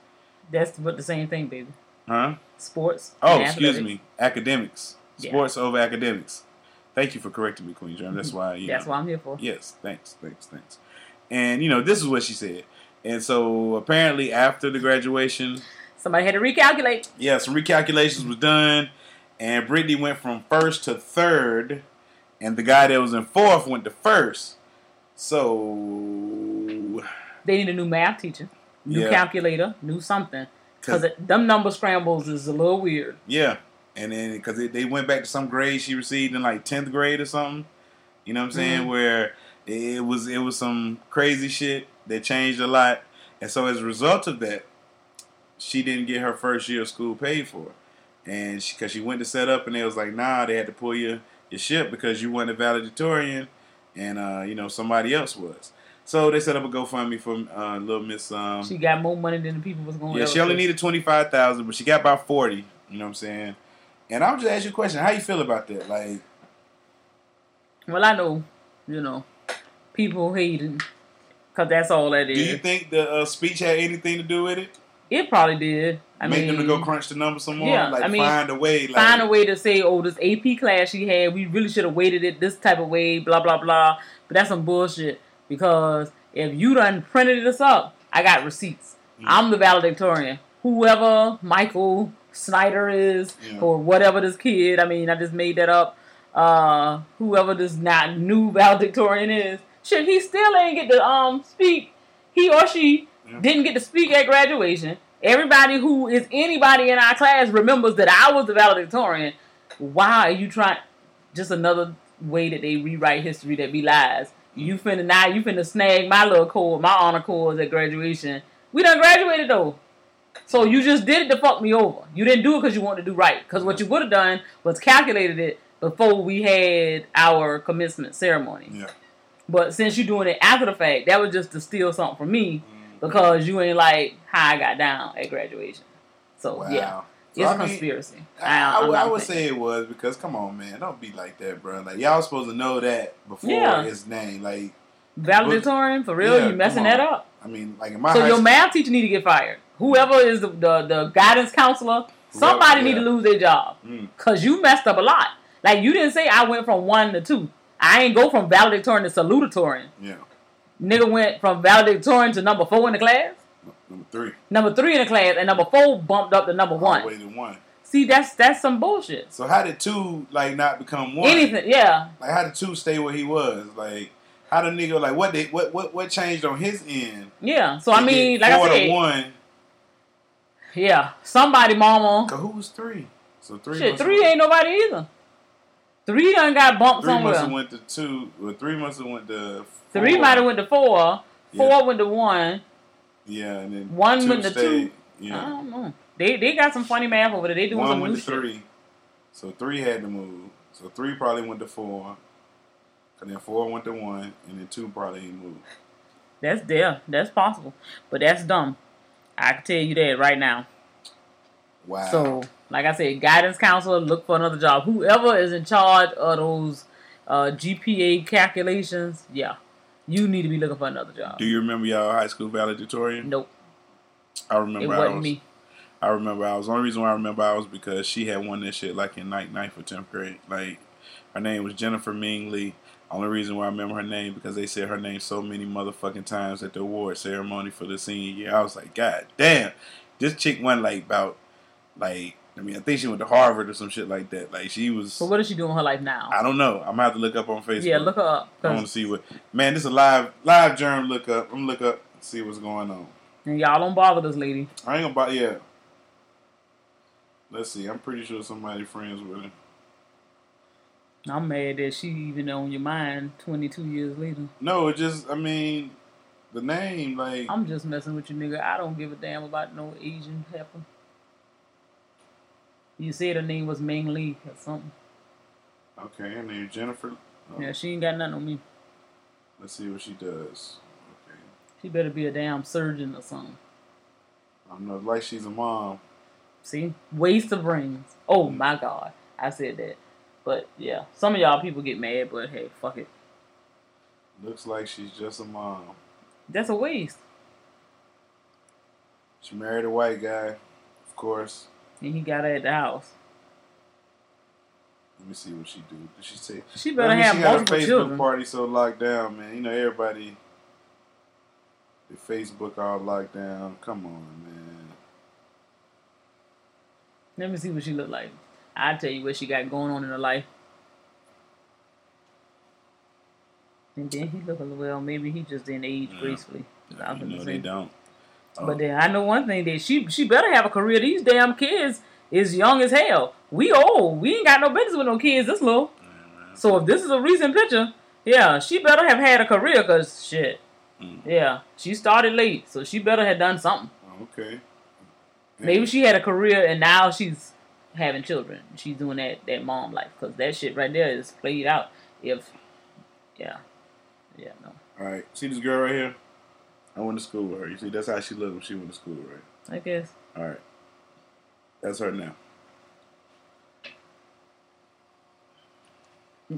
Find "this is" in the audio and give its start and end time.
11.82-12.08, 249.74-249.88, 336.86-337.10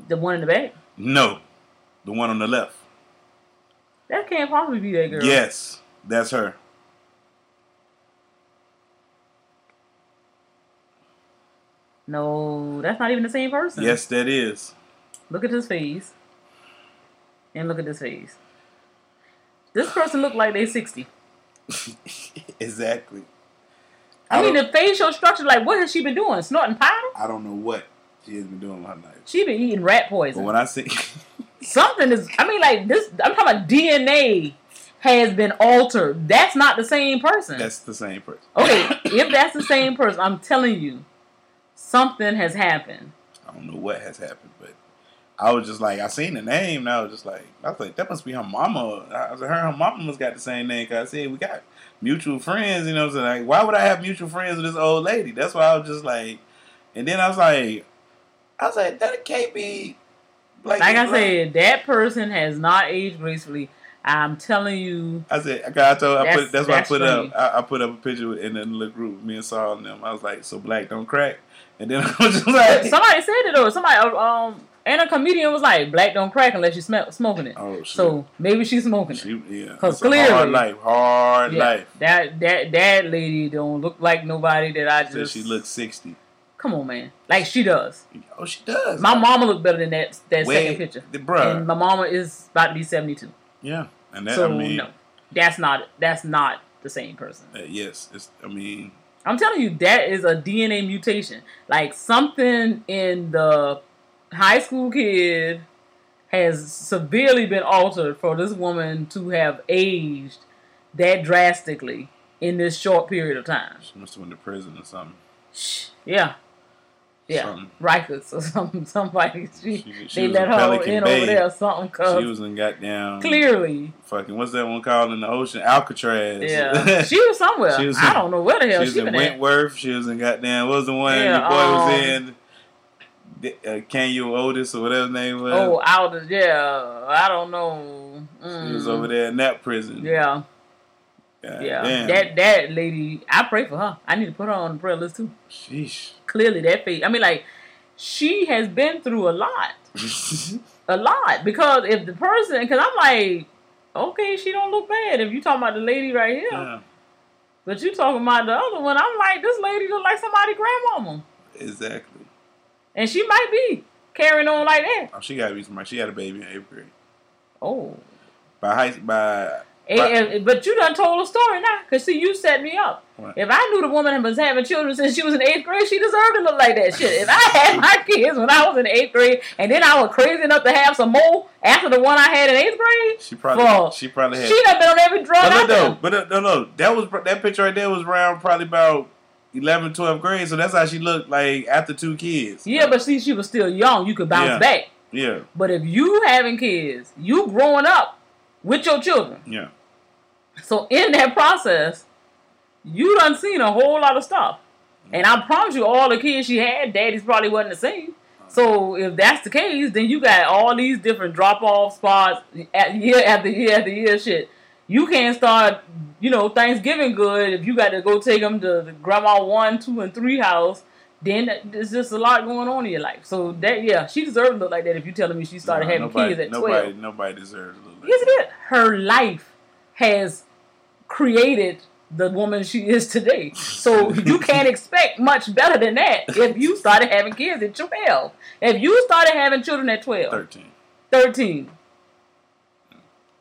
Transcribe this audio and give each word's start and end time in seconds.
The 0.08 0.18
one 0.18 0.36
in 0.36 0.42
the 0.42 0.48
back. 0.48 0.74
No, 0.98 1.40
the 2.06 2.14
one 2.14 2.30
on 2.30 2.40
the 2.40 2.48
left. 2.48 2.76
That 4.08 4.30
can't 4.30 4.50
possibly 4.50 4.80
be 4.80 4.94
that 4.94 5.10
girl. 5.10 5.24
Yes, 5.24 5.82
that's 6.08 6.32
her. 6.32 6.56
No, 12.12 12.82
that's 12.82 13.00
not 13.00 13.10
even 13.12 13.24
the 13.24 13.30
same 13.30 13.50
person. 13.52 13.86
Yes, 13.86 14.06
that 14.08 14.28
is. 14.28 14.76
Look 15.30 15.46
at 15.46 15.52
his 15.52 15.66
face. 15.66 16.12
And 17.56 17.70
look 17.70 17.80
at 17.80 17.86
this 17.86 18.00
face. 18.00 18.36
This 19.72 19.90
person 19.92 20.22
looked 20.22 20.36
like 20.36 20.54
they're 20.54 20.68
60. 20.68 21.08
exactly. 22.60 23.22
I, 24.30 24.42
mean, 24.42 24.56
the 24.56 24.70
facial 24.74 25.14
structure, 25.14 25.46
like, 25.46 25.66
what 25.66 25.80
has 25.80 25.92
she 25.92 26.04
been 26.04 26.16
doing? 26.16 26.42
Snorting 26.42 26.76
powder? 26.76 27.08
I 27.16 27.28
don't 27.28 27.46
know 27.46 27.54
what 27.54 27.86
she 28.26 28.36
has 28.36 28.46
been 28.46 28.60
doing 28.60 28.86
all 28.86 28.96
night. 28.98 29.16
She 29.26 29.46
been 29.46 29.62
eating 29.62 29.82
rat 29.82 30.08
But 30.10 30.16
poison. 30.16 30.44
when 30.44 30.56
I 30.58 30.66
see, 30.66 30.88
Something 31.62 32.12
is, 32.12 32.28
I 32.38 32.46
mean, 32.46 32.60
like, 32.60 32.88
this, 32.90 33.10
I'm 33.24 33.36
talking 33.36 33.56
about 33.56 33.70
DNA 33.70 34.54
has 35.00 35.34
been 35.34 35.54
altered. 35.62 36.28
That's 36.28 36.58
not 36.58 36.76
the 36.76 36.84
same 36.84 37.22
person. 37.22 37.58
that's 37.58 37.80
the 37.80 37.94
same 37.94 38.22
person. 38.22 38.44
okay, 38.58 39.00
if 39.06 39.32
that's 39.32 39.54
the 39.54 39.64
same 39.64 39.96
person, 39.96 40.20
I'm 40.20 40.40
telling 40.40 40.82
you, 40.82 41.06
something 41.82 42.36
has 42.36 42.54
happened. 42.54 43.12
I 43.48 43.54
don't 43.54 43.68
know 43.68 43.78
what 43.80 44.02
has 44.02 44.18
happened, 44.18 44.52
but 44.60 44.74
I 45.38 45.52
was 45.52 45.68
just 45.68 45.82
like, 45.82 46.00
I 46.00 46.08
seen 46.08 46.36
the 46.36 46.42
name, 46.42 46.82
and 46.82 46.90
I 46.90 47.02
was 47.02 47.12
just 47.12 47.26
like, 47.26 47.46
I 47.64 47.72
was 47.72 47.80
like, 47.80 47.96
that 47.96 48.10
must 48.10 48.24
be 48.24 48.32
her 48.34 48.44
mama. 48.44 49.06
I 49.12 49.32
was 49.32 49.42
like, 49.42 49.50
her 49.50 49.56
and 49.56 49.72
her 49.72 49.78
mama 49.78 50.04
must 50.04 50.20
got 50.20 50.34
the 50.34 50.40
same 50.40 50.68
name. 50.68 50.88
Cause 50.88 51.08
I 51.08 51.10
said 51.10 51.32
we 51.32 51.38
got 51.38 51.64
mutual 52.02 52.40
friends, 52.40 52.88
you 52.88 52.94
know. 52.94 53.10
So 53.10 53.22
like, 53.22 53.46
why 53.46 53.64
would 53.64 53.76
I 53.76 53.82
have 53.82 54.02
mutual 54.02 54.30
friends 54.30 54.58
with 54.58 54.66
this 54.66 54.76
old 54.76 55.04
lady? 55.04 55.32
That's 55.32 55.54
why 55.54 55.66
I 55.66 55.78
was 55.78 55.88
just 55.88 56.06
like, 56.06 56.40
and 56.96 57.08
then 57.08 57.20
I 57.20 57.28
was 57.28 57.38
like, 57.38 57.86
I 58.60 58.68
was 58.68 58.76
like, 58.76 59.00
that 59.00 59.26
can't 59.26 59.54
be. 59.54 59.98
Like, 60.64 60.82
I 60.82 61.10
said, 61.10 61.54
that 61.54 61.84
person 61.86 62.30
has 62.30 62.60
not 62.60 62.86
aged 62.86 63.18
gracefully. 63.18 63.70
I'm 64.06 64.38
telling 64.38 64.80
you, 64.80 65.26
I 65.30 65.40
said, 65.40 65.78
I 65.78 65.96
told, 65.96 66.18
I 66.18 66.24
That's- 66.24 66.36
put, 66.36 66.52
that's 66.52 66.68
why 66.68 66.80
I 66.80 66.82
put 66.82 67.02
up, 67.04 67.32
I, 67.36 67.60
I 67.60 67.62
put 67.62 67.82
up 67.82 67.92
a 67.92 67.94
picture 67.94 68.36
in 68.38 68.54
the 68.56 68.66
little 68.66 68.94
group, 68.94 69.24
me 69.24 69.36
and 69.36 69.46
Saul 69.46 69.78
and 69.78 69.86
them. 69.86 70.04
I 70.04 70.12
was 70.12 70.24
like, 70.24 70.44
so 70.44 70.58
black 70.58 70.90
don't 70.90 71.06
crack, 71.06 71.38
and 71.82 71.90
then 71.92 72.04
I 72.06 72.16
was 72.24 72.34
just 72.36 72.48
like, 72.48 72.84
somebody 72.86 73.22
said 73.22 73.34
it 73.48 73.56
though. 73.56 73.70
Somebody, 73.70 73.96
uh, 73.98 74.16
um, 74.18 74.62
and 74.86 75.02
a 75.02 75.08
comedian 75.08 75.52
was 75.52 75.62
like, 75.62 75.92
"Black 75.92 76.14
don't 76.14 76.32
crack 76.32 76.54
unless 76.54 76.76
you 76.76 76.82
smell 76.82 77.12
smoking 77.12 77.48
it." 77.48 77.56
oh 77.58 77.78
shit, 77.78 77.88
So 77.88 78.26
maybe 78.40 78.64
she's 78.66 78.84
smoking 78.86 79.16
it. 79.16 79.20
she, 79.20 79.42
yeah, 79.50 79.76
Cause 79.78 80.02
It's 80.02 80.14
a 80.16 80.32
hard 80.34 80.50
life, 80.50 80.78
hard 80.80 81.54
Yeah, 81.54 81.60
life. 81.60 81.88
that 82.00 82.40
that 82.40 82.72
that 82.72 83.06
lady 83.06 83.50
don't 83.50 83.82
look 83.82 83.98
like 84.00 84.26
nobody 84.26 84.72
that 84.74 84.88
I 84.88 85.12
just. 85.12 85.34
she 85.34 85.44
looks 85.44 85.68
sixty. 85.70 86.16
Come 86.58 86.76
on, 86.76 86.86
man. 86.88 87.12
Like 87.28 87.46
she 87.48 87.64
does. 87.64 88.06
Oh, 88.38 88.46
she 88.46 88.64
does. 88.66 89.02
My 89.02 89.16
mama 89.16 89.46
looked 89.46 89.64
better 89.64 89.80
than 89.80 89.90
that 89.92 90.20
that 90.30 90.46
Wait, 90.46 90.56
second 90.56 90.78
picture. 90.78 91.04
the- 91.12 91.18
bruh. 91.20 91.58
And 91.58 91.66
my 91.68 91.74
mama 91.74 92.04
is 92.04 92.48
about 92.52 92.68
to 92.68 92.74
be 92.76 92.84
seventy 92.84 93.16
two. 93.16 93.32
Yeah, 93.64 93.88
and 94.14 94.28
that 94.28 94.36
So 94.36 94.46
I 94.52 94.58
mean, 94.58 94.76
no, 94.78 94.88
that's 95.32 95.58
not 95.60 95.88
that's 96.00 96.24
not 96.24 96.62
the 96.84 96.90
same 96.90 97.16
person. 97.16 97.46
uh, 97.56 97.60
yes, 97.68 98.10
it's. 98.14 98.30
I 98.44 98.48
mean, 98.48 98.92
I'm 99.26 99.38
telling 99.38 99.62
you, 99.62 99.70
that 99.78 100.10
is 100.10 100.24
a 100.24 100.36
DNA 100.36 100.86
mutation. 100.86 101.42
Like 101.68 101.94
something 101.94 102.84
in 102.88 103.32
the 103.32 103.82
high 104.34 104.60
school 104.60 104.92
kid 104.92 105.62
has 106.30 106.72
severely 106.72 107.46
been 107.46 107.64
altered 107.64 108.18
for 108.18 108.36
this 108.36 108.54
woman 108.54 109.06
to 109.08 109.30
have 109.30 109.62
aged 109.68 110.40
that 110.94 111.24
drastically 111.24 112.10
in 112.40 112.58
this 112.58 112.78
short 112.78 113.08
period 113.08 113.38
of 113.38 113.46
time. 113.46 113.78
she 113.82 114.00
must 114.00 114.16
have 114.16 114.22
went 114.22 114.32
to 114.32 114.38
prison 114.38 114.78
or 114.78 114.86
something. 114.86 115.16
Yeah. 116.06 116.36
Yeah. 117.32 117.44
Something. 117.44 117.72
Rikers 117.82 118.34
or 118.34 118.42
something. 118.56 118.86
Somebody. 118.86 119.50
She, 119.62 119.78
She- 119.78 119.94
she 120.08 120.22
they 120.22 120.28
was 120.28 120.36
let 120.36 120.48
her 120.48 120.54
Pelican 120.56 120.94
in 120.94 121.04
Bay. 121.04 121.18
over 121.18 121.26
there 121.26 121.44
or 121.46 121.50
something. 121.50 121.90
Cause 121.90 122.20
She 122.20 122.26
was 122.26 122.40
in 122.40 122.56
goddamn 122.56 123.22
clearly. 123.22 123.94
fucking 124.04 124.38
what's 124.38 124.52
that 124.52 124.68
one 124.68 124.82
called 124.82 125.12
in 125.14 125.22
the 125.22 125.28
ocean? 125.28 125.62
Alcatraz. 125.62 126.42
Yeah. 126.52 127.02
she 127.04 127.16
was 127.28 127.38
somewhere. 127.38 127.78
She 127.80 127.88
was 127.88 127.98
I 127.98 128.14
don't 128.14 128.32
know 128.32 128.42
where 128.42 128.60
the 128.60 128.68
hell 128.68 128.86
she 128.86 128.92
she, 128.92 129.00
was 129.02 129.08
in 129.08 129.14
been 129.14 129.16
at. 129.16 129.40
Wentworth. 129.40 129.76
She 129.76 129.90
was 129.92 130.08
in 130.08 130.18
goddamn. 130.18 130.68
What 130.68 130.76
was 130.78 130.86
the 130.88 130.94
one 130.94 131.18
Yeah, 131.18 131.40
your 131.40 131.50
boy 131.50 131.72
was 131.72 131.94
um, 131.94 132.00
in? 132.00 132.36
Uh, 133.66 133.82
Can 133.90 134.12
you 134.12 134.36
Otis 134.36 134.76
or 134.76 134.84
whatever 134.84 135.04
his 135.06 135.12
name 135.14 135.42
was? 135.42 135.54
Oh, 135.54 135.82
out 135.84 136.30
yeah. 136.30 137.06
I 137.08 137.28
don't 137.28 137.50
know. 137.50 138.28
She 138.42 138.74
was 138.74 138.86
Mm. 138.86 138.90
over 138.90 139.08
there 139.08 139.30
in 139.30 139.38
that 139.38 139.64
prison. 139.64 140.04
Yeah, 140.06 140.44
God 141.42 141.64
yeah. 141.66 141.82
damn. 141.82 142.08
That 142.08 142.36
that 142.36 142.72
lady, 142.72 143.22
I 143.28 143.42
pray 143.44 143.66
for 143.66 143.78
her. 143.80 143.98
I 144.06 144.14
need 144.16 144.28
to 144.28 144.32
put 144.32 144.46
her 144.46 144.54
on 144.54 144.74
the 144.74 144.80
prayer 144.80 144.96
list 144.96 145.16
too. 145.16 145.32
Sheesh. 145.50 146.12
Clearly, 146.32 146.62
that 146.62 146.86
face. 146.86 147.04
I 147.04 147.10
mean, 147.10 147.22
like 147.22 147.44
she 147.98 148.46
has 148.46 148.70
been 148.70 149.02
through 149.02 149.30
a 149.30 149.32
lot, 149.32 149.74
a 150.88 150.96
lot. 150.96 151.44
Because 151.44 151.84
if 151.86 152.06
the 152.06 152.14
person, 152.14 152.62
because 152.62 152.80
I'm 152.82 152.96
like, 152.96 153.48
okay, 153.94 154.38
she 154.38 154.54
don't 154.54 154.72
look 154.72 154.88
bad. 154.88 155.20
If 155.20 155.34
you 155.34 155.42
talking 155.42 155.62
about 155.62 155.74
the 155.74 155.82
lady 155.82 156.14
right 156.14 156.38
here, 156.38 156.48
yeah, 156.50 156.80
but 157.66 157.82
you 157.82 157.94
talking 157.94 158.22
about 158.22 158.46
the 158.46 158.54
other 158.54 158.80
one, 158.82 158.96
I'm 158.98 159.18
like, 159.20 159.42
this 159.42 159.60
lady 159.62 159.90
look 159.90 160.06
like 160.06 160.20
somebody 160.20 160.54
grandmama, 160.56 161.22
exactly. 161.60 162.26
and 162.96 163.10
she 163.10 163.28
might 163.28 163.48
be 163.52 163.84
carrying 164.14 164.48
on 164.48 164.66
like 164.66 164.84
that. 164.84 165.10
Oh, 165.14 165.20
she 165.20 165.36
gotta 165.36 165.54
be 165.54 165.64
somebody. 165.64 165.90
She 165.90 165.98
had 165.98 166.08
a 166.08 166.14
baby 166.14 166.42
in 166.42 166.48
eighth 166.48 166.70
grade. 166.70 166.86
Oh. 167.62 167.98
By 168.62 168.76
high 168.76 168.92
by. 169.00 169.64
And- 169.90 170.00
and- 170.28 170.46
but 170.46 170.66
you 170.66 170.76
done 170.76 170.94
told 170.94 171.22
a 171.22 171.26
story 171.26 171.60
now, 171.60 171.80
cause 171.90 172.04
see, 172.06 172.18
you 172.20 172.34
set 172.34 172.62
me 172.62 172.78
up. 172.78 173.04
What? 173.18 173.34
If 173.38 173.50
I 173.52 173.70
knew 173.72 173.82
the 173.82 173.90
woman 173.90 174.24
was 174.24 174.38
having 174.38 174.64
children 174.64 174.96
since 174.96 175.16
she 175.16 175.24
was 175.24 175.34
in 175.34 175.42
eighth 175.42 175.66
grade, 175.66 175.88
she 175.88 176.00
deserved 176.00 176.36
to 176.36 176.42
look 176.42 176.58
like 176.58 176.76
that 176.76 176.94
shit. 176.96 177.22
If 177.24 177.28
I 177.30 177.58
had 177.58 177.80
my 177.80 177.98
kids 178.08 178.38
when 178.38 178.50
I 178.50 178.68
was 178.68 178.78
in 178.78 178.88
eighth 178.88 179.12
grade, 179.12 179.42
and 179.60 179.70
then 179.72 179.84
I 179.84 180.02
was 180.02 180.12
crazy 180.14 180.44
enough 180.44 180.64
to 180.64 180.72
have 180.72 180.96
some 180.96 181.12
more 181.12 181.48
after 181.62 181.90
the 181.90 182.00
one 182.00 182.18
I 182.18 182.30
had 182.30 182.50
in 182.50 182.56
eighth 182.56 182.78
grade, 182.78 183.22
She 183.22 183.36
probably. 183.36 183.64
Well, 183.66 183.92
she 183.92 184.08
probably 184.08 184.40
had. 184.40 184.48
she 184.48 184.62
done 184.64 184.80
been 184.80 184.90
on 184.90 185.00
every 185.00 185.24
drug 185.24 185.42
But 185.44 185.68
though, 185.68 185.88
there. 185.90 185.98
but 186.02 186.30
no, 186.30 186.40
no, 186.40 186.68
that 186.78 186.96
was 186.96 187.08
that 187.26 187.42
picture 187.42 187.64
right 187.64 187.76
there 187.76 187.90
was 187.90 188.04
around 188.04 188.40
probably 188.40 188.66
about 188.68 189.08
11, 189.54 189.94
12 189.94 190.22
grade. 190.22 190.48
So 190.48 190.56
that's 190.56 190.74
how 190.74 190.86
she 190.86 191.00
looked 191.00 191.30
like 191.30 191.68
after 191.68 191.94
two 191.94 192.16
kids. 192.16 192.66
Yeah, 192.66 192.88
but 192.88 193.02
see, 193.02 193.20
she 193.20 193.34
was 193.34 193.48
still 193.48 193.68
young. 193.68 194.08
You 194.08 194.16
could 194.16 194.30
bounce 194.30 194.50
Yeah. 194.52 194.60
back. 194.60 194.90
Yeah, 195.14 195.40
But 195.54 195.70
if 195.72 195.84
you 195.84 196.22
having 196.26 196.58
kids, 196.58 197.12
you 197.20 197.46
growing 197.48 197.86
up 197.86 198.18
with 198.64 198.86
your 198.86 199.02
children. 199.02 199.42
yeah. 199.46 199.70
So 200.64 200.86
in 200.90 201.14
that 201.14 201.34
process, 201.34 202.06
you 202.84 203.18
done 203.18 203.36
seen 203.38 203.62
a 203.62 203.72
whole 203.72 204.02
lot 204.02 204.18
of 204.18 204.24
stuff. 204.24 204.60
And 205.14 205.26
I 205.26 205.42
promise 205.46 205.76
you, 205.76 205.86
all 205.86 206.10
the 206.10 206.18
kids 206.18 206.48
she 206.48 206.58
had, 206.58 206.94
daddies 206.94 207.24
probably 207.24 207.50
wasn't 207.50 207.72
the 207.72 207.78
same. 207.78 208.14
So 208.48 208.96
if 208.96 209.16
that's 209.16 209.44
the 209.44 209.50
case, 209.50 209.92
then 209.92 210.06
you 210.10 210.20
got 210.20 210.46
all 210.48 210.76
these 210.76 211.00
different 211.00 211.34
drop 211.34 211.62
off 211.62 211.96
spots 211.96 212.42
at 212.74 212.96
year 212.96 213.22
after 213.26 213.50
year 213.50 213.78
after 213.78 213.90
year. 213.90 214.20
Shit, 214.20 214.50
you 214.88 215.08
can't 215.08 215.36
start, 215.36 215.84
you 216.20 216.30
know, 216.30 216.50
Thanksgiving 216.50 217.16
good 217.16 217.54
if 217.54 217.66
you 217.66 217.76
got 217.76 217.90
to 217.90 218.02
go 218.02 218.20
take 218.20 218.42
them 218.42 218.60
to 218.60 218.82
the 218.86 218.92
grandma 219.02 219.42
one, 219.44 219.80
two, 219.80 220.02
and 220.02 220.14
three 220.14 220.40
house. 220.40 220.84
Then 221.22 221.50
there's 221.66 221.92
just 221.92 222.12
a 222.12 222.18
lot 222.18 222.44
going 222.46 222.68
on 222.68 222.86
in 222.86 222.92
your 222.92 223.02
life. 223.02 223.26
So 223.26 223.54
that 223.54 223.84
yeah, 223.84 224.08
she 224.08 224.26
deserves 224.26 224.50
to 224.52 224.56
look 224.58 224.72
like 224.72 224.84
that. 224.84 224.98
If 224.98 225.06
you're 225.06 225.16
telling 225.16 225.38
me 225.38 225.46
she 225.46 225.60
started 225.60 225.86
Nah, 225.86 225.92
having 225.92 226.08
nobody, 226.08 226.30
kids 226.36 226.42
at 226.42 226.52
nobody, 226.52 226.74
twelve, 226.74 226.96
Nobody 226.98 227.40
deserves 227.40 227.78
bit. 227.78 227.91
Yes, 228.06 228.24
it. 228.26 228.50
Her 228.68 228.98
life 228.98 229.54
has 229.96 230.44
created 231.08 231.84
the 232.16 232.30
woman 232.30 232.64
she 232.64 232.88
is 232.88 233.08
today. 233.08 233.52
So 233.54 234.14
you 234.14 234.40
can't 234.40 234.68
expect 234.74 235.20
much 235.20 235.54
better 235.54 235.80
than 235.80 235.96
that 235.96 236.26
if 236.30 236.58
you 236.58 236.76
started 236.78 237.10
having 237.10 237.34
kids 237.34 237.64
at 237.64 237.76
12. 237.76 238.32
If 238.62 238.82
you 238.82 239.02
started 239.04 239.34
having 239.34 239.64
children 239.64 239.90
at 239.90 240.02
12, 240.02 240.32
13. 240.32 240.66
13, 241.12 241.72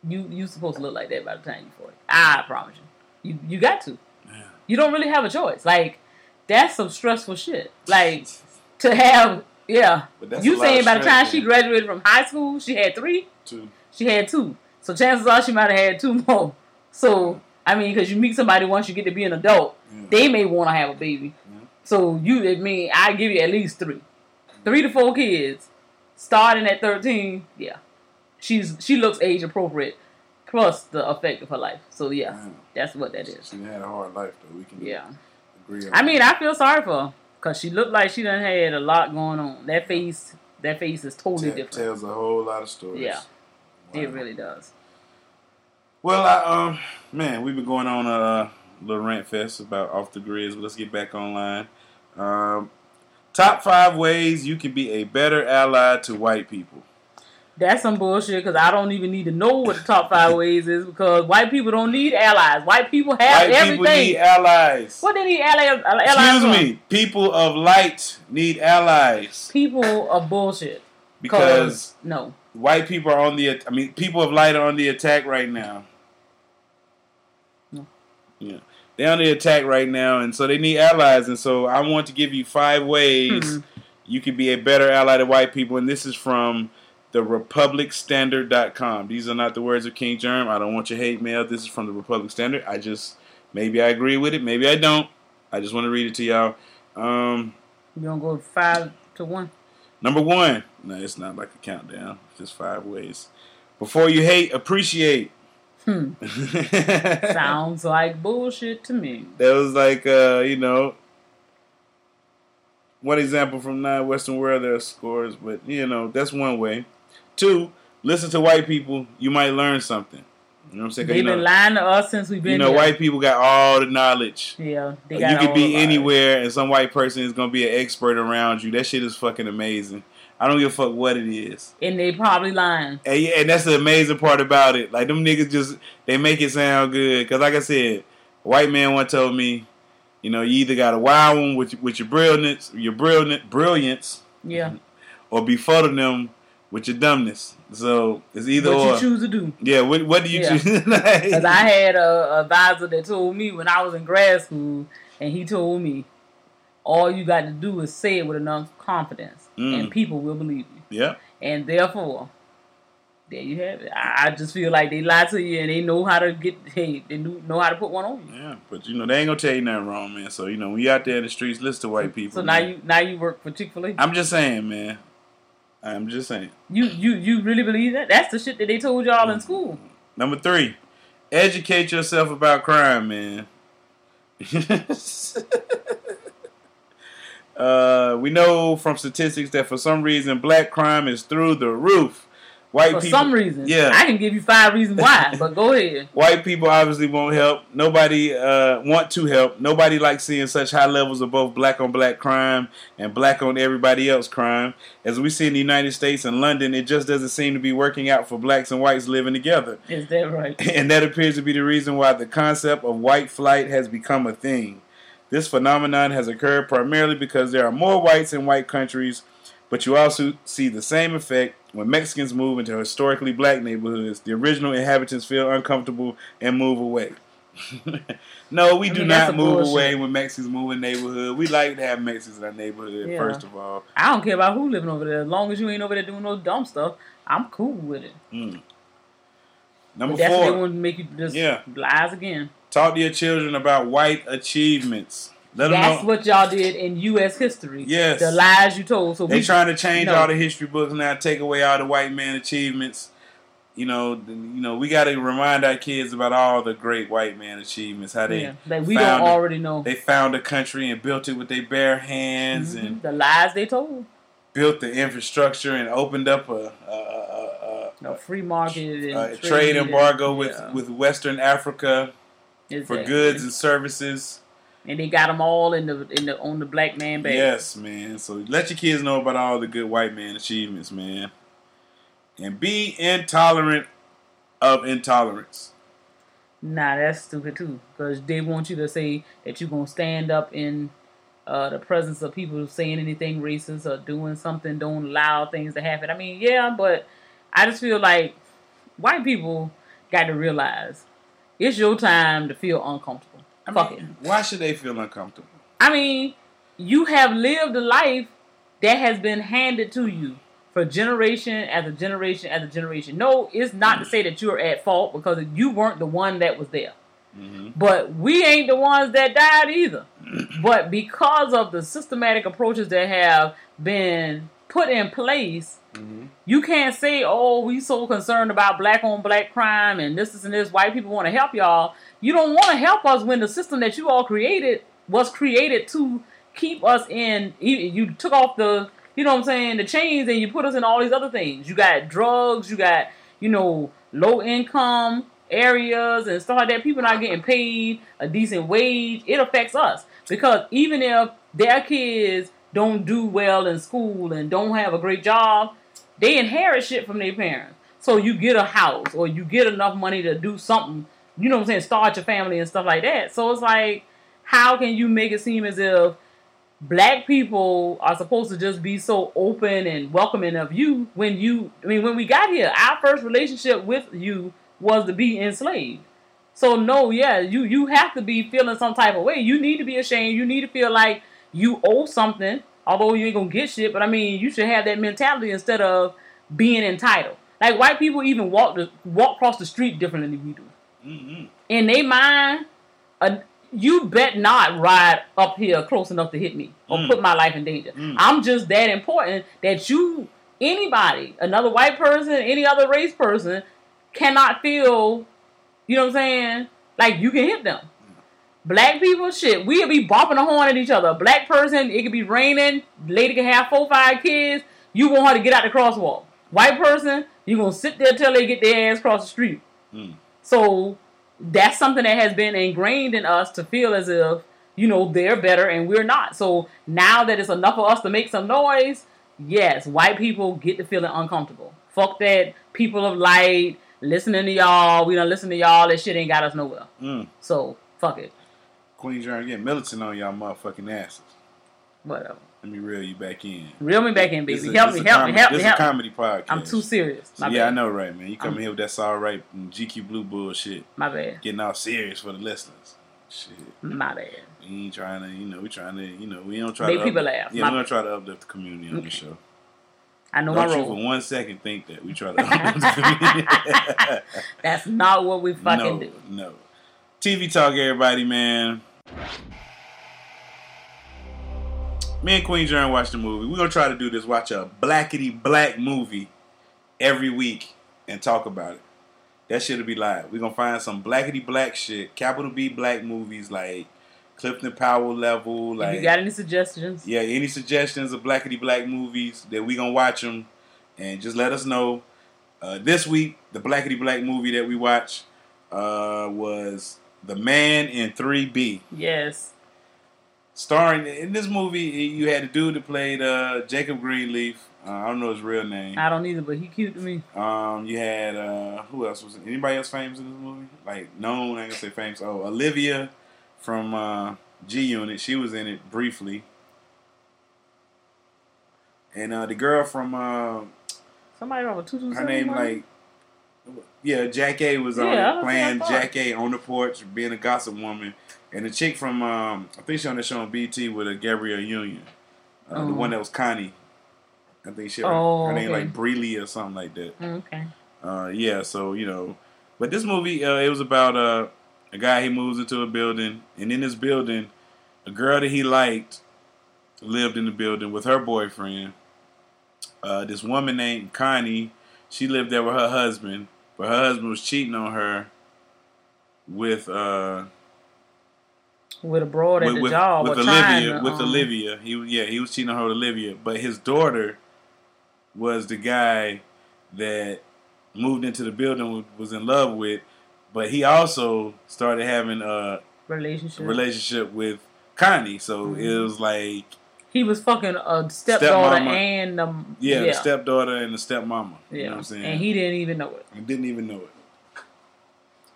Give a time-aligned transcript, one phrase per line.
[0.08, 1.96] you you supposed to look like that by the time you're 40.
[2.08, 3.32] I promise you.
[3.32, 3.98] You you got to.
[4.26, 4.42] Yeah.
[4.66, 5.64] You don't really have a choice.
[5.64, 5.98] Like
[6.46, 7.72] that's some stressful shit.
[7.86, 8.26] Like
[8.78, 10.06] to have yeah.
[10.18, 13.28] But that's You saying by the time she graduated from high school, she had three?
[13.44, 13.68] Two.
[13.92, 14.56] She had two.
[14.80, 16.54] So chances are she might have had two more.
[16.90, 20.02] So I mean, because you meet somebody once you get to be an adult, Yeah.
[20.10, 21.34] they may want to have a baby.
[21.52, 21.60] Yeah.
[21.84, 24.00] So you, I mean, I give you at least three,
[24.64, 25.68] three to four kids,
[26.16, 27.46] starting at thirteen.
[27.58, 27.76] Yeah,
[28.38, 29.96] she's she looks age appropriate,
[30.46, 31.80] plus the effect of her life.
[31.90, 32.48] So yeah, Yeah.
[32.74, 33.48] that's what that is.
[33.50, 34.58] She had a hard life, though.
[34.58, 35.04] We can Yeah,
[35.68, 38.72] agree I mean, I feel sorry for her because she looked like she done had
[38.74, 39.66] a lot going on.
[39.66, 41.72] That face, that face is totally Te- different.
[41.72, 43.00] tells a whole lot of stories.
[43.02, 43.20] Yeah.
[43.94, 44.00] Wow.
[44.00, 44.72] It really does.
[46.02, 46.78] Well, I, um,
[47.12, 48.50] man, we've been going on a
[48.82, 51.68] little rant fest about off the grids, but let's get back online.
[52.16, 52.70] Um,
[53.32, 56.82] top five ways you can be a better ally to white people.
[57.58, 60.66] That's some bullshit because I don't even need to know what the top five ways
[60.66, 62.64] is because white people don't need allies.
[62.64, 63.78] White people have White everything.
[63.84, 65.00] people need allies.
[65.02, 65.82] what they need allies?
[65.84, 66.80] allies Excuse me.
[66.88, 70.80] People of light need allies People of bullshit.
[71.20, 73.60] because no, white people are on the.
[73.66, 75.84] I mean, people of light are on the attack right now.
[77.72, 77.86] No.
[78.38, 78.58] Yeah,
[78.96, 81.28] they're on the attack right now, and so they need allies.
[81.28, 83.60] And so I want to give you five ways Hmm.
[84.06, 85.76] you can be a better ally to white people.
[85.76, 86.70] And this is from
[87.12, 89.08] the republicstandard.com.
[89.08, 90.48] These are not the words of King Germ.
[90.48, 91.44] I don't want your hate mail.
[91.46, 92.64] This is from the Republic Standard.
[92.66, 93.16] I just
[93.52, 95.08] maybe I agree with it, maybe I don't.
[95.52, 96.54] I just want to read it to y'all.
[96.96, 97.54] Um,
[97.96, 99.50] you gonna go five to one?
[100.02, 100.64] Number one.
[100.82, 102.18] No, it's not like a countdown.
[102.30, 103.28] It's just five ways.
[103.78, 105.30] Before you hate, appreciate.
[105.84, 106.12] Hmm.
[107.32, 109.26] Sounds like bullshit to me.
[109.38, 110.94] That was like, uh, you know,
[113.00, 114.62] one example from Nine Western world.
[114.62, 116.84] There are scores, but you know, that's one way.
[117.36, 117.72] Two,
[118.02, 119.06] listen to white people.
[119.18, 120.24] You might learn something.
[120.70, 121.08] You know what I'm saying?
[121.08, 123.36] They've you know, been lying to us since we've been you know white people got
[123.38, 124.54] all the knowledge.
[124.58, 127.66] Yeah, they you got could all be anywhere, and some white person is gonna be
[127.68, 128.70] an expert around you.
[128.70, 130.04] That shit is fucking amazing.
[130.38, 131.74] I don't give a fuck what it is.
[131.82, 132.98] and they probably lying.
[133.04, 134.90] And, yeah, and that's the amazing part about it.
[134.90, 137.28] Like them niggas just they make it sound good.
[137.28, 138.04] Cause like I said,
[138.44, 139.66] a white man one told me,
[140.22, 144.22] you know, you either got a wow them with with your brilliance, your brilliant brilliance,
[144.44, 144.74] Yeah,
[145.30, 146.30] or befuddle them
[146.70, 147.56] with your dumbness.
[147.72, 148.94] So it's either what or.
[148.94, 149.52] you choose to do.
[149.62, 150.58] yeah, what, what do you Yeah.
[150.58, 150.64] choose?
[150.84, 152.00] Because I had a,
[152.34, 154.86] a advisor that told me when I was in grad school,
[155.20, 156.04] and he told me,
[156.82, 159.78] all you got to do is say it with enough confidence, Mm.
[159.80, 160.98] and people will believe you.
[161.00, 162.30] yeah, And therefore,
[163.30, 163.92] there you have it.
[163.94, 166.56] I, I just feel like they lie to you, and they know how to get.
[166.74, 168.34] Hey, they know how to put one on you.
[168.34, 168.56] yeah.
[168.68, 170.30] But you know they ain't gonna tell you nothing wrong, man.
[170.30, 172.34] So you know when you out there in the streets, listen to white people.
[172.34, 172.68] So now man.
[172.70, 173.94] you now you work for Chick Fil A.
[173.98, 174.98] I'm just saying, man.
[175.82, 176.50] I'm just saying.
[176.68, 178.08] You you you really believe that?
[178.08, 179.78] That's the shit that they told y'all in school.
[180.16, 180.76] Number three,
[181.32, 183.46] educate yourself about crime, man.
[187.56, 192.26] uh, we know from statistics that for some reason black crime is through the roof.
[192.72, 193.90] White For people, some reason, yeah.
[193.92, 196.08] I can give you five reasons why, but go ahead.
[196.12, 197.62] White people obviously won't help.
[197.74, 199.58] Nobody uh, want to help.
[199.58, 203.58] Nobody likes seeing such high levels of both black on black crime and black on
[203.58, 204.74] everybody else crime.
[205.04, 207.72] As we see in the United States and London, it just doesn't seem to be
[207.72, 209.78] working out for blacks and whites living together.
[209.88, 210.54] Is that right?
[210.80, 214.26] And that appears to be the reason why the concept of white flight has become
[214.28, 214.80] a thing.
[215.28, 219.22] This phenomenon has occurred primarily because there are more whites in white countries,
[219.70, 224.20] but you also see the same effect when Mexicans move into historically black neighborhoods.
[224.20, 227.12] The original inhabitants feel uncomfortable and move away.
[228.50, 229.72] no, we I do mean, that's not move bullshit.
[229.72, 231.36] away when Mexicans move in neighborhood.
[231.36, 233.18] We like to have Mexicans in our neighborhood, Yeah.
[233.18, 233.84] first of all.
[233.96, 235.22] I don't care about who living over there.
[235.22, 236.96] As long as you ain't over there doing no dumb stuff,
[237.26, 238.12] I'm cool with it.
[238.32, 238.60] Mm.
[239.96, 241.60] Number But that's what they four, want to make you just Yeah.
[241.74, 242.50] lies again.
[242.70, 245.32] talk to your children about white achievements.
[245.56, 247.36] Let That's what y'all did in U.S.
[247.36, 247.84] history.
[247.86, 248.20] Yes.
[248.20, 249.16] the lies you told.
[249.16, 250.14] So They trying to change no.
[250.14, 253.10] all the history books now, take away all the white man achievements.
[253.74, 257.36] You know, you know, we got to remind our kids about all the great white
[257.38, 258.12] man achievements.
[258.12, 259.82] How they yeah, that we found don't already know.
[259.82, 262.86] they found a country and built it with their bare hands Mhm.
[262.86, 264.04] and the lies they told.
[264.52, 269.36] built the infrastructure and opened up a, a, a, No free market and a, a
[269.36, 272.12] trade and- embargo with yeah, with Western Africa
[272.86, 274.39] for goods and services.
[274.86, 277.34] And they got them all in the in the on the black man bag.
[277.34, 278.18] Yes, man.
[278.18, 281.30] So let your kids know about all the good white man achievements, man.
[282.38, 283.86] And be intolerant
[284.60, 285.72] of intolerance.
[286.62, 287.80] Nah, that's stupid too.
[287.92, 290.90] Because they want you to say that you're gonna stand up in
[291.46, 295.80] uh, the presence of people saying anything racist or doing something, don't allow things to
[295.80, 296.10] happen.
[296.10, 297.06] I mean, yeah, but
[297.52, 298.34] I just feel like
[298.96, 299.70] white people
[300.12, 301.04] got to realize
[301.58, 303.29] it's your time to feel uncomfortable.
[303.70, 304.02] I Fuck it.
[304.20, 305.48] why should they feel uncomfortable?
[305.80, 306.34] I mean,
[306.76, 308.28] you have lived a life
[308.82, 310.36] that has been handed to you
[310.72, 313.16] for generation after generation after generation.
[313.16, 316.58] No, it's not to say that you're at fault because you weren't the one that
[316.58, 316.92] was there.
[317.38, 317.70] Mm-hmm.
[317.76, 320.06] But we ain't the ones that died either.
[320.62, 326.26] but because of the systematic approaches that have been put in place, mm-hmm.
[326.44, 330.44] you can't say, "Oh, we so concerned about black on black crime and this, this,
[330.44, 330.72] and this.
[330.72, 333.80] White people want to help y'all." You don't want to help us when the system
[333.80, 336.22] that you all created was created to
[336.54, 337.54] keep us in.
[337.60, 340.74] You took off the, you know what I'm saying, the chains, and you put us
[340.74, 341.68] in all these other things.
[341.68, 342.70] You got drugs.
[342.70, 343.08] You got
[343.40, 346.82] you know low income areas and stuff like that.
[346.82, 349.22] People not getting paid a decent wage.
[349.26, 354.76] It affects us because even if their kids don't do well in school and don't
[354.76, 355.74] have a great job,
[356.18, 357.74] they inherit shit from their parents.
[358.00, 361.06] So you get a house or you get enough money to do something,
[361.40, 363.34] you know what I'm saying, start your family and stuff like that.
[363.34, 364.04] So it's like,
[364.42, 366.14] how can you make it seem as if
[366.80, 371.70] black people are supposed to just be so open and welcoming of you when you
[371.84, 376.02] I mean when we got here, our first relationship with you was to be enslaved.
[376.54, 379.36] So no, yeah, you you have to be feeling some type of way.
[379.36, 380.36] You need to be ashamed.
[380.36, 381.22] You need to feel like
[381.52, 383.92] you owe something, although you ain't gonna get shit.
[383.92, 386.14] But I mean, you should have that mentality instead of
[386.54, 387.36] being entitled.
[387.60, 390.62] Like white people even walk the walk across the street differently than we do.
[391.06, 391.44] Mm-hmm.
[391.68, 392.66] In they mind,
[393.20, 393.36] uh,
[393.72, 397.08] you bet not ride up here close enough to hit me or Mm.
[397.08, 397.92] put my life in danger.
[397.92, 398.16] Mm.
[398.18, 400.28] I'm just that important that you,
[400.60, 403.62] anybody, another white person, any other race person,
[404.12, 405.24] cannot feel,
[405.86, 406.66] you know what I'm saying,
[406.98, 407.86] like you can hit them.
[408.64, 411.08] Black people, shit, we'll be bopping the horn at each other.
[411.08, 415.28] A black person, it could be raining, lady can have four, five kids, you want
[415.28, 416.24] her to get out the crosswalk.
[416.50, 419.60] White person, you gonna sit there till they get their ass across the street.
[419.94, 420.14] Mm.
[420.50, 420.98] So
[421.38, 424.42] that's something that has been ingrained in us to feel as if,
[424.74, 426.34] you know, they're better and we're not.
[426.34, 429.06] So now that it's enough of us to make some noise,
[429.38, 431.72] yes, white people get to feeling uncomfortable.
[431.90, 436.16] Fuck that people of light, listening to y'all, we don't listen to y'all, that shit
[436.16, 436.88] ain't got us nowhere.
[437.00, 437.28] Mm.
[437.40, 438.32] So fuck it.
[438.96, 441.22] Queen John getting militant on y'all motherfucking asses.
[442.02, 442.38] Whatever.
[442.62, 443.68] Let me reel you back in.
[443.80, 444.58] Reel me back in, baby.
[444.58, 445.84] is- help me, a help me, comedy- help this me, a help me.
[445.86, 446.44] comedy podcast.
[446.48, 447.32] I'm too serious.
[447.38, 448.28] My yeah, I know, right, man.
[448.28, 450.84] You come I'm- here with that all right GQ Blue bullshit.
[450.96, 451.40] My bad.
[451.40, 452.96] Getting all serious for the listeners.
[453.30, 453.52] Shit.
[453.80, 454.28] My bad.
[454.60, 456.92] We ain't trying to, you know, we trying to, you know, we don't try to
[456.92, 457.50] Make to people laugh.
[457.52, 457.88] Yeah, My we don't bad.
[457.88, 459.38] try to uplift the community on the show.
[460.32, 463.02] I know don't my you for one second think that we try to uplift the
[463.02, 464.22] community.
[464.62, 466.12] That's not what we fucking no, do.
[466.28, 466.52] no.
[467.22, 468.80] TV talk, everybody, man.
[472.22, 473.46] Me and Queen Germ watched the movie.
[473.46, 474.26] We're gonna try to do this.
[474.26, 476.28] Watch a blackety black movie
[477.00, 477.74] every week
[478.06, 478.80] and talk about it.
[479.48, 480.30] That shit'll be live.
[480.30, 483.86] We're gonna find some blackety black shit, capital B black movies like
[484.36, 488.86] Clifton Powell level, if like you got any suggestions, yeah, any suggestions of blackety black
[488.86, 490.46] movies that we gonna watch them,
[490.98, 492.02] and just let us know.
[492.60, 495.24] Uh, this week, the blackety black movie that we watched
[495.72, 499.52] uh, was The Man in 3B, yes.
[500.60, 501.80] Starring in this movie.
[501.80, 504.68] You had a dude that played uh, Jacob Greenleaf.
[504.86, 505.98] Uh, I don't know his real name.
[505.98, 507.22] I don't either, but he cute to me.
[507.34, 509.42] Um, you had uh, who else was it?
[509.46, 510.66] Anybody else famous in this movie?
[510.86, 511.58] Like known?
[511.58, 512.20] I ain't gonna say famous.
[512.22, 513.10] Oh, Olivia
[513.58, 514.36] from uh,
[514.66, 515.18] G Unit.
[515.20, 516.44] She was in it briefly.
[519.14, 520.60] And uh, the girl from uh,
[521.38, 522.84] Somebody over two two her name like
[524.02, 525.78] yeah, Jackée was on Yeah, it, that's what I playing.
[525.80, 528.14] Jackée on the porch, being a gossip woman,
[528.52, 531.14] and the chick from um, I think she on the show on BT with a
[531.14, 532.02] Gabrielle Union,
[532.70, 533.72] uh, the one that was Connie.
[534.66, 535.80] I think she Oh, her name okay.
[535.84, 537.18] like Brely or something like that.
[537.18, 537.64] Mm, Okay.
[538.02, 539.36] Uh, yeah, so you know,
[539.78, 541.48] but this movie uh, it was about uh,
[541.92, 544.50] a guy he moves into a building, and in this building,
[545.06, 546.20] a girl that he liked
[547.02, 548.92] lived in the building with her boyfriend.
[550.02, 551.72] Uh, this woman named Connie,
[552.08, 553.48] she lived there with her husband,
[553.80, 555.26] but her husband was cheating on her
[556.46, 557.44] with uh
[559.02, 561.78] With a broad at with, the job with trying Olivia to, with um, Olivia.
[561.82, 564.36] He yeah, he was cheating on her with Olivia, but his daughter
[565.34, 566.42] was the guy
[566.92, 567.40] that
[567.94, 570.02] moved into the building was in love with,
[570.52, 573.66] but he also started having a relationship.
[573.66, 574.60] relationship with
[574.94, 575.38] Connie.
[575.38, 576.02] So it Mhm.
[576.02, 576.66] was like
[577.12, 578.90] he was fucking a stepdaughter Stepmama.
[578.90, 581.54] and um, yeah, yeah, the stepdaughter and the stepmama.
[581.70, 581.76] yeah.
[581.78, 582.24] You know what I'm saying?
[582.24, 583.26] and he didn't even know it.
[583.34, 584.10] He didn't even know it.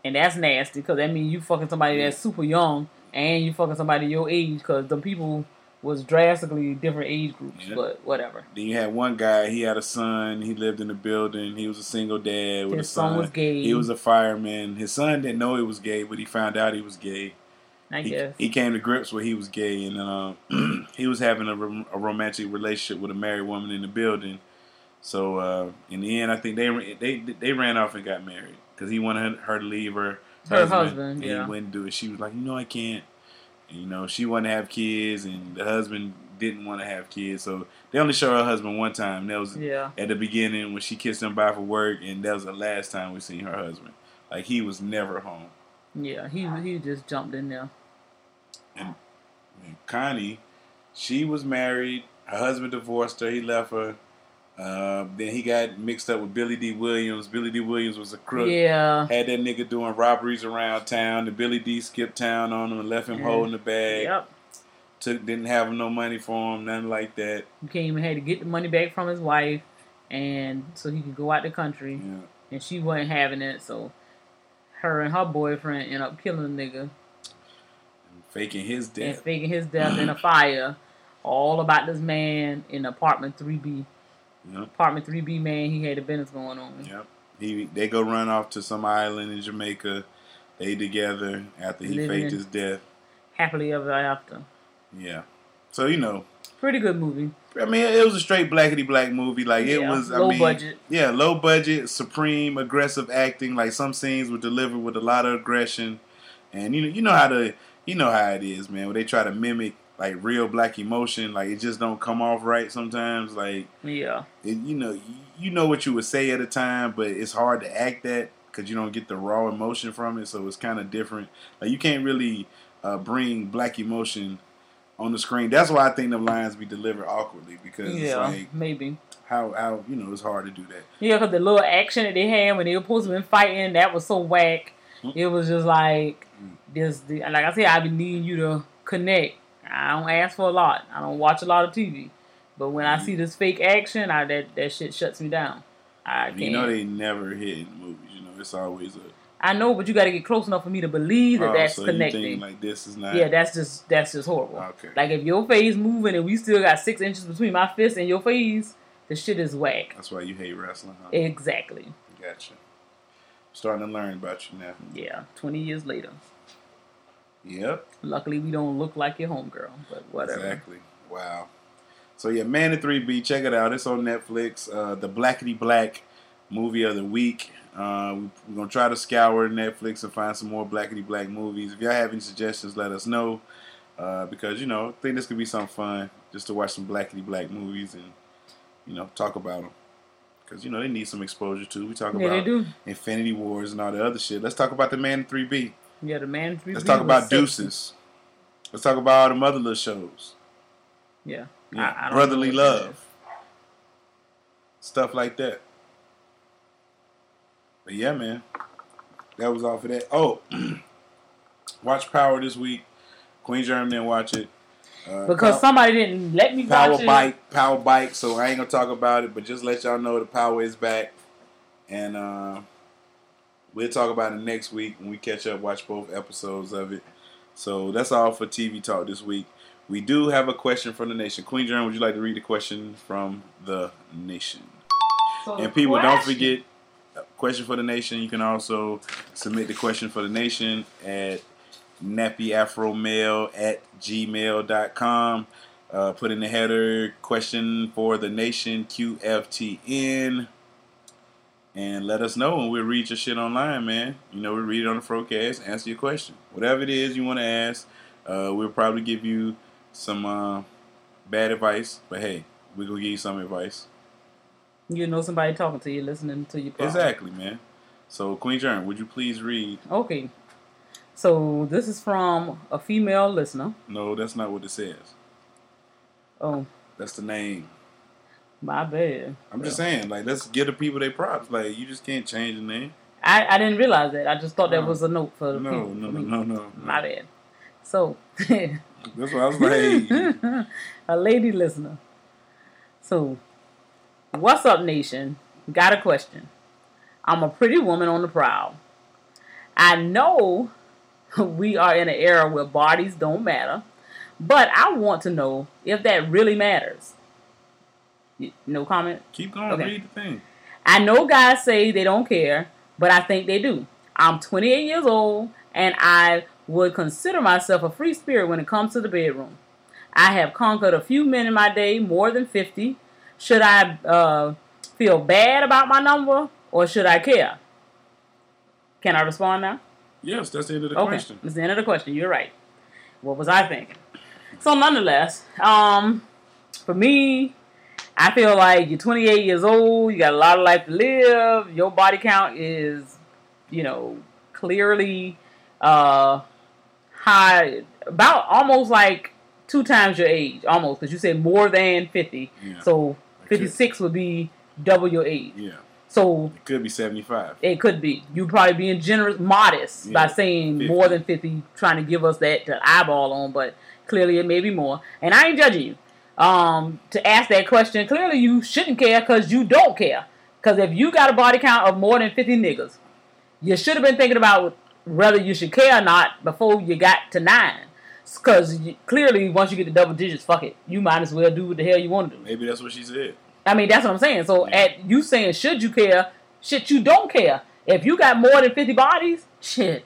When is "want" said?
36.65-36.81, 257.25-257.41, 304.93-305.23, 382.11-382.31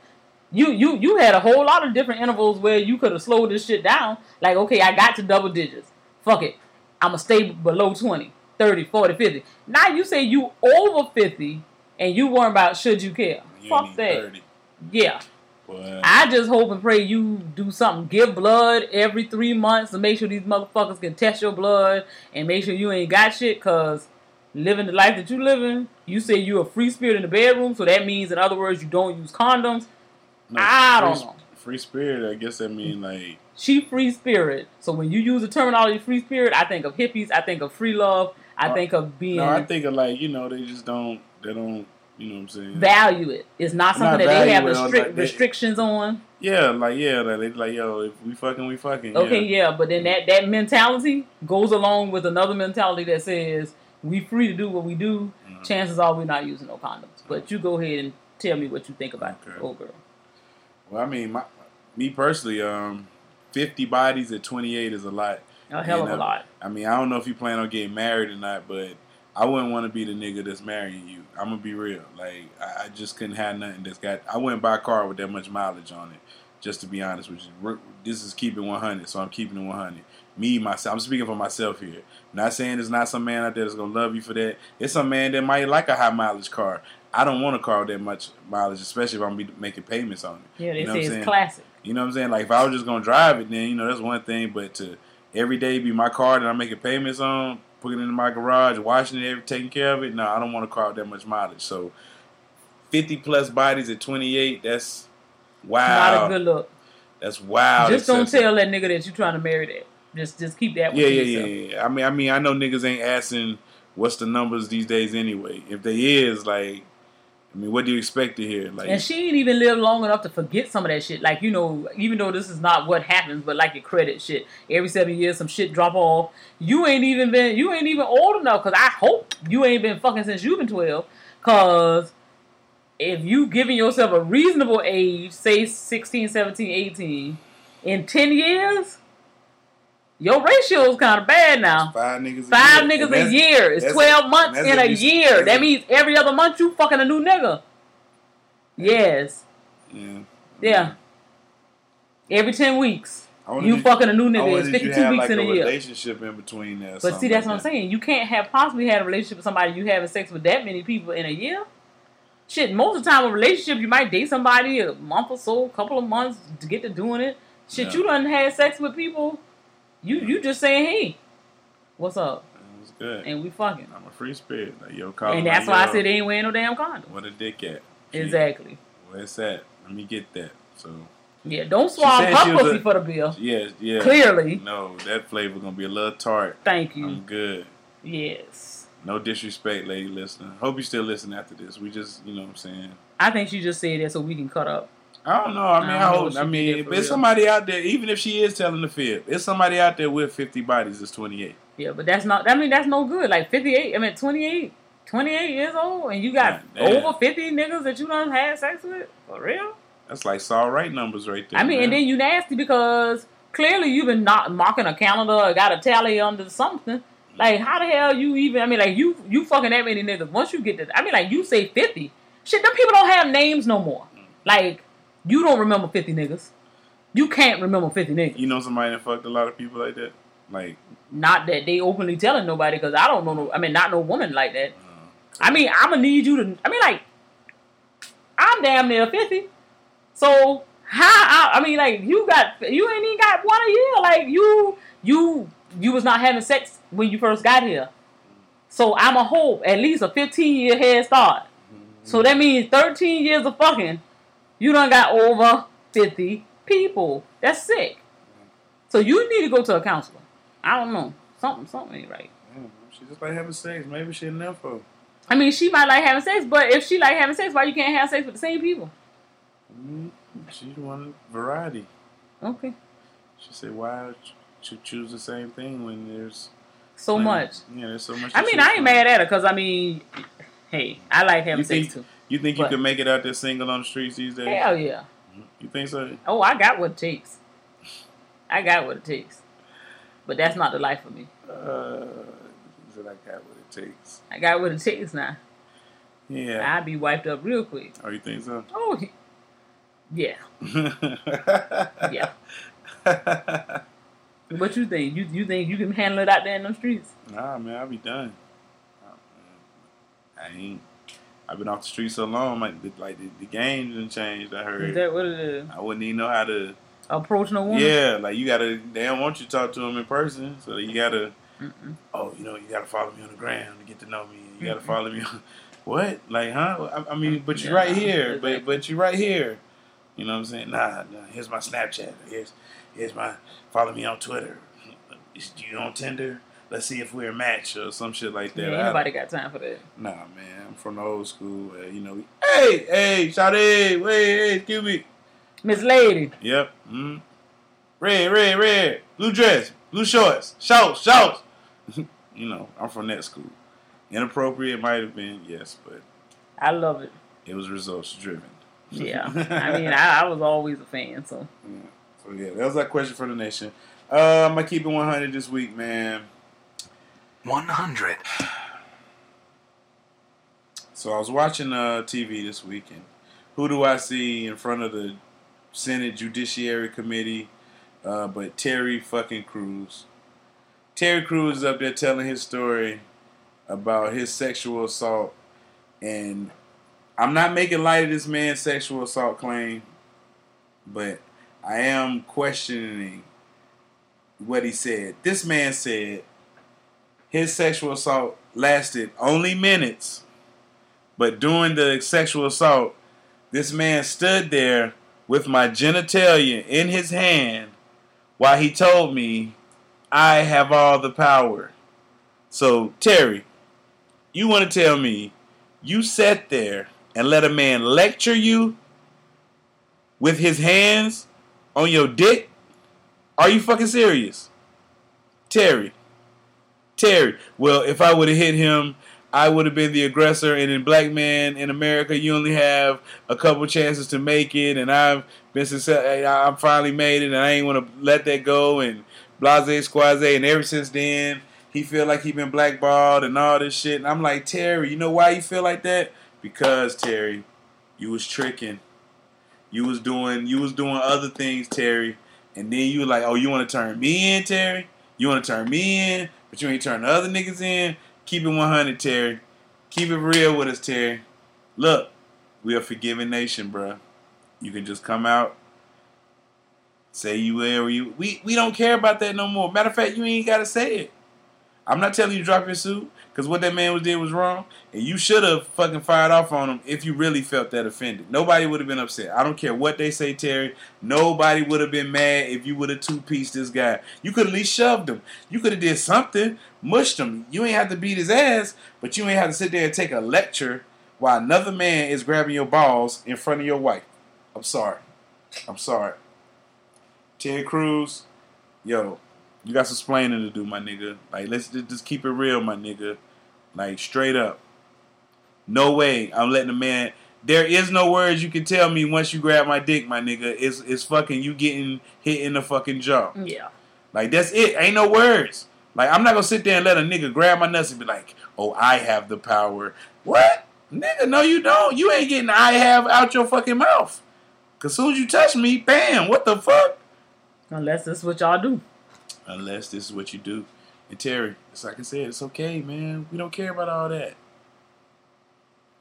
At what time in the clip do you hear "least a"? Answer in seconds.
249.79-250.09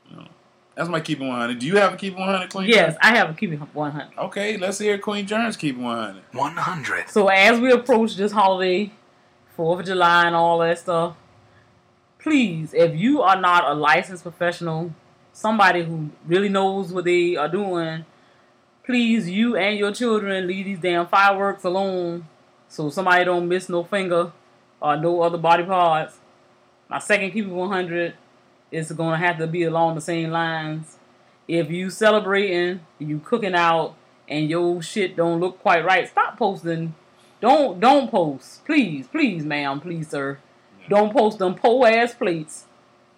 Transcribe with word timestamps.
You 0.10 0.18
know, 0.18 0.28
that's 0.76 0.90
my 0.90 1.00
keep 1.00 1.22
it 1.22 1.26
100. 1.26 1.60
Do 1.60 1.66
you 1.66 1.78
have 1.78 1.94
a 1.94 1.98
keep 1.98 2.14
it 2.14 2.20
100, 2.20 2.50
Queen? 2.50 2.70
Yes, 2.70 2.98
I 3.02 3.16
have 3.16 3.30
a 3.30 3.34
keep 3.34 3.52
it 3.52 3.58
100. 3.58 4.18
Okay, 4.18 4.58
let's 4.58 4.80
hear 4.80 4.98
Queen 4.98 5.26
Jones 5.26 5.56
keep 5.56 5.78
it 5.78 5.82
100. 5.82 6.24
100. 6.34 7.10
So 7.10 7.28
as 7.28 7.60
we 7.60 7.72
approach 7.72 8.16
this 8.16 8.32
holiday, 8.32 8.92
Fourth 9.56 9.80
of 9.80 9.86
July 9.86 10.28
and 10.28 10.36
all 10.36 10.60
that 10.60 10.78
stuff, 10.78 11.16
please, 12.20 12.74
if 12.74 12.96
you 12.96 13.22
are 13.22 13.40
not 13.40 13.64
a 13.70 13.74
licensed 13.74 14.24
professional, 14.24 14.94
somebody 15.32 15.84
who 15.84 16.10
really 16.26 16.50
knows 16.50 16.92
what 16.92 17.06
they 17.06 17.36
are 17.36 17.50
doing, 17.50 18.06
please, 18.84 19.30
you 19.30 19.56
and 19.56 19.78
your 19.80 19.92
children 19.92 20.46
leave 20.48 20.66
these 20.66 20.80
damn 20.80 21.08
fireworks 21.08 21.64
alone, 21.64 22.28
so 22.68 22.90
somebody 22.90 23.24
don't 23.26 23.48
miss 23.48 23.70
no 23.70 23.84
finger 23.84 24.32
or 24.82 24.98
no 24.98 25.22
other 25.22 25.38
body 25.38 25.64
parts. 25.64 26.18
My 26.90 27.00
second 27.00 27.32
keep 27.32 27.46
it 27.46 27.52
100 27.52 28.14
is 28.72 28.92
gonna 28.92 29.18
have 29.18 29.38
to 29.40 29.48
be 29.48 29.64
along 29.64 29.96
the 29.96 30.02
same 30.02 30.32
lines. 30.32 30.98
If 31.48 31.72
you 31.72 31.90
celebrating, 31.90 32.82
you 33.00 33.20
cooking 33.20 33.56
out, 33.56 33.96
and 34.28 34.50
your 34.50 34.82
shit 34.82 35.16
don't 35.16 35.40
look 35.40 35.60
quite 35.62 35.86
right, 35.86 36.08
stop 36.08 36.38
posting 36.38 36.94
Don't 37.40 37.80
don't 37.80 38.10
post, 38.10 38.66
please, 38.66 39.08
please, 39.08 39.46
ma'am, 39.46 39.80
please, 39.80 40.10
sir. 40.10 40.40
Don't 40.90 41.14
post 41.14 41.38
them 41.38 41.54
po 41.56 41.86
ass 41.86 42.14
plates 42.14 42.66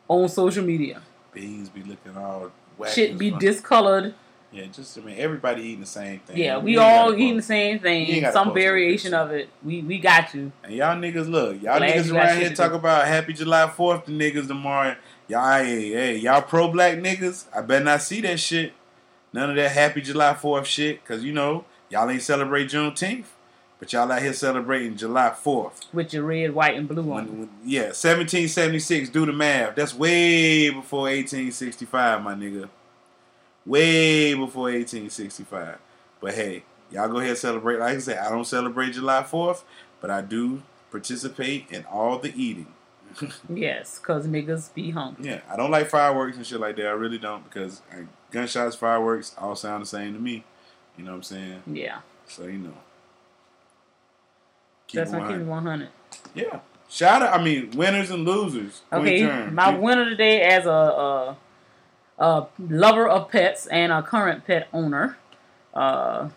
on 0.08 0.28
social 0.28 0.64
media. 0.64 1.02
Beans 1.34 1.70
be 1.70 1.84
looking 1.84 2.18
all. 2.18 2.52
Shit 2.88 3.18
be 3.18 3.32
discolored. 3.32 4.14
Yeah, 4.52 4.66
just 4.66 4.98
I 4.98 5.02
mean, 5.02 5.16
everybody 5.20 5.62
eating 5.62 5.82
the 5.82 5.86
same 5.86 6.20
thing. 6.22 6.38
Yeah, 6.38 6.58
You 6.58 6.64
we 6.64 6.78
all 6.78 7.14
eating 7.14 7.38
the 7.38 7.44
same 7.44 7.80
thing, 7.80 8.26
some 8.32 8.54
variation 8.54 9.14
of 9.14 9.32
it. 9.32 9.50
We 9.64 9.82
we 9.84 10.00
got 10.00 10.34
you. 10.34 10.52
And 10.64 10.74
y'all 10.74 10.96
niggas, 10.96 11.30
look, 11.30 11.62
y'all 11.62 11.78
Glad 11.78 11.82
niggas 11.82 12.14
around 12.14 12.40
here 12.40 12.54
talk 12.54 12.72
do. 12.72 12.78
about 12.78 13.08
Happy 13.08 13.34
July 13.34 13.68
Fourth 13.70 14.06
to 14.06 14.12
niggas 14.12 14.48
tomorrow. 14.48 14.96
Y'all, 15.28 15.64
hey, 15.64 15.92
hey, 15.92 16.18
y'all 16.18 16.42
pro 16.42 16.72
black 16.72 16.98
niggas. 16.98 17.46
I 17.56 17.62
better 17.62 17.86
not 17.86 18.02
see 18.02 18.22
that 18.22 18.40
shit. 18.40 18.74
None 19.34 19.52
of 19.52 19.56
that 19.56 19.72
Happy 19.72 20.02
July 20.02 20.34
Fourth 20.34 20.66
shit, 20.66 21.06
cause 21.06 21.24
you 21.24 21.32
know 21.32 21.66
y'all 21.92 22.10
ain't 22.10 22.24
celebrate 22.24 22.70
Juneteenth, 22.70 23.26
but 23.78 23.94
y'all 23.94 24.12
out 24.12 24.24
here 24.24 24.34
celebrating 24.34 24.98
July 24.98 25.30
Fourth. 25.30 25.82
With 25.94 26.12
your 26.12 26.24
red, 26.24 26.56
white, 26.56 26.76
and 26.76 26.88
blue 26.88 27.12
on. 27.12 27.40
When, 27.40 27.50
yeah, 27.64 27.90
1776. 27.94 29.10
Do 29.10 29.28
the 29.28 29.34
math. 29.34 29.76
That's 29.76 29.94
way 29.94 30.72
before 30.72 31.02
1865, 31.02 32.24
my 32.24 32.34
nigga. 32.34 32.68
Way 33.70 34.34
before 34.34 34.64
1865. 34.64 35.78
But 36.20 36.34
hey, 36.34 36.64
y'all 36.90 37.08
go 37.08 37.18
ahead 37.18 37.30
and 37.30 37.38
celebrate. 37.38 37.78
Like 37.78 37.98
I 37.98 38.00
said, 38.00 38.18
I 38.18 38.30
don't 38.32 38.46
celebrate 38.46 38.94
July 38.94 39.22
4th, 39.22 39.62
but 40.02 40.10
I 40.10 40.22
do 40.22 40.64
participate 40.90 41.68
in 41.70 41.86
all 41.86 42.18
the 42.18 42.34
eating. 42.36 42.74
Yes, 43.54 43.98
cause 44.00 44.28
niggas 44.28 44.74
be 44.74 44.92
hungry. 44.92 45.26
Yeah, 45.30 45.42
I 45.50 45.56
don't 45.56 45.72
like 45.72 45.88
fireworks 45.90 46.38
and 46.38 46.46
shit 46.46 46.60
like 46.60 46.76
that. 46.78 46.88
I 46.88 46.92
really 46.92 47.18
don't 47.18 47.44
because 47.44 47.82
I, 47.92 48.06
gunshots, 48.32 48.76
fireworks, 48.76 49.36
all 49.38 49.56
sound 49.56 49.84
the 49.84 49.88
same 49.88 50.14
to 50.14 50.20
me. 50.20 50.44
You 50.98 51.04
know 51.06 51.12
what 51.12 51.18
I'm 51.18 51.24
saying? 51.24 51.64
Yeah, 51.68 52.00
So 52.28 52.44
you 52.46 52.60
know. 52.60 52.74
Keep 54.88 54.98
that's 55.00 55.12
it 55.12 55.14
gonna 55.14 55.38
keep 55.38 55.46
100. 55.46 55.48
one 55.48 55.66
hundred. 55.66 55.90
Yeah. 56.34 56.60
Shout 56.90 57.22
out. 57.22 57.40
I 57.40 57.44
mean, 57.44 57.72
winners 57.72 58.10
and 58.10 58.26
losers. 58.26 58.82
Okay, 58.92 59.24
my 59.52 59.76
winner 59.78 60.06
today 60.10 60.42
as 60.42 60.66
a, 60.66 60.70
a 60.70 61.38
a 62.20 62.46
lover 62.60 63.08
of 63.08 63.30
pets 63.32 63.66
and 63.68 63.92
a 63.92 64.04
current 64.04 64.46
pet 64.46 64.68
owner. 64.74 65.18
Uh, 65.74 66.30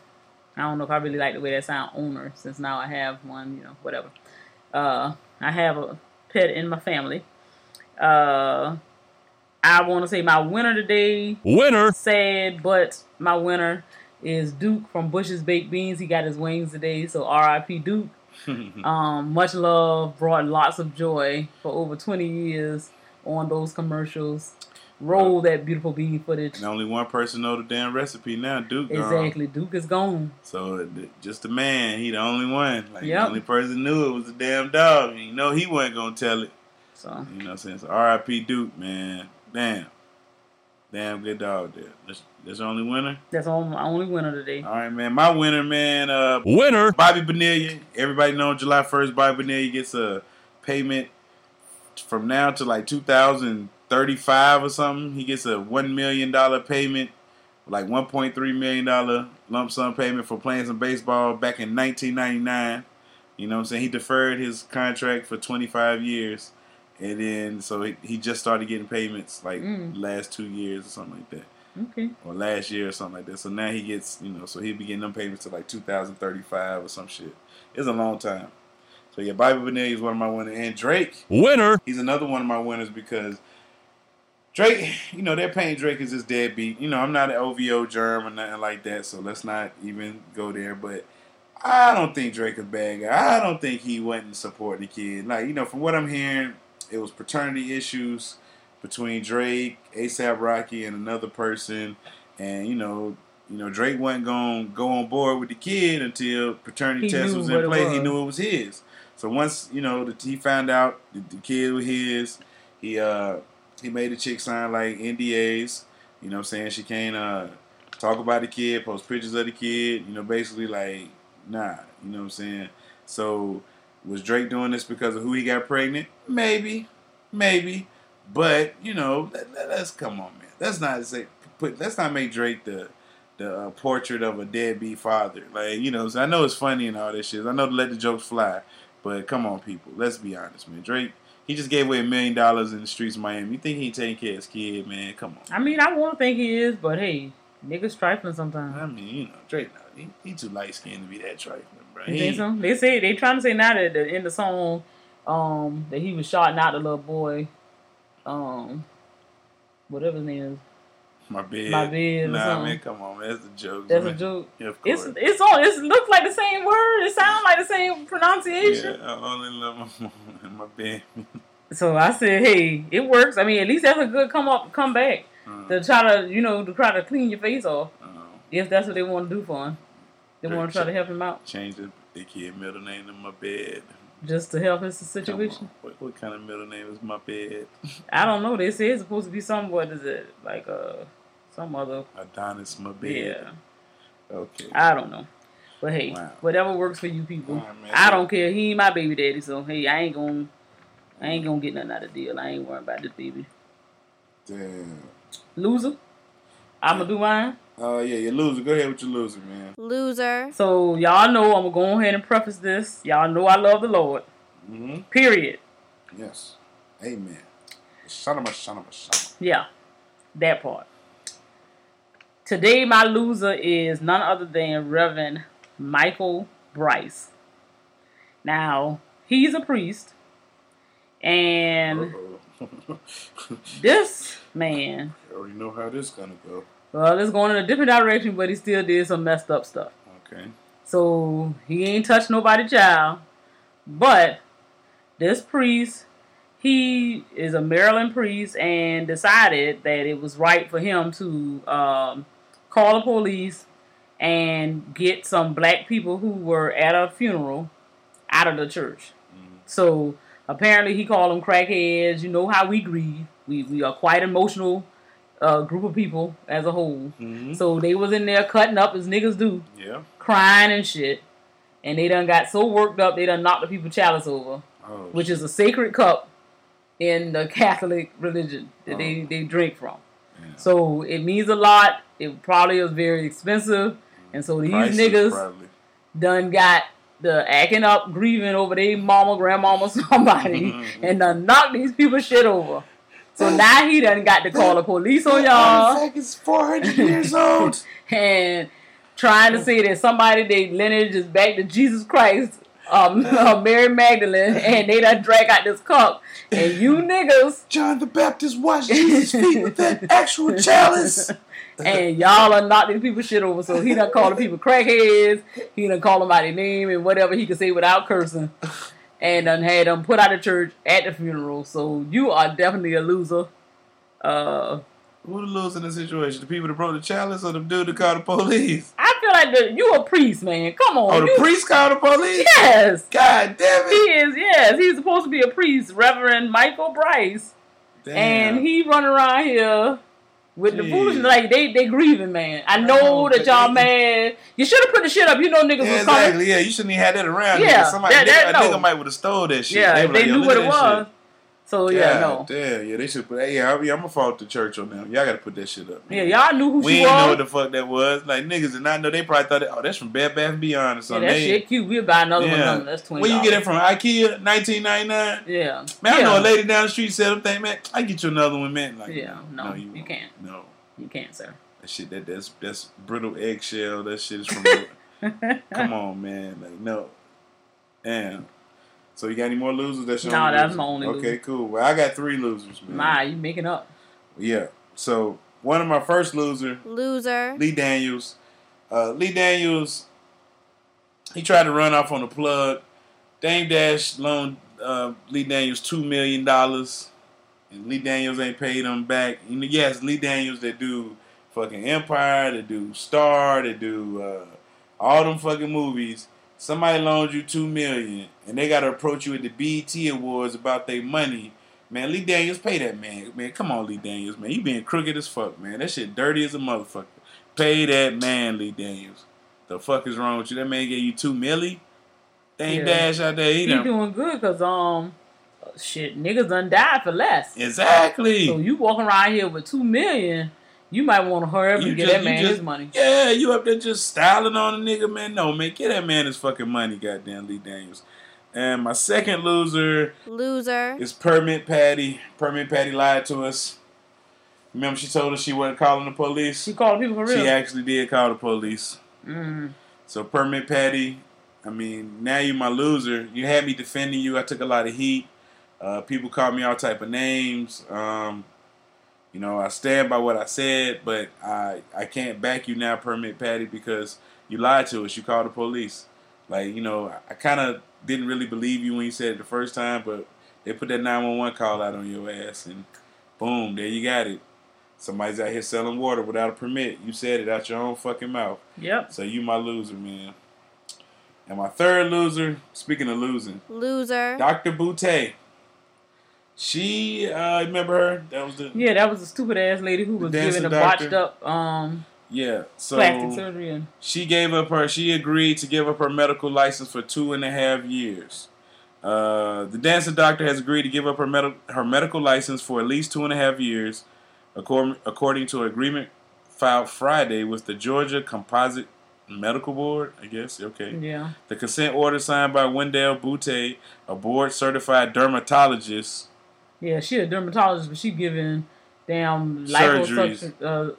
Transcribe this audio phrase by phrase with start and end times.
[0.56, 2.86] I don't know if I really like the way that sound owner since now I
[2.86, 3.56] have one.
[3.56, 4.10] You know, whatever.
[4.72, 5.98] Uh, I have a
[6.32, 7.24] pet in my family.
[8.00, 8.76] Uh,
[9.64, 11.36] I want to say my winner today.
[11.44, 11.92] Winner.
[11.92, 13.84] Sad, but my winner
[14.22, 15.98] is Duke from Bush's Baked Beans.
[15.98, 17.78] He got his wings today, so R.I.P.
[17.80, 18.08] Duke.
[18.82, 22.90] Um, much love, brought lots of joy for over 20 years
[23.26, 24.52] on those commercials.
[25.02, 26.56] Roll that beautiful bean footage.
[26.56, 28.88] And only one person know the damn recipe now, Duke.
[28.92, 29.02] gone.
[29.02, 29.48] Exactly.
[29.48, 30.30] Duke is gone.
[30.42, 30.88] So
[31.20, 32.86] just the man, he the only one.
[32.94, 33.20] Like Yep.
[33.20, 35.10] the only person knew it was the damn dog.
[35.10, 36.52] And you know he wasn't gonna tell it.
[36.94, 37.78] So You know what I'm saying?
[37.78, 38.40] So R.I.P.
[38.42, 39.28] Duke, man.
[39.52, 39.86] Damn.
[40.92, 41.84] Damn good dog there.
[42.06, 43.18] That's, that's the only winner?
[43.30, 44.62] that's all, my only winner today.
[44.62, 45.14] All right, man.
[45.14, 46.92] My winner, man, uh Winner.
[46.92, 47.80] Bobby Bonilla.
[47.96, 50.22] Everybody know July 1st, Bobby Bonilla gets a
[50.62, 51.08] payment
[52.06, 52.86] from now to like
[53.92, 55.12] 2035 or something.
[55.14, 56.32] He gets a $1 million
[56.62, 57.10] payment,
[57.66, 62.84] like $1.3 million lump sum payment for playing some baseball back in 1999.
[63.36, 63.82] You know what I'm saying?
[63.82, 66.52] He deferred his contract for 25 years.
[67.00, 69.96] And then, so he, he just started getting payments like Mm.
[69.96, 71.44] last two years or something like that
[71.90, 72.10] Okay.
[72.24, 73.38] or last year or something like that.
[73.38, 76.84] So now he gets, you know, so he'll be getting them payments to like 2035
[76.84, 77.34] or some shit.
[77.74, 78.48] It's a long time.
[79.16, 81.78] So yeah, Bobby Bonilla is one of my winners, and Drake, Winner.
[81.84, 83.38] he's another one of my winners because
[84.52, 86.80] Drake, you know, they're paying Drake as his deadbeat.
[86.80, 90.22] You know, I'm not an OVO germ or nothing like that, so let's not even
[90.34, 90.74] go there.
[90.74, 91.04] But
[91.62, 93.36] I don't think Drake a bad guy.
[93.36, 95.26] I don't think he wasn't supporting the kid.
[95.26, 96.54] Like, you know, from what I'm hearing,
[96.90, 98.36] it was paternity issues
[98.82, 101.96] between Drake, ASAP Rocky, and another person.
[102.38, 103.16] And, you know,
[103.48, 107.12] you know, Drake wasn't going to go on board with the kid until paternity He
[107.12, 107.92] test was in place.
[107.92, 108.82] He knew it was his.
[109.16, 112.38] So once, you know, the, he found out the, the kid was his,
[112.80, 113.36] he uh
[113.82, 115.84] he made the chick sign like NDAs.
[116.20, 116.70] You know what I'm saying?
[116.70, 117.48] She can't uh
[117.98, 121.08] talk about the kid, post pictures of the kid, you know, basically like,
[121.48, 122.68] nah, you know what I'm saying?
[123.06, 123.62] So
[124.04, 126.08] was Drake doing this because of who he got pregnant?
[126.26, 126.88] Maybe.
[127.30, 127.86] Maybe.
[128.32, 130.48] But, you know, let, let, us come on, man.
[130.60, 131.26] Let's not say
[131.58, 132.88] put let's not make Drake the
[133.36, 135.44] the uh, portrait of a deadbeat father.
[135.52, 137.46] Like, you know, I know it's funny and all this shit.
[137.46, 138.60] I know to let the jokes fly,
[139.02, 139.92] but come on, people.
[139.96, 140.82] Let's be honest, man.
[140.82, 141.12] Drake,
[141.46, 143.52] he just gave away a million dollars in the streets of Miami.
[143.52, 145.14] You think he taking care of his kid, man?
[145.14, 145.54] Come on.
[145.54, 147.32] I mean, I want to think he is, but hey,
[147.66, 148.76] niggas trifling sometimes.
[148.76, 151.64] I mean, you know, Drake, he, he too light skinned to be that trifling,
[151.94, 152.04] bro.
[152.06, 152.54] You He think so?
[152.56, 154.82] They say they trying to say now that the, in the song,
[155.26, 157.48] um, that he was shouting out the little boy,
[158.24, 158.84] um,
[159.88, 160.58] whatever his name is.
[161.28, 161.70] My bed.
[161.70, 163.30] My bed Nah, man, come on, man.
[163.30, 163.88] That's a joke.
[163.88, 164.48] That's a joke.
[164.58, 165.06] Yeah, of course.
[165.06, 165.62] it's it's on.
[165.64, 167.04] It looks like the same word.
[167.04, 168.98] It sounds like the same pronunciation.
[169.00, 170.12] Yeah, I only love my mom
[170.62, 171.02] my bed.
[171.72, 173.38] So I said, hey, it works.
[173.38, 176.28] I mean, at least that's a good come up, come back Uh, to try to,
[176.28, 177.90] you know, to try to clean your face off.
[178.02, 178.06] uh,
[178.50, 179.78] If that's what they want to do for him,
[180.40, 183.12] they want to try to help him out, change the, the kid middle name to
[183.12, 183.82] my bed.
[184.24, 185.68] just to help his situation.
[185.80, 187.66] What, what kind of middle name is my bed?
[188.12, 188.56] I don't know.
[188.56, 189.70] They say it's supposed to be some.
[189.70, 190.26] What is it?
[190.44, 191.04] Like uh,
[191.56, 192.04] some other.
[192.16, 193.10] Adonis, my bed.
[194.30, 194.66] Yeah, Okay.
[194.72, 195.26] I don't know.
[195.82, 196.30] But hey, Wow.
[196.40, 197.56] whatever works for you people.
[197.56, 197.90] All right, man.
[197.92, 198.52] I don't care.
[198.52, 200.46] He ain't my baby daddy, so hey, I ain't gonna,
[201.20, 202.38] I ain't gonna get nothing out of the deal.
[202.38, 203.44] I ain't worrying about this baby.
[204.46, 205.02] Damn.
[205.56, 205.96] Loser.
[206.80, 207.56] I'm gonna do mine.
[207.78, 208.62] Oh, yeah, you loser.
[208.62, 209.74] Go ahead with your loser, man.
[209.76, 210.50] Loser.
[210.52, 213.00] So y'all know I'm gonna go ahead and preface this.
[213.02, 214.22] Y'all know I love the Lord.
[214.70, 215.00] Mm-hmm.
[215.10, 215.58] Period.
[216.16, 216.54] Yes.
[217.02, 217.38] Amen.
[218.06, 219.34] Son of a son of a son.
[219.40, 219.64] Yeah,
[220.36, 220.86] that part.
[222.44, 225.42] Today, my loser is none other than Reverend
[225.82, 227.30] Michael Bryce.
[228.44, 230.14] Now he's a priest,
[231.22, 232.14] and
[233.80, 236.64] this man, I already know how this gonna go.
[236.92, 239.92] well, it's going in a different direction, but he still did some messed up stuff.
[240.26, 240.46] Okay.
[240.84, 243.20] So he ain't touched nobody child.
[243.86, 244.40] But
[245.18, 246.06] this priest,
[246.58, 252.26] he is a Maryland priest and decided that it was right for him to um,
[252.70, 253.66] call the police
[254.22, 257.68] and get some black people who were at a funeral
[258.30, 259.12] out of the church.
[259.66, 260.14] So
[260.48, 262.22] apparently he called them crackheads.
[262.22, 263.26] You know how we grieve.
[263.48, 264.84] We we are quite emotional
[265.40, 267.12] uh, group of people as a whole.
[267.20, 267.56] Mhm.
[267.56, 270.02] So they was in there cutting up as niggas do Yeah.
[270.20, 271.20] crying and shit.
[271.82, 275.08] And they done got so worked up, they done knocked the people chalice over, Oh,
[275.10, 276.28] which is a sacred cup
[277.00, 279.26] in the Catholic religion that they, Oh.
[279.28, 279.96] they drink from.
[280.56, 282.02] So it means a lot.
[282.20, 283.96] It probably is very expensive.
[284.32, 285.68] And so these niggas probably.
[286.18, 286.84] done got
[287.20, 292.44] the acting up, grieving over their mama, grandmama, somebody, and done knocked these people shit
[292.44, 292.82] over.
[293.34, 297.34] So now he done got to call the police on y'all Artifact is 400 years
[297.34, 297.82] old.
[298.10, 298.68] and
[299.16, 302.52] trying to say that somebody they lineage is back to Jesus Christ,
[302.90, 307.98] um, uh, Mary Magdalene, and they done drag out this cup, and you niggas, John
[307.98, 311.30] the Baptist washed Jesus' feet with that actual chalice.
[311.78, 313.62] And y'all are knock these people shit over.
[313.62, 315.42] So he done calling people crackheads.
[315.74, 318.50] He done call them by their name and whatever he could say without cursing,
[319.20, 321.64] and done had them put out of church at the funeral.
[321.64, 323.46] So you are definitely a loser.
[324.20, 324.80] Uh,
[325.26, 326.40] Who the loser in the situation?
[326.40, 328.92] The people that broke the chalice or the dude that called the police?
[328.98, 330.72] I feel like the, you a priest, man.
[330.72, 332.44] Come on, Oh, the you- priest called the police?
[332.56, 333.04] Yes.
[333.10, 333.90] God damn it.
[333.90, 334.78] He is, yes.
[334.78, 337.54] He's supposed to be a priest, Reverend Michael Bryce.
[338.04, 338.16] Damn.
[338.16, 339.98] And he run around here
[340.56, 340.90] with the Jeez.
[340.90, 341.24] foolishness.
[341.24, 342.62] Like, they, they grieving, man.
[342.66, 344.36] I know Oh, that y'all mad.
[344.56, 345.38] You should have put the shit up.
[345.38, 346.20] You know niggas Yeah, was coming.
[346.22, 346.48] exactly.
[346.50, 347.60] Yeah, you shouldn't have had that around.
[347.62, 347.90] Yeah, nigga.
[347.90, 348.78] Somebody, that- nigga, that- a nigga no.
[348.78, 349.78] might would have stole that shit.
[349.78, 351.06] Yeah, They they like, knew what it that was.
[351.72, 352.54] So, yeah, God no.
[352.54, 353.40] Damn, yeah, they should put.
[353.40, 355.10] Hey, yeah, I I'm gonna fault the church on them.
[355.10, 356.02] Y'all gotta put that shit up.
[356.10, 358.26] Yeah, y'all knew who we didn't know what the fuck that was.
[358.26, 359.08] Like niggas did not know.
[359.08, 361.28] They probably thought, that, oh, that's from Bed Bath Beyond or yeah, something.
[361.28, 361.88] that They- shit cute.
[361.88, 362.58] We'll buy another one.
[362.58, 362.74] Yeah.
[362.74, 362.84] them.
[362.84, 363.20] That's $20.
[363.22, 363.76] Where you get it from?
[363.76, 365.44] IKEA, 1999.
[365.46, 365.86] Yeah.
[366.02, 366.24] Man, I yeah.
[366.24, 367.78] know a lady down the street said thing, man.
[367.94, 368.98] I get you another one, man.
[368.98, 370.30] Like, Yeah, no, no, you, you can't.
[370.44, 370.66] No,
[370.98, 371.54] You can't, sir.
[371.80, 372.10] that shit.
[372.10, 374.02] That that's that's brittle eggshell.
[374.02, 374.62] That shit is from.
[375.72, 376.58] come on, man.
[376.60, 377.08] Like, no.
[378.04, 378.44] Damn.
[379.14, 380.06] So you got any more losers?
[380.06, 380.78] That's your Nah, only that's loser?
[380.78, 381.38] my only Okay, loser.
[381.38, 381.68] cool.
[381.68, 382.96] Well, I got three losers, man.
[382.96, 383.86] My, you making up.
[384.38, 384.66] Yeah.
[384.94, 387.54] So one of my first loser, Loser.
[387.58, 388.36] Lee Daniels.
[388.90, 390.06] Uh, Lee Daniels,
[391.34, 392.82] he tried to run off on the plug.
[393.40, 397.10] Dame Dash loaned uh, Lee Daniels two million dollars,
[397.70, 399.38] and Lee Daniels ain't paid him back.
[399.48, 401.16] You know, yes, Lee Daniels they do
[401.52, 404.44] fucking Empire, they do Star, they do uh,
[405.00, 406.28] all them fucking movies.
[406.58, 410.54] Somebody loaned you two million, and they got to approach you at the BET Awards
[410.54, 411.52] about their money.
[411.90, 413.32] Man, Lee Daniels, pay that man.
[413.36, 414.50] Man, come on, Lee Daniels, man.
[414.50, 415.80] You being crooked as fuck, man.
[415.80, 417.04] That shit dirty as a motherfucker.
[417.54, 419.24] Pay that man, Lee Daniels.
[419.68, 420.56] The fuck is wrong with you?
[420.56, 421.80] That man gave you two milli.
[422.58, 422.84] Dame Yeah.
[422.84, 425.14] Dash out there, he doing good because, um,
[425.80, 427.56] shit, niggas done died for less.
[427.56, 428.46] exactly.
[428.46, 430.50] So you walking around here with two million,
[430.90, 432.90] you might want to hurry up You and get just- that man just- his money.
[432.94, 435.34] Yeah, you up there just styling on a nigga, man.
[435.34, 438.02] No, man, get that man his fucking money, goddamn Lee Daniels.
[438.54, 440.96] And my second loser Loser.
[440.98, 442.20] is Permit Patty.
[442.36, 443.78] Permit Patty lied to us.
[444.74, 446.62] Remember, she told us she wasn't calling the police.
[446.62, 447.36] She called people for real.
[447.36, 448.98] She actually did call the police.
[449.26, 449.72] Mm.
[450.06, 451.18] So Permit Patty,
[451.64, 453.28] I mean, now you're my loser.
[453.32, 454.38] You had me defending you.
[454.38, 455.28] I took a lot of heat.
[455.80, 457.84] Uh, people called me all type of names.
[457.90, 458.44] Um,
[459.32, 462.96] you know, I stand by what I said, but I I can't back you now,
[462.96, 464.18] Permit Patty, because
[464.48, 465.16] you lied to us.
[465.16, 466.06] You called the police.
[466.48, 469.44] Like, you know, I kind of didn't really believe you when you said it the
[469.44, 470.26] first time, but
[470.64, 472.84] they put that 911 call out on your ass, and
[473.38, 474.40] boom, there you got it.
[474.98, 476.98] Somebody's out here selling water without a permit.
[477.04, 478.60] You said it out your own fucking mouth.
[478.78, 479.12] Yep.
[479.12, 480.34] So you my loser, man.
[481.48, 484.36] And my third loser, speaking of losing, Loser.
[484.38, 484.70] Dr.
[484.72, 485.32] Boutte.
[486.54, 488.24] She, uh, remember her?
[488.30, 491.10] That was the Yeah, that was a stupid ass lady who was giving a doctor.
[491.10, 492.62] botched up um yeah.
[492.76, 494.88] So plastic surgery and she gave up her.
[494.88, 498.48] She agreed to give up her medical license for two and a half years.
[499.02, 502.80] Uh, the dancing doctor has agreed to give up her med- her medical license for
[502.80, 504.04] at least two and a half years,
[504.56, 506.08] according according to an agreement
[506.48, 508.86] filed Friday with the Georgia Composite
[509.28, 510.14] Medical Board.
[510.22, 510.96] I guess okay.
[510.96, 511.32] yeah.
[511.48, 513.76] The consent order signed by Windell Boutte,
[514.08, 516.28] a board certified dermatologist.
[516.80, 518.66] Yeah, she a dermatologist, but she giving
[519.06, 520.06] damn Surgeries.
[520.06, 520.94] liposuction uh,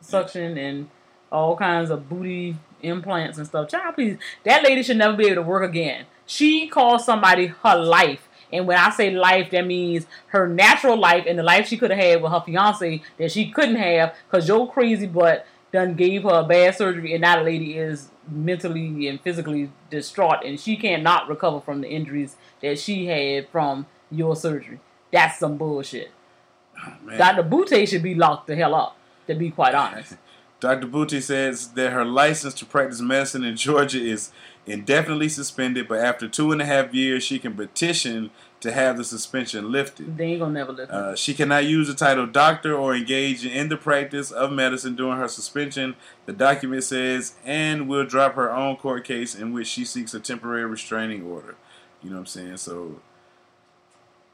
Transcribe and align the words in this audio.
suction 0.00 0.58
and 0.58 0.88
all 1.30 1.56
kinds 1.56 1.90
of 1.90 2.08
booty 2.08 2.56
implants 2.82 3.38
and 3.38 3.46
stuff. 3.46 3.68
Child, 3.68 3.94
please, 3.94 4.18
that 4.44 4.62
lady 4.62 4.82
should 4.82 4.96
never 4.96 5.16
be 5.16 5.26
able 5.26 5.36
to 5.36 5.42
work 5.42 5.68
again. 5.68 6.06
She 6.26 6.68
called 6.68 7.00
somebody 7.00 7.46
her 7.46 7.76
life. 7.76 8.28
And 8.52 8.66
when 8.66 8.78
I 8.78 8.90
say 8.90 9.10
life, 9.10 9.50
that 9.50 9.66
means 9.66 10.06
her 10.28 10.48
natural 10.48 10.96
life 10.96 11.24
and 11.26 11.38
the 11.38 11.42
life 11.42 11.68
she 11.68 11.76
could 11.76 11.90
have 11.90 12.00
had 12.00 12.22
with 12.22 12.32
her 12.32 12.42
fiance 12.44 13.02
that 13.18 13.30
she 13.30 13.50
couldn't 13.50 13.76
have 13.76 14.14
because 14.28 14.48
your 14.48 14.70
crazy 14.70 15.06
butt 15.06 15.46
done 15.72 15.94
gave 15.94 16.24
her 16.24 16.40
a 16.40 16.44
bad 16.44 16.74
surgery 16.74 17.12
and 17.12 17.22
now 17.22 17.36
the 17.36 17.44
lady 17.44 17.78
is 17.78 18.10
mentally 18.28 19.06
and 19.06 19.20
physically 19.20 19.70
distraught 19.88 20.44
and 20.44 20.58
she 20.58 20.76
cannot 20.76 21.28
recover 21.28 21.60
from 21.60 21.80
the 21.80 21.88
injuries 21.88 22.36
that 22.60 22.78
she 22.78 23.06
had 23.06 23.48
from 23.48 23.86
your 24.10 24.34
surgery. 24.34 24.80
That's 25.12 25.38
some 25.38 25.56
bullshit. 25.56 26.10
Oh, 26.78 26.94
man. 27.04 27.18
Dr. 27.18 27.42
Boutte 27.42 27.88
should 27.88 28.02
be 28.02 28.14
locked 28.14 28.46
the 28.46 28.56
hell 28.56 28.74
up, 28.74 28.96
to 29.30 29.38
be 29.38 29.50
quite 29.50 29.74
honest. 29.74 30.16
Dr. 30.60 30.86
Booty 30.86 31.22
says 31.22 31.68
that 31.68 31.92
her 31.92 32.04
license 32.04 32.52
to 32.54 32.66
practice 32.66 33.00
medicine 33.00 33.44
in 33.44 33.56
Georgia 33.56 33.98
is 33.98 34.30
indefinitely 34.66 35.30
suspended, 35.30 35.88
but 35.88 36.00
after 36.00 36.28
two 36.28 36.52
and 36.52 36.60
a 36.60 36.66
half 36.66 36.92
years, 36.92 37.24
she 37.24 37.38
can 37.38 37.54
petition 37.54 38.30
to 38.60 38.70
have 38.70 38.98
the 38.98 39.04
suspension 39.04 39.72
lifted. 39.72 40.18
They 40.18 40.26
ain't 40.26 40.40
gonna 40.40 40.52
never 40.52 40.72
lift 40.72 40.92
it. 40.92 40.94
Uh, 40.94 41.16
she 41.16 41.32
cannot 41.32 41.64
use 41.64 41.88
the 41.88 41.94
title 41.94 42.26
doctor 42.26 42.74
or 42.74 42.94
engage 42.94 43.46
in 43.46 43.70
the 43.70 43.78
practice 43.78 44.30
of 44.30 44.52
medicine 44.52 44.96
during 44.96 45.16
her 45.16 45.28
suspension. 45.28 45.96
The 46.26 46.34
document 46.34 46.84
says, 46.84 47.34
and 47.42 47.88
will 47.88 48.04
drop 48.04 48.34
her 48.34 48.52
own 48.52 48.76
court 48.76 49.04
case 49.04 49.34
in 49.34 49.54
which 49.54 49.66
she 49.66 49.86
seeks 49.86 50.12
a 50.12 50.20
temporary 50.20 50.66
restraining 50.66 51.24
order. 51.24 51.56
You 52.02 52.10
know 52.10 52.16
what 52.16 52.20
I'm 52.20 52.26
saying? 52.26 52.58
So, 52.58 53.00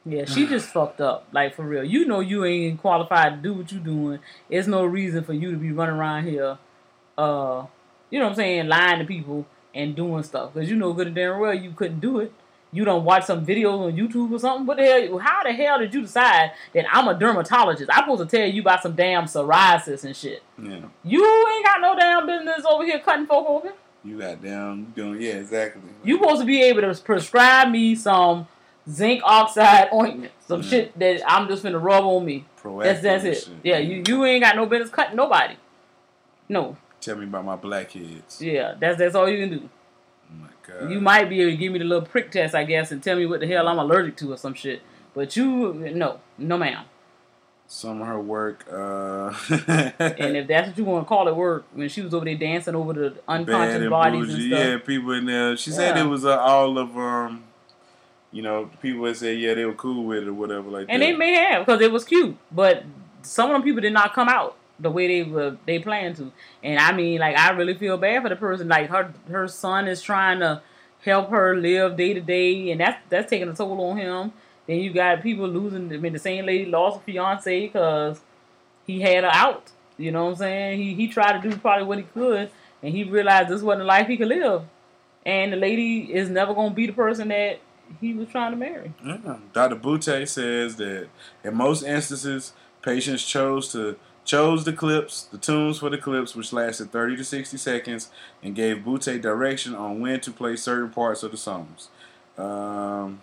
Yeah, 0.09 0.25
she 0.25 0.47
just 0.47 0.69
fucked 0.69 1.01
up. 1.01 1.27
Like 1.33 1.55
for 1.57 1.65
real. 1.65 1.83
You 1.83 2.05
know 2.07 2.21
you 2.21 2.45
ain't 2.45 2.81
qualified 2.81 3.37
to 3.37 3.49
do 3.49 3.55
what 3.55 3.73
you 3.73 3.81
doing. 3.81 4.21
There's 4.49 4.69
no 4.69 4.85
reason 4.85 5.25
for 5.25 5.33
you 5.33 5.51
to 5.51 5.57
be 5.57 5.73
running 5.73 5.97
around 5.97 6.27
here, 6.29 6.59
uh, 7.19 7.67
you 8.11 8.19
know 8.21 8.27
what 8.27 8.31
I'm 8.31 8.37
saying, 8.37 8.69
lying 8.69 9.01
to 9.01 9.05
people 9.05 9.47
and 9.75 9.97
doing 9.97 10.23
stuff. 10.23 10.55
Because 10.55 10.71
you 10.71 10.77
know 10.77 10.93
good 10.93 11.09
and 11.09 11.17
damn 11.17 11.41
well 11.41 11.53
you 11.55 11.73
couldn't 11.73 12.01
do 12.01 12.21
it. 12.21 12.33
You 12.73 12.85
don't 12.85 13.05
watch 13.05 13.25
some 13.25 13.45
videos 13.47 13.81
on 13.87 13.97
YouTube 13.97 14.31
or 14.33 14.39
something. 14.39 14.67
What 14.67 14.77
the 14.77 14.85
hell? 14.85 15.19
How 15.19 15.43
the 15.43 15.53
hell 15.53 15.79
did 15.79 15.95
you 15.95 16.03
decide 16.03 16.53
that 16.75 16.85
I'm 16.93 17.09
a 17.09 17.19
dermatologist? 17.19 17.91
I'm 17.93 18.05
supposed 18.05 18.29
to 18.31 18.37
tell 18.37 18.47
you 18.49 18.61
about 18.61 18.83
some 18.83 18.95
damn 18.95 19.25
psoriasis 19.25 20.05
and 20.05 20.15
shit. 20.15 20.43
yeah, 20.63 20.81
You 21.03 21.49
ain't 21.55 21.65
got 21.65 21.81
no 21.81 21.97
damn 21.97 22.27
business 22.27 22.65
over 22.69 22.85
here 22.85 22.99
cutting 23.01 23.27
folk 23.27 23.47
open. 23.49 23.73
you 24.05 24.19
got 24.19 24.43
down 24.43 24.93
doing, 24.95 25.21
yeah, 25.23 25.35
exactly. 25.35 25.83
You 26.05 26.19
supposed 26.19 26.41
to 26.41 26.47
be 26.47 26.63
able 26.63 26.83
to 26.83 26.95
prescribe 27.03 27.71
me 27.71 27.95
some 27.95 28.47
zinc 28.89 29.21
oxide 29.25 29.89
ointment, 29.93 30.33
some 30.47 30.63
Mm. 30.63 30.71
shit 30.71 30.99
that 30.99 31.23
I'm 31.31 31.49
just 31.49 31.63
gonna 31.63 31.79
rub 31.79 32.05
on 32.05 32.25
me. 32.25 32.45
That's 32.83 33.01
that's 33.01 33.25
it. 33.25 33.35
shit. 33.39 33.49
Yeah, 33.63 33.79
you 33.79 34.03
you 34.07 34.25
ain't 34.25 34.43
got 34.43 34.57
no 34.57 34.67
business 34.67 34.91
cutting 34.91 35.17
nobody. 35.17 35.55
No, 36.49 36.77
Tell 37.01 37.17
me 37.17 37.25
about 37.25 37.45
my 37.45 37.57
blackheads. 37.57 38.41
yeah, 38.43 38.75
that's 38.79 38.99
that's 38.99 39.15
all 39.15 39.29
you 39.29 39.39
can 39.47 39.59
do. 39.59 39.69
Oh 40.31 40.35
my 40.43 40.49
God. 40.81 40.91
You 40.91 41.01
might 41.01 41.29
be 41.29 41.41
able 41.43 41.53
to 41.53 41.57
give 41.57 41.73
me 41.73 41.79
the 41.79 41.85
little 41.85 42.07
prick 42.07 42.31
test, 42.33 42.55
I 42.55 42.65
guess, 42.65 42.91
and 42.93 43.03
tell 43.03 43.17
me 43.17 43.27
what 43.27 43.41
the 43.41 43.47
hell 43.47 43.69
I'm 43.69 43.79
allergic 43.79 44.17
to 44.19 44.33
or 44.33 44.37
some 44.37 44.55
shit. 44.55 44.83
But 45.15 45.37
you, 45.37 45.73
no, 45.95 46.19
no, 46.39 46.59
ma'am. 46.59 46.85
Some 47.69 48.01
of 48.01 48.07
her 48.07 48.21
work, 48.21 48.65
uh, 48.73 49.33
And 49.99 50.37
if 50.37 50.47
that's 50.47 50.69
what 50.69 50.79
you 50.79 50.85
want 50.85 51.05
to 51.05 51.09
call 51.09 51.27
it, 51.27 51.35
work 51.35 51.65
when 51.75 51.89
she 51.89 52.01
was 52.01 52.15
over 52.15 52.25
there 52.25 52.37
dancing 52.37 52.77
over 52.77 52.93
the 52.93 53.15
unconscious 53.27 53.77
and 53.81 53.91
bodies 53.91 54.27
bougie. 54.27 54.35
and 54.35 54.53
stuff. 54.53 54.67
Yeah, 54.67 54.79
people 54.87 55.13
in 55.13 55.27
there. 55.27 55.57
She 55.57 55.71
said 55.71 55.97
it 55.97 56.05
was 56.07 56.25
uh, 56.25 56.39
all 56.39 56.79
of 56.79 56.97
um, 56.97 57.43
you 58.33 58.43
know, 58.43 58.71
people 58.83 59.03
that 59.05 59.17
say, 59.17 59.35
yeah 59.35 59.55
they 59.55 59.65
were 59.65 59.75
cool 59.75 60.05
with 60.05 60.23
it 60.25 60.29
or 60.29 60.35
whatever 60.35 60.69
like 60.71 60.87
And 60.89 61.01
that. 61.03 61.07
they 61.07 61.13
may 61.17 61.35
have 61.35 61.67
because 61.67 61.81
it 61.81 61.91
was 61.93 62.05
cute, 62.05 62.37
but 62.53 62.85
some 63.23 63.51
of 63.51 63.55
them 63.55 63.63
people 63.63 63.81
did 63.81 63.93
not 63.93 64.13
come 64.15 64.29
out 64.29 64.57
the 64.79 64.91
way 64.91 65.07
they 65.09 65.31
were 65.31 65.57
they 65.67 65.79
planned 65.79 66.17
to. 66.17 66.31
And 66.63 66.79
I 66.79 66.93
mean, 66.93 67.19
like 67.21 67.37
I 67.37 67.51
really 67.51 67.75
feel 67.75 67.97
bad 67.97 68.23
for 68.23 68.29
the 68.29 68.37
person. 68.37 68.69
Like 68.69 68.91
her 68.91 69.13
her 69.31 69.49
son 69.49 69.89
is 69.89 70.03
trying 70.03 70.41
to 70.41 70.61
help 71.05 71.31
her 71.31 71.57
live 71.57 71.97
day 71.97 72.13
to 72.15 72.21
day, 72.21 72.71
and 72.71 72.81
that's 72.81 72.99
that's 73.09 73.31
taking 73.31 73.49
a 73.49 73.55
toll 73.55 73.81
on 73.91 73.97
him. 73.97 74.33
Then 74.67 74.79
you 74.81 74.93
got 74.93 75.23
people 75.23 75.49
losing. 75.49 75.93
I 75.93 75.97
mean, 75.97 76.13
the 76.13 76.19
same 76.19 76.45
lady 76.45 76.67
lost 76.67 76.99
a 76.99 77.03
fiance 77.05 77.67
because 77.69 78.21
he 78.87 79.01
had 79.01 79.25
her 79.25 79.31
out. 79.33 79.71
You 79.97 80.11
know 80.11 80.25
what 80.25 80.31
I'm 80.33 80.37
saying? 80.37 80.79
He 80.79 80.95
he 80.95 81.09
tried 81.09 81.41
to 81.41 81.49
do 81.51 81.57
probably 81.57 81.87
what 81.87 81.99
he 81.99 82.05
could, 82.05 82.51
and 82.83 82.93
he 82.95 83.05
realized 83.05 83.49
this 83.49 83.63
wasn't 83.63 83.83
a 83.83 83.87
life 83.87 84.09
he 84.09 84.17
could 84.17 84.29
live. 84.29 84.63
And 85.25 85.53
the 85.53 85.57
lady 85.57 86.13
is 86.13 86.29
never 86.29 86.53
gonna 86.55 86.75
be 86.75 86.87
the 86.87 86.93
person 86.93 87.29
that 87.29 87.61
he 88.01 88.15
was 88.15 88.29
trying 88.29 88.53
to 88.53 88.57
marry. 88.57 88.93
Yeah. 89.05 89.37
Dr. 89.53 89.77
Boutte 89.77 90.27
says 90.29 90.77
that 90.77 91.09
in 91.45 91.55
most 91.55 91.83
instances, 91.83 92.53
patients 92.83 93.25
chose 93.25 93.71
to 93.73 93.97
chose 94.25 94.65
the 94.65 94.73
clips, 94.73 95.23
the 95.25 95.39
tunes 95.39 95.79
for 95.79 95.89
the 95.89 95.99
clips, 95.99 96.35
which 96.35 96.53
lasted 96.53 96.91
30 96.91 97.17
to 97.17 97.25
60 97.25 97.57
seconds, 97.57 98.11
and 98.43 98.55
gave 98.57 98.79
Boutte 98.79 99.21
direction 99.23 99.75
on 99.75 100.01
when 100.01 100.21
to 100.21 100.33
play 100.33 100.57
certain 100.57 100.91
parts 100.91 101.23
of 101.23 101.31
the 101.31 101.37
songs. 101.37 101.89
Um, 102.37 103.21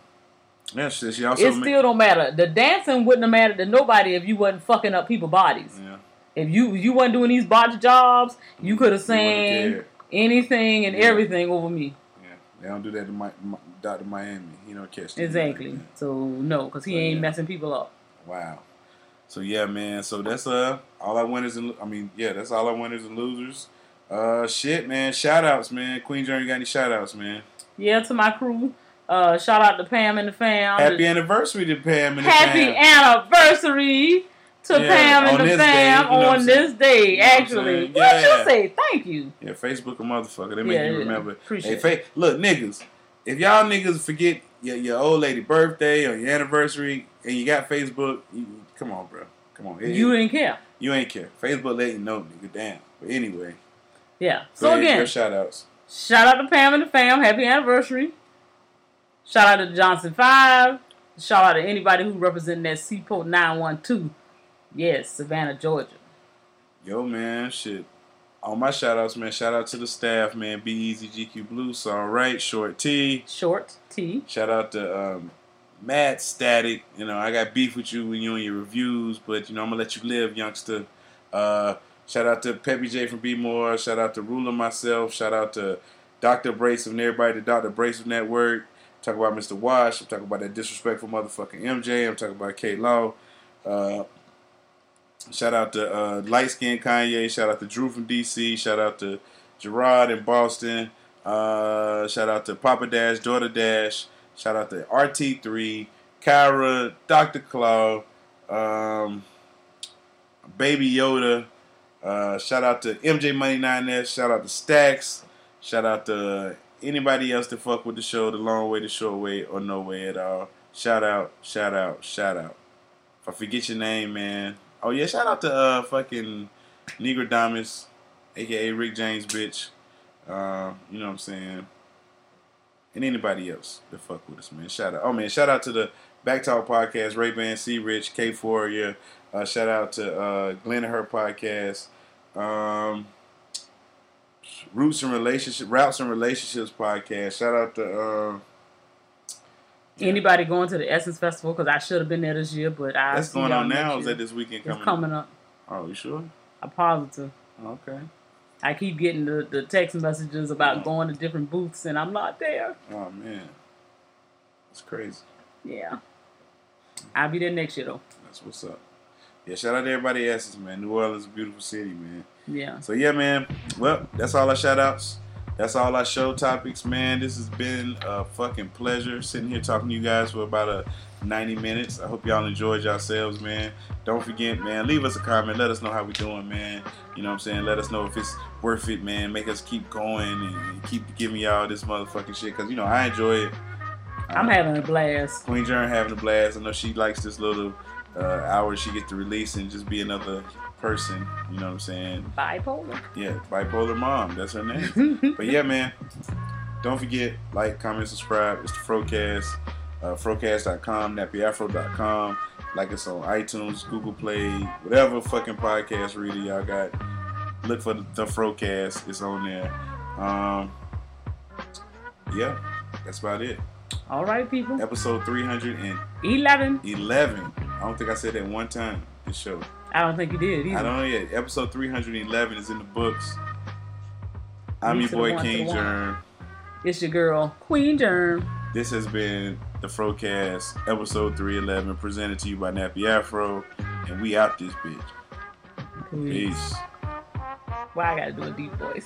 yeah, 0.73 0.90
she, 0.90 1.11
she 1.11 1.26
also 1.26 1.45
it 1.45 1.56
ma- 1.56 1.61
still 1.61 1.81
don't 1.81 1.98
matter. 1.98 2.31
The 2.31 2.48
dancing 2.48 3.06
wouldn't 3.06 3.23
have 3.23 3.31
mattered 3.31 3.57
to 3.57 3.65
nobody 3.65 4.15
if 4.15 4.26
you 4.26 4.35
wasn't 4.38 4.64
fucking 4.64 4.94
up 4.94 5.07
people's 5.07 5.31
bodies. 5.31 5.80
yeah. 5.84 5.98
If 6.35 6.49
you 6.49 6.73
you 6.73 6.94
wasn't 6.94 7.14
doing 7.14 7.30
these 7.30 7.45
botch 7.45 7.80
jobs, 7.80 8.38
you 8.60 8.76
could 8.76 8.91
have 8.94 9.02
sang 9.02 9.84
anything 10.11 10.85
and 10.85 10.95
Yeah. 10.98 11.03
everything 11.03 11.49
over 11.52 11.69
me. 11.69 11.94
Yeah, 12.23 12.30
they 12.61 12.68
don't 12.69 12.81
do 12.81 12.90
that 12.91 13.06
to 13.06 13.11
my, 13.11 13.30
my, 13.44 13.57
Dr. 13.84 14.05
Miami. 14.05 14.47
He 14.65 14.73
don't 14.73 14.91
catch. 14.91 15.18
Exactly. 15.19 15.77
So 15.93 16.26
no, 16.26 16.65
because 16.65 16.85
he 16.85 16.93
So, 16.93 16.97
ain't 16.97 17.15
yeah. 17.15 17.22
messing 17.22 17.45
people 17.45 17.72
up. 17.73 17.91
Wow. 18.26 18.60
So 19.27 19.41
yeah, 19.41 19.65
man. 19.65 20.01
So 20.01 20.22
that's 20.23 20.47
uh 20.47 20.80
all 20.99 21.18
our 21.18 21.26
winners 21.27 21.57
and 21.57 21.73
I 21.81 21.85
mean 21.85 22.10
yeah, 22.15 22.34
that's 22.34 22.49
all 22.49 22.68
our 22.68 22.76
winners 22.76 23.05
and 23.05 23.15
losers. 23.15 23.68
Uh, 24.10 24.45
shit, 24.47 24.88
man. 24.88 25.11
Shout 25.14 25.43
outs, 25.45 25.72
man. 25.72 26.01
Queen 26.01 26.23
Journey 26.26 26.45
got 26.45 26.55
any 26.55 26.65
shout 26.65 26.91
outs, 26.91 27.15
man? 27.15 27.41
Yeah, 27.77 27.99
to 28.01 28.14
my 28.14 28.31
crew. 28.31 28.73
Uh, 29.10 29.38
shout 29.38 29.61
out 29.61 29.77
to 29.77 29.84
Pam 29.85 30.18
and 30.18 30.27
the 30.27 30.31
fam. 30.31 30.80
Happy 30.80 31.05
anniversary 31.05 31.65
to 31.65 31.76
Pam 31.76 32.18
and 32.18 32.26
the 32.26 32.31
fam. 32.31 32.47
Happy 32.47 32.76
anniversary 32.76 34.26
to 34.65 34.73
Yeah, 34.81 34.88
Pam 34.88 35.26
and 35.27 35.39
the 35.39 35.43
this 35.43 35.57
day, 35.57 35.64
fam 35.65 36.03
you 36.05 36.19
know 36.19 36.30
on 36.30 36.45
this 36.45 36.73
day. 36.73 37.11
You 37.11 37.18
know 37.18 37.23
actually, 37.23 37.85
what 37.88 37.95
Yeah. 37.95 38.38
you 38.39 38.45
say? 38.45 38.73
Thank 38.91 39.05
you. 39.05 39.31
Yeah, 39.41 39.51
Facebook 39.51 39.99
a 39.99 40.03
motherfucker. 40.03 40.55
They 40.55 40.64
make 40.64 40.76
Yeah, 40.76 40.91
you 40.91 40.99
remember. 40.99 41.31
Appreciate 41.31 41.81
hey, 41.81 41.97
fa- 41.97 42.03
look, 42.15 42.38
niggas. 42.38 42.84
If 43.25 43.39
y'all 43.39 43.63
niggas 43.65 43.99
forget 43.99 44.41
your, 44.61 44.75
your 44.77 44.99
old 44.99 45.21
lady 45.21 45.39
birthday 45.41 46.05
or 46.05 46.15
your 46.15 46.29
anniversary 46.29 47.07
and 47.23 47.33
you 47.35 47.45
got 47.45 47.69
Facebook, 47.69 48.21
you, 48.33 48.45
come 48.77 48.91
on, 48.91 49.07
bro. 49.07 49.23
Come 49.53 49.67
on. 49.67 49.81
It- 49.83 49.89
You 49.95 50.11
didn't 50.15 50.29
care. 50.31 50.57
you 50.79 50.93
ain't 50.93 51.09
care. 51.09 51.29
Facebook 51.41 51.77
let 51.77 51.93
you 51.93 51.99
know, 51.99 52.21
nigga. 52.21 52.51
Damn. 52.51 52.79
But 53.01 53.09
anyway. 53.11 53.55
Yeah. 54.19 54.43
So 54.53 54.69
ahead, 54.69 54.79
again, 54.81 55.05
shout 55.05 55.33
outs. 55.33 55.65
Shout 55.89 56.27
out 56.27 56.41
to 56.41 56.47
Pam 56.47 56.73
and 56.73 56.83
the 56.83 56.87
fam. 56.87 57.21
Happy 57.21 57.45
anniversary. 57.45 58.11
Shout 59.25 59.47
out 59.59 59.65
to 59.65 59.73
Johnson 59.75 60.13
5. 60.13 60.79
Shout 61.19 61.43
out 61.45 61.53
to 61.53 61.61
anybody 61.61 62.03
who 62.03 62.11
representing 62.11 62.63
that 62.63 62.79
Seaport 62.79 63.27
912. 63.27 64.09
Yes, 64.75 65.09
Savannah, 65.11 65.53
Georgia. 65.57 65.89
Yo, 66.85 67.03
man, 67.03 67.51
shit. 67.51 67.85
All 68.44 68.57
my 68.57 68.72
shout 68.72 68.98
outs, 68.98 69.15
man. 69.15 69.32
Shout 69.32 69.53
out 69.53 69.68
to 69.68 69.78
the 69.78 69.88
staff, 69.88 70.36
man. 70.36 70.60
Be 70.60 70.74
Easy, 70.74 71.07
GQ 71.07 71.48
Blue, 71.48 71.74
so 71.74 71.91
all 71.91 72.10
right. 72.10 72.41
Short 72.41 72.78
T. 72.78 73.24
Short 73.26 73.74
T. 73.90 74.22
Shout 74.28 74.49
out 74.49 74.74
to 74.74 74.99
um, 74.99 75.32
Mad 75.82 76.20
Static. 76.20 76.84
You 76.98 77.06
know, 77.06 77.18
I 77.18 77.32
got 77.32 77.53
beef 77.53 77.78
with 77.78 77.94
you 77.94 78.06
when 78.06 78.22
you 78.22 78.36
and 78.36 78.44
your 78.44 78.56
reviews, 78.56 79.18
but 79.18 79.48
you 79.49 79.56
know, 79.56 79.64
I'm 79.64 79.70
gonna 79.70 79.80
let 79.80 79.95
you 79.95 80.03
live, 80.03 80.36
youngster. 80.36 80.86
Uh, 81.32 81.76
shout 82.06 82.28
out 82.28 82.44
to 82.44 82.53
Peppy 82.53 82.90
J 82.90 83.07
from 83.07 83.20
B 83.20 83.34
More. 83.34 83.78
Shout 83.78 83.98
out 83.98 84.14
to 84.15 84.22
Ruler 84.22 84.52
myself. 84.52 85.14
Shout 85.14 85.32
out 85.32 85.53
to 85.53 85.80
Dr. 86.20 86.52
Brace 86.52 86.86
and 86.86 86.99
everybody, 86.99 87.36
the 87.36 87.41
Dr. 87.41 87.70
Brace 87.70 88.06
Network. 88.06 88.65
Talk 89.02 89.15
about 89.15 89.38
Mr. 89.38 89.53
Wash. 89.53 90.02
I'm 90.02 90.07
talking 90.07 90.26
about 90.26 90.41
that 90.41 90.53
disrespectful 90.53 91.07
motherfucking 91.07 91.61
MJ. 91.61 92.10
I'm 92.10 92.18
talking 92.18 92.36
about 92.36 92.57
K 92.57 92.76
Law. 92.76 93.14
Uh, 93.65 94.03
shout 95.31 95.53
out 95.53 95.73
to 95.73 95.93
uh, 95.93 96.21
Light 96.25 96.51
Skin 96.51 96.79
Kanye. 96.79 97.29
Shout 97.29 97.49
out 97.49 97.59
to 97.59 97.65
Drew 97.65 97.89
from 97.89 98.07
DC. 98.07 98.57
Shout 98.57 98.79
out 98.79 98.99
to 98.99 99.19
Gerard 99.59 100.11
in 100.11 100.23
Boston. 100.23 100.91
Uh, 101.25 102.07
shout 102.07 102.29
out 102.29 102.45
to 102.45 102.55
Papa 102.55 102.87
Dash, 102.87 103.19
Daughter 103.19 103.49
Dash. 103.49 104.07
Shout 104.35 104.55
out 104.55 104.69
to 104.71 104.83
RT3, 104.91 105.87
Kyra, 106.21 106.93
Dr. 107.07 107.39
Claw, 107.39 108.03
um, 108.49 109.23
Baby 110.57 110.91
Yoda. 110.91 111.45
Uh, 112.03 112.37
shout 112.37 112.63
out 112.63 112.81
to 112.81 112.95
MJ 112.95 113.33
Money 113.33 113.57
9S. 113.57 114.13
Shout 114.13 114.31
out 114.31 114.43
to 114.43 114.49
Stacks. 114.49 115.23
Shout 115.61 115.85
out 115.85 116.05
to 116.07 116.57
anybody 116.81 117.31
else 117.31 117.47
that 117.47 117.59
fuck 117.59 117.85
with 117.85 117.95
the 117.95 118.01
show, 118.01 118.29
the 118.31 118.37
long 118.37 118.69
way, 118.69 118.81
the 118.81 118.89
short 118.89 119.19
way, 119.19 119.45
or 119.45 119.61
no 119.61 119.79
way 119.79 120.07
at 120.07 120.17
all. 120.17 120.49
Shout 120.73 121.03
out, 121.03 121.31
shout 121.41 121.73
out, 121.73 122.03
shout 122.03 122.35
out. 122.35 122.55
If 123.21 123.29
I 123.29 123.31
forget 123.31 123.69
your 123.69 123.77
name, 123.77 124.13
man. 124.13 124.57
Oh 124.84 124.89
yeah, 124.89 125.05
shout 125.05 125.26
out 125.27 125.41
to 125.41 125.53
uh 125.53 125.81
fucking 125.84 126.49
Negro 126.99 127.30
Damas, 127.30 127.88
aka 128.35 128.72
Rick 128.72 128.95
James 128.95 129.26
bitch. 129.26 129.69
Uh, 130.27 130.73
you 130.91 130.99
know 130.99 131.05
what 131.05 131.11
I'm 131.11 131.18
saying? 131.18 131.68
And 132.95 133.03
anybody 133.03 133.49
else 133.49 133.81
that 133.91 134.01
fuck 134.01 134.27
with 134.30 134.39
us, 134.39 134.51
man. 134.51 134.68
Shout 134.69 134.93
out. 134.93 135.01
Oh 135.03 135.14
man, 135.14 135.30
shout 135.30 135.49
out 135.49 135.64
to 135.64 135.72
the 135.72 135.89
Back 136.23 136.43
Talk 136.43 136.68
Podcast, 136.68 137.18
Ray 137.18 137.31
Ban, 137.31 137.57
C 137.57 137.80
Rich, 137.80 138.14
K 138.14 138.31
Four, 138.31 138.69
yeah. 138.69 138.93
Uh, 139.34 139.45
shout 139.45 139.68
out 139.68 139.93
to 139.93 140.19
uh 140.19 140.53
Glenn 140.64 140.84
and 140.84 140.93
Her 140.93 141.03
Podcast. 141.03 141.88
Um 142.35 143.07
Roots 144.73 145.01
and 145.03 145.14
Relationship 145.14 145.68
Routes 145.69 145.99
and 145.99 146.10
Relationships 146.10 146.72
Podcast. 146.77 147.38
Shout 147.38 147.55
out 147.55 147.76
to 147.76 147.99
uh 147.99 148.39
Anybody 150.09 150.45
going 150.45 150.69
to 150.69 150.77
the 150.77 150.91
Essence 150.91 151.19
Festival? 151.19 151.53
Because 151.53 151.67
I 151.67 151.80
should 151.80 151.99
have 151.99 152.09
been 152.09 152.21
there 152.21 152.34
this 152.34 152.53
year, 152.53 152.69
but 152.69 152.95
I 152.95 153.15
That's 153.15 153.30
going 153.30 153.51
on 153.51 153.69
now. 153.69 153.97
Is 153.97 154.05
that 154.05 154.17
this 154.17 154.31
weekend 154.31 154.63
coming? 154.63 154.77
It's 154.80 154.85
coming? 154.85 155.11
up. 155.11 155.30
Oh, 155.69 155.88
you 155.88 155.93
sure? 155.93 156.23
I'm 156.61 156.69
positive. 156.69 157.31
Okay. 157.63 157.99
I 158.61 158.73
keep 158.73 158.97
getting 158.97 159.25
the, 159.25 159.45
the 159.49 159.63
text 159.63 159.95
messages 159.95 160.49
about 160.49 160.77
oh. 160.77 160.81
going 160.81 161.09
to 161.09 161.13
different 161.13 161.51
booths, 161.51 161.85
and 161.85 161.99
I'm 161.99 162.13
not 162.13 162.39
there. 162.39 162.75
Oh 162.91 163.11
man, 163.11 163.49
it's 164.71 164.81
crazy. 164.81 165.19
Yeah. 165.65 165.99
I'll 167.13 167.30
be 167.30 167.39
there 167.39 167.51
next 167.51 167.75
year, 167.75 167.88
though. 167.88 168.01
That's 168.23 168.43
what's 168.43 168.63
up. 168.63 168.80
Yeah, 169.45 169.55
shout 169.55 169.75
out 169.75 169.81
to 169.81 169.91
everybody 169.91 170.30
Essence, 170.30 170.57
man. 170.57 170.80
New 170.80 170.91
Orleans 170.91 171.23
is 171.23 171.27
a 171.27 171.30
beautiful 171.31 171.61
city, 171.61 171.89
man. 171.89 172.23
Yeah. 172.47 172.80
So 172.80 172.93
yeah, 172.93 173.11
man. 173.11 173.47
Well, 173.77 174.07
that's 174.13 174.34
all 174.35 174.49
our 174.49 174.55
shout 174.55 174.80
outs. 174.80 175.17
That's 175.57 175.75
all 175.75 175.95
our 175.95 176.05
show 176.05 176.34
topics, 176.34 176.84
man. 176.84 177.19
This 177.19 177.38
has 177.38 177.47
been 177.49 177.95
a 178.01 178.25
fucking 178.25 178.69
pleasure 178.69 179.21
sitting 179.21 179.49
here 179.49 179.61
talking 179.61 179.88
to 179.89 179.93
you 179.93 180.01
guys 180.01 180.31
for 180.31 180.41
about 180.41 180.67
a 180.67 180.85
90 181.23 181.57
minutes. 181.57 181.99
I 181.99 182.07
hope 182.07 182.25
y'all 182.25 182.45
enjoyed 182.45 182.84
yourselves, 182.84 183.39
man. 183.39 183.71
Don't 184.03 184.23
forget, 184.23 184.59
man, 184.59 184.88
leave 184.88 185.05
us 185.05 185.15
a 185.15 185.19
comment. 185.19 185.59
Let 185.59 185.69
us 185.69 185.84
know 185.84 185.91
how 185.91 186.03
we 186.03 186.13
doing, 186.13 186.49
man. 186.49 186.81
You 187.15 187.21
know 187.21 187.30
what 187.30 187.34
I'm 187.34 187.39
saying? 187.39 187.65
Let 187.65 187.77
us 187.77 187.91
know 187.91 188.05
if 188.05 188.17
it's 188.17 188.35
worth 188.63 188.89
it, 188.89 189.03
man. 189.03 189.31
Make 189.31 189.47
us 189.47 189.61
keep 189.61 189.88
going 189.91 190.27
and 190.27 190.84
keep 190.85 191.03
giving 191.15 191.38
y'all 191.38 191.67
this 191.67 191.84
motherfucking 191.84 192.35
shit. 192.35 192.57
Cause 192.57 192.69
you 192.69 192.75
know, 192.75 192.85
I 192.85 193.07
enjoy 193.07 193.45
it. 193.45 193.53
I'm 194.30 194.47
having 194.47 194.75
a 194.77 194.81
blast. 194.81 195.45
Queen 195.45 195.65
Germ 195.65 195.88
having 195.88 196.13
a 196.13 196.15
blast. 196.15 196.57
I 196.57 196.61
know 196.61 196.71
she 196.71 196.93
likes 196.93 197.21
this 197.21 197.39
little 197.39 197.73
uh, 198.15 198.41
hour 198.47 198.75
she 198.75 198.91
gets 198.91 199.09
to 199.09 199.15
release 199.15 199.55
and 199.55 199.69
just 199.69 199.88
be 199.88 200.01
another 200.01 200.43
person. 200.84 201.26
You 201.49 201.60
know 201.60 201.68
what 201.68 201.72
I'm 201.72 201.80
saying? 201.80 202.34
Bipolar. 202.38 202.99
Yeah, 203.15 203.39
bipolar 203.49 203.95
mom. 203.97 204.35
That's 204.35 204.51
her 204.51 204.65
name. 204.65 205.34
but 205.38 205.45
yeah, 205.45 205.61
man. 205.61 205.93
Don't 206.84 206.97
forget, 206.97 207.35
like, 207.53 207.80
comment, 207.80 208.10
subscribe. 208.10 208.60
It's 208.64 208.73
the 208.73 208.80
Frocast. 208.80 209.47
Uh, 210.01 210.15
Frocast.com, 210.15 211.15
nappyafro.com. 211.15 212.38
Like 212.76 212.91
us 212.91 213.07
on 213.07 213.23
iTunes, 213.23 213.89
Google 213.89 214.11
Play, 214.11 214.49
whatever 214.84 215.22
fucking 215.22 215.55
podcast 215.55 216.18
reader 216.18 216.39
y'all 216.39 216.65
got. 216.65 216.91
Look 217.65 217.81
for 217.81 217.93
the, 217.93 218.05
the 218.15 218.26
Frocast. 218.26 219.07
It's 219.07 219.22
on 219.22 219.45
there. 219.45 219.72
Um, 220.18 220.69
yeah, 222.35 222.60
that's 223.05 223.19
about 223.19 223.41
it. 223.41 223.57
All 224.10 224.26
right, 224.26 224.51
people. 224.51 224.81
Episode 224.81 225.23
311. 225.23 226.81
11. 226.84 227.51
I 227.57 227.80
don't 227.80 227.97
think 227.97 228.10
I 228.10 228.15
said 228.15 228.34
that 228.34 228.45
one 228.45 228.68
time. 228.68 229.03
This 229.26 229.38
show. 229.38 229.61
I 229.94 230.02
don't 230.02 230.15
think 230.15 230.32
you 230.32 230.38
did 230.40 230.65
either. 230.65 230.78
I 230.78 230.84
don't 230.84 230.98
know 230.98 231.03
yet. 231.03 231.34
Episode 231.34 231.72
311 231.72 232.57
is 232.57 232.70
in 232.70 232.80
the 232.80 232.84
books. 232.84 233.36
I'm 234.82 234.98
Me 234.98 235.03
your 235.03 235.11
boy 235.11 235.34
one, 235.34 235.45
King 235.45 235.68
one. 235.68 235.76
Germ. 235.76 236.18
It's 236.84 237.02
your 237.02 237.11
girl, 237.11 237.56
Queen 237.61 237.98
Germ. 237.98 238.45
This 238.74 238.90
has 238.90 239.06
been 239.07 239.60
the 239.82 239.88
Frocast, 239.88 240.78
episode 240.88 241.38
311, 241.38 241.95
presented 241.98 242.40
to 242.40 242.49
you 242.49 242.57
by 242.57 242.72
Nappy 242.72 243.07
Afro, 243.07 243.64
and 244.07 244.20
we 244.20 244.36
out 244.36 244.57
this 244.57 244.74
bitch. 244.74 244.99
Peace. 246.11 246.74
Why 247.94 248.14
I 248.14 248.18
gotta 248.18 248.34
do 248.34 248.44
a 248.44 248.52
deep 248.52 248.74
voice? 248.74 249.06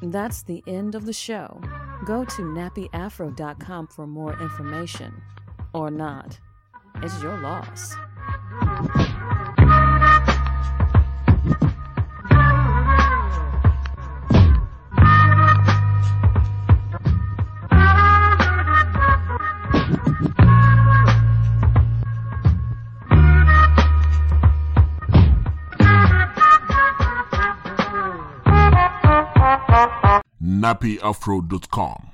That's 0.00 0.42
the 0.42 0.62
end 0.66 0.94
of 0.94 1.06
the 1.06 1.12
show. 1.12 1.60
Go 2.06 2.24
to 2.24 2.42
nappyafro.com 2.42 3.88
for 3.88 4.06
more 4.06 4.40
information. 4.40 5.20
Or 5.74 5.90
not. 5.90 6.38
It's 7.02 7.20
your 7.22 7.38
loss. 7.40 7.96
nappyafro.com 30.42 32.11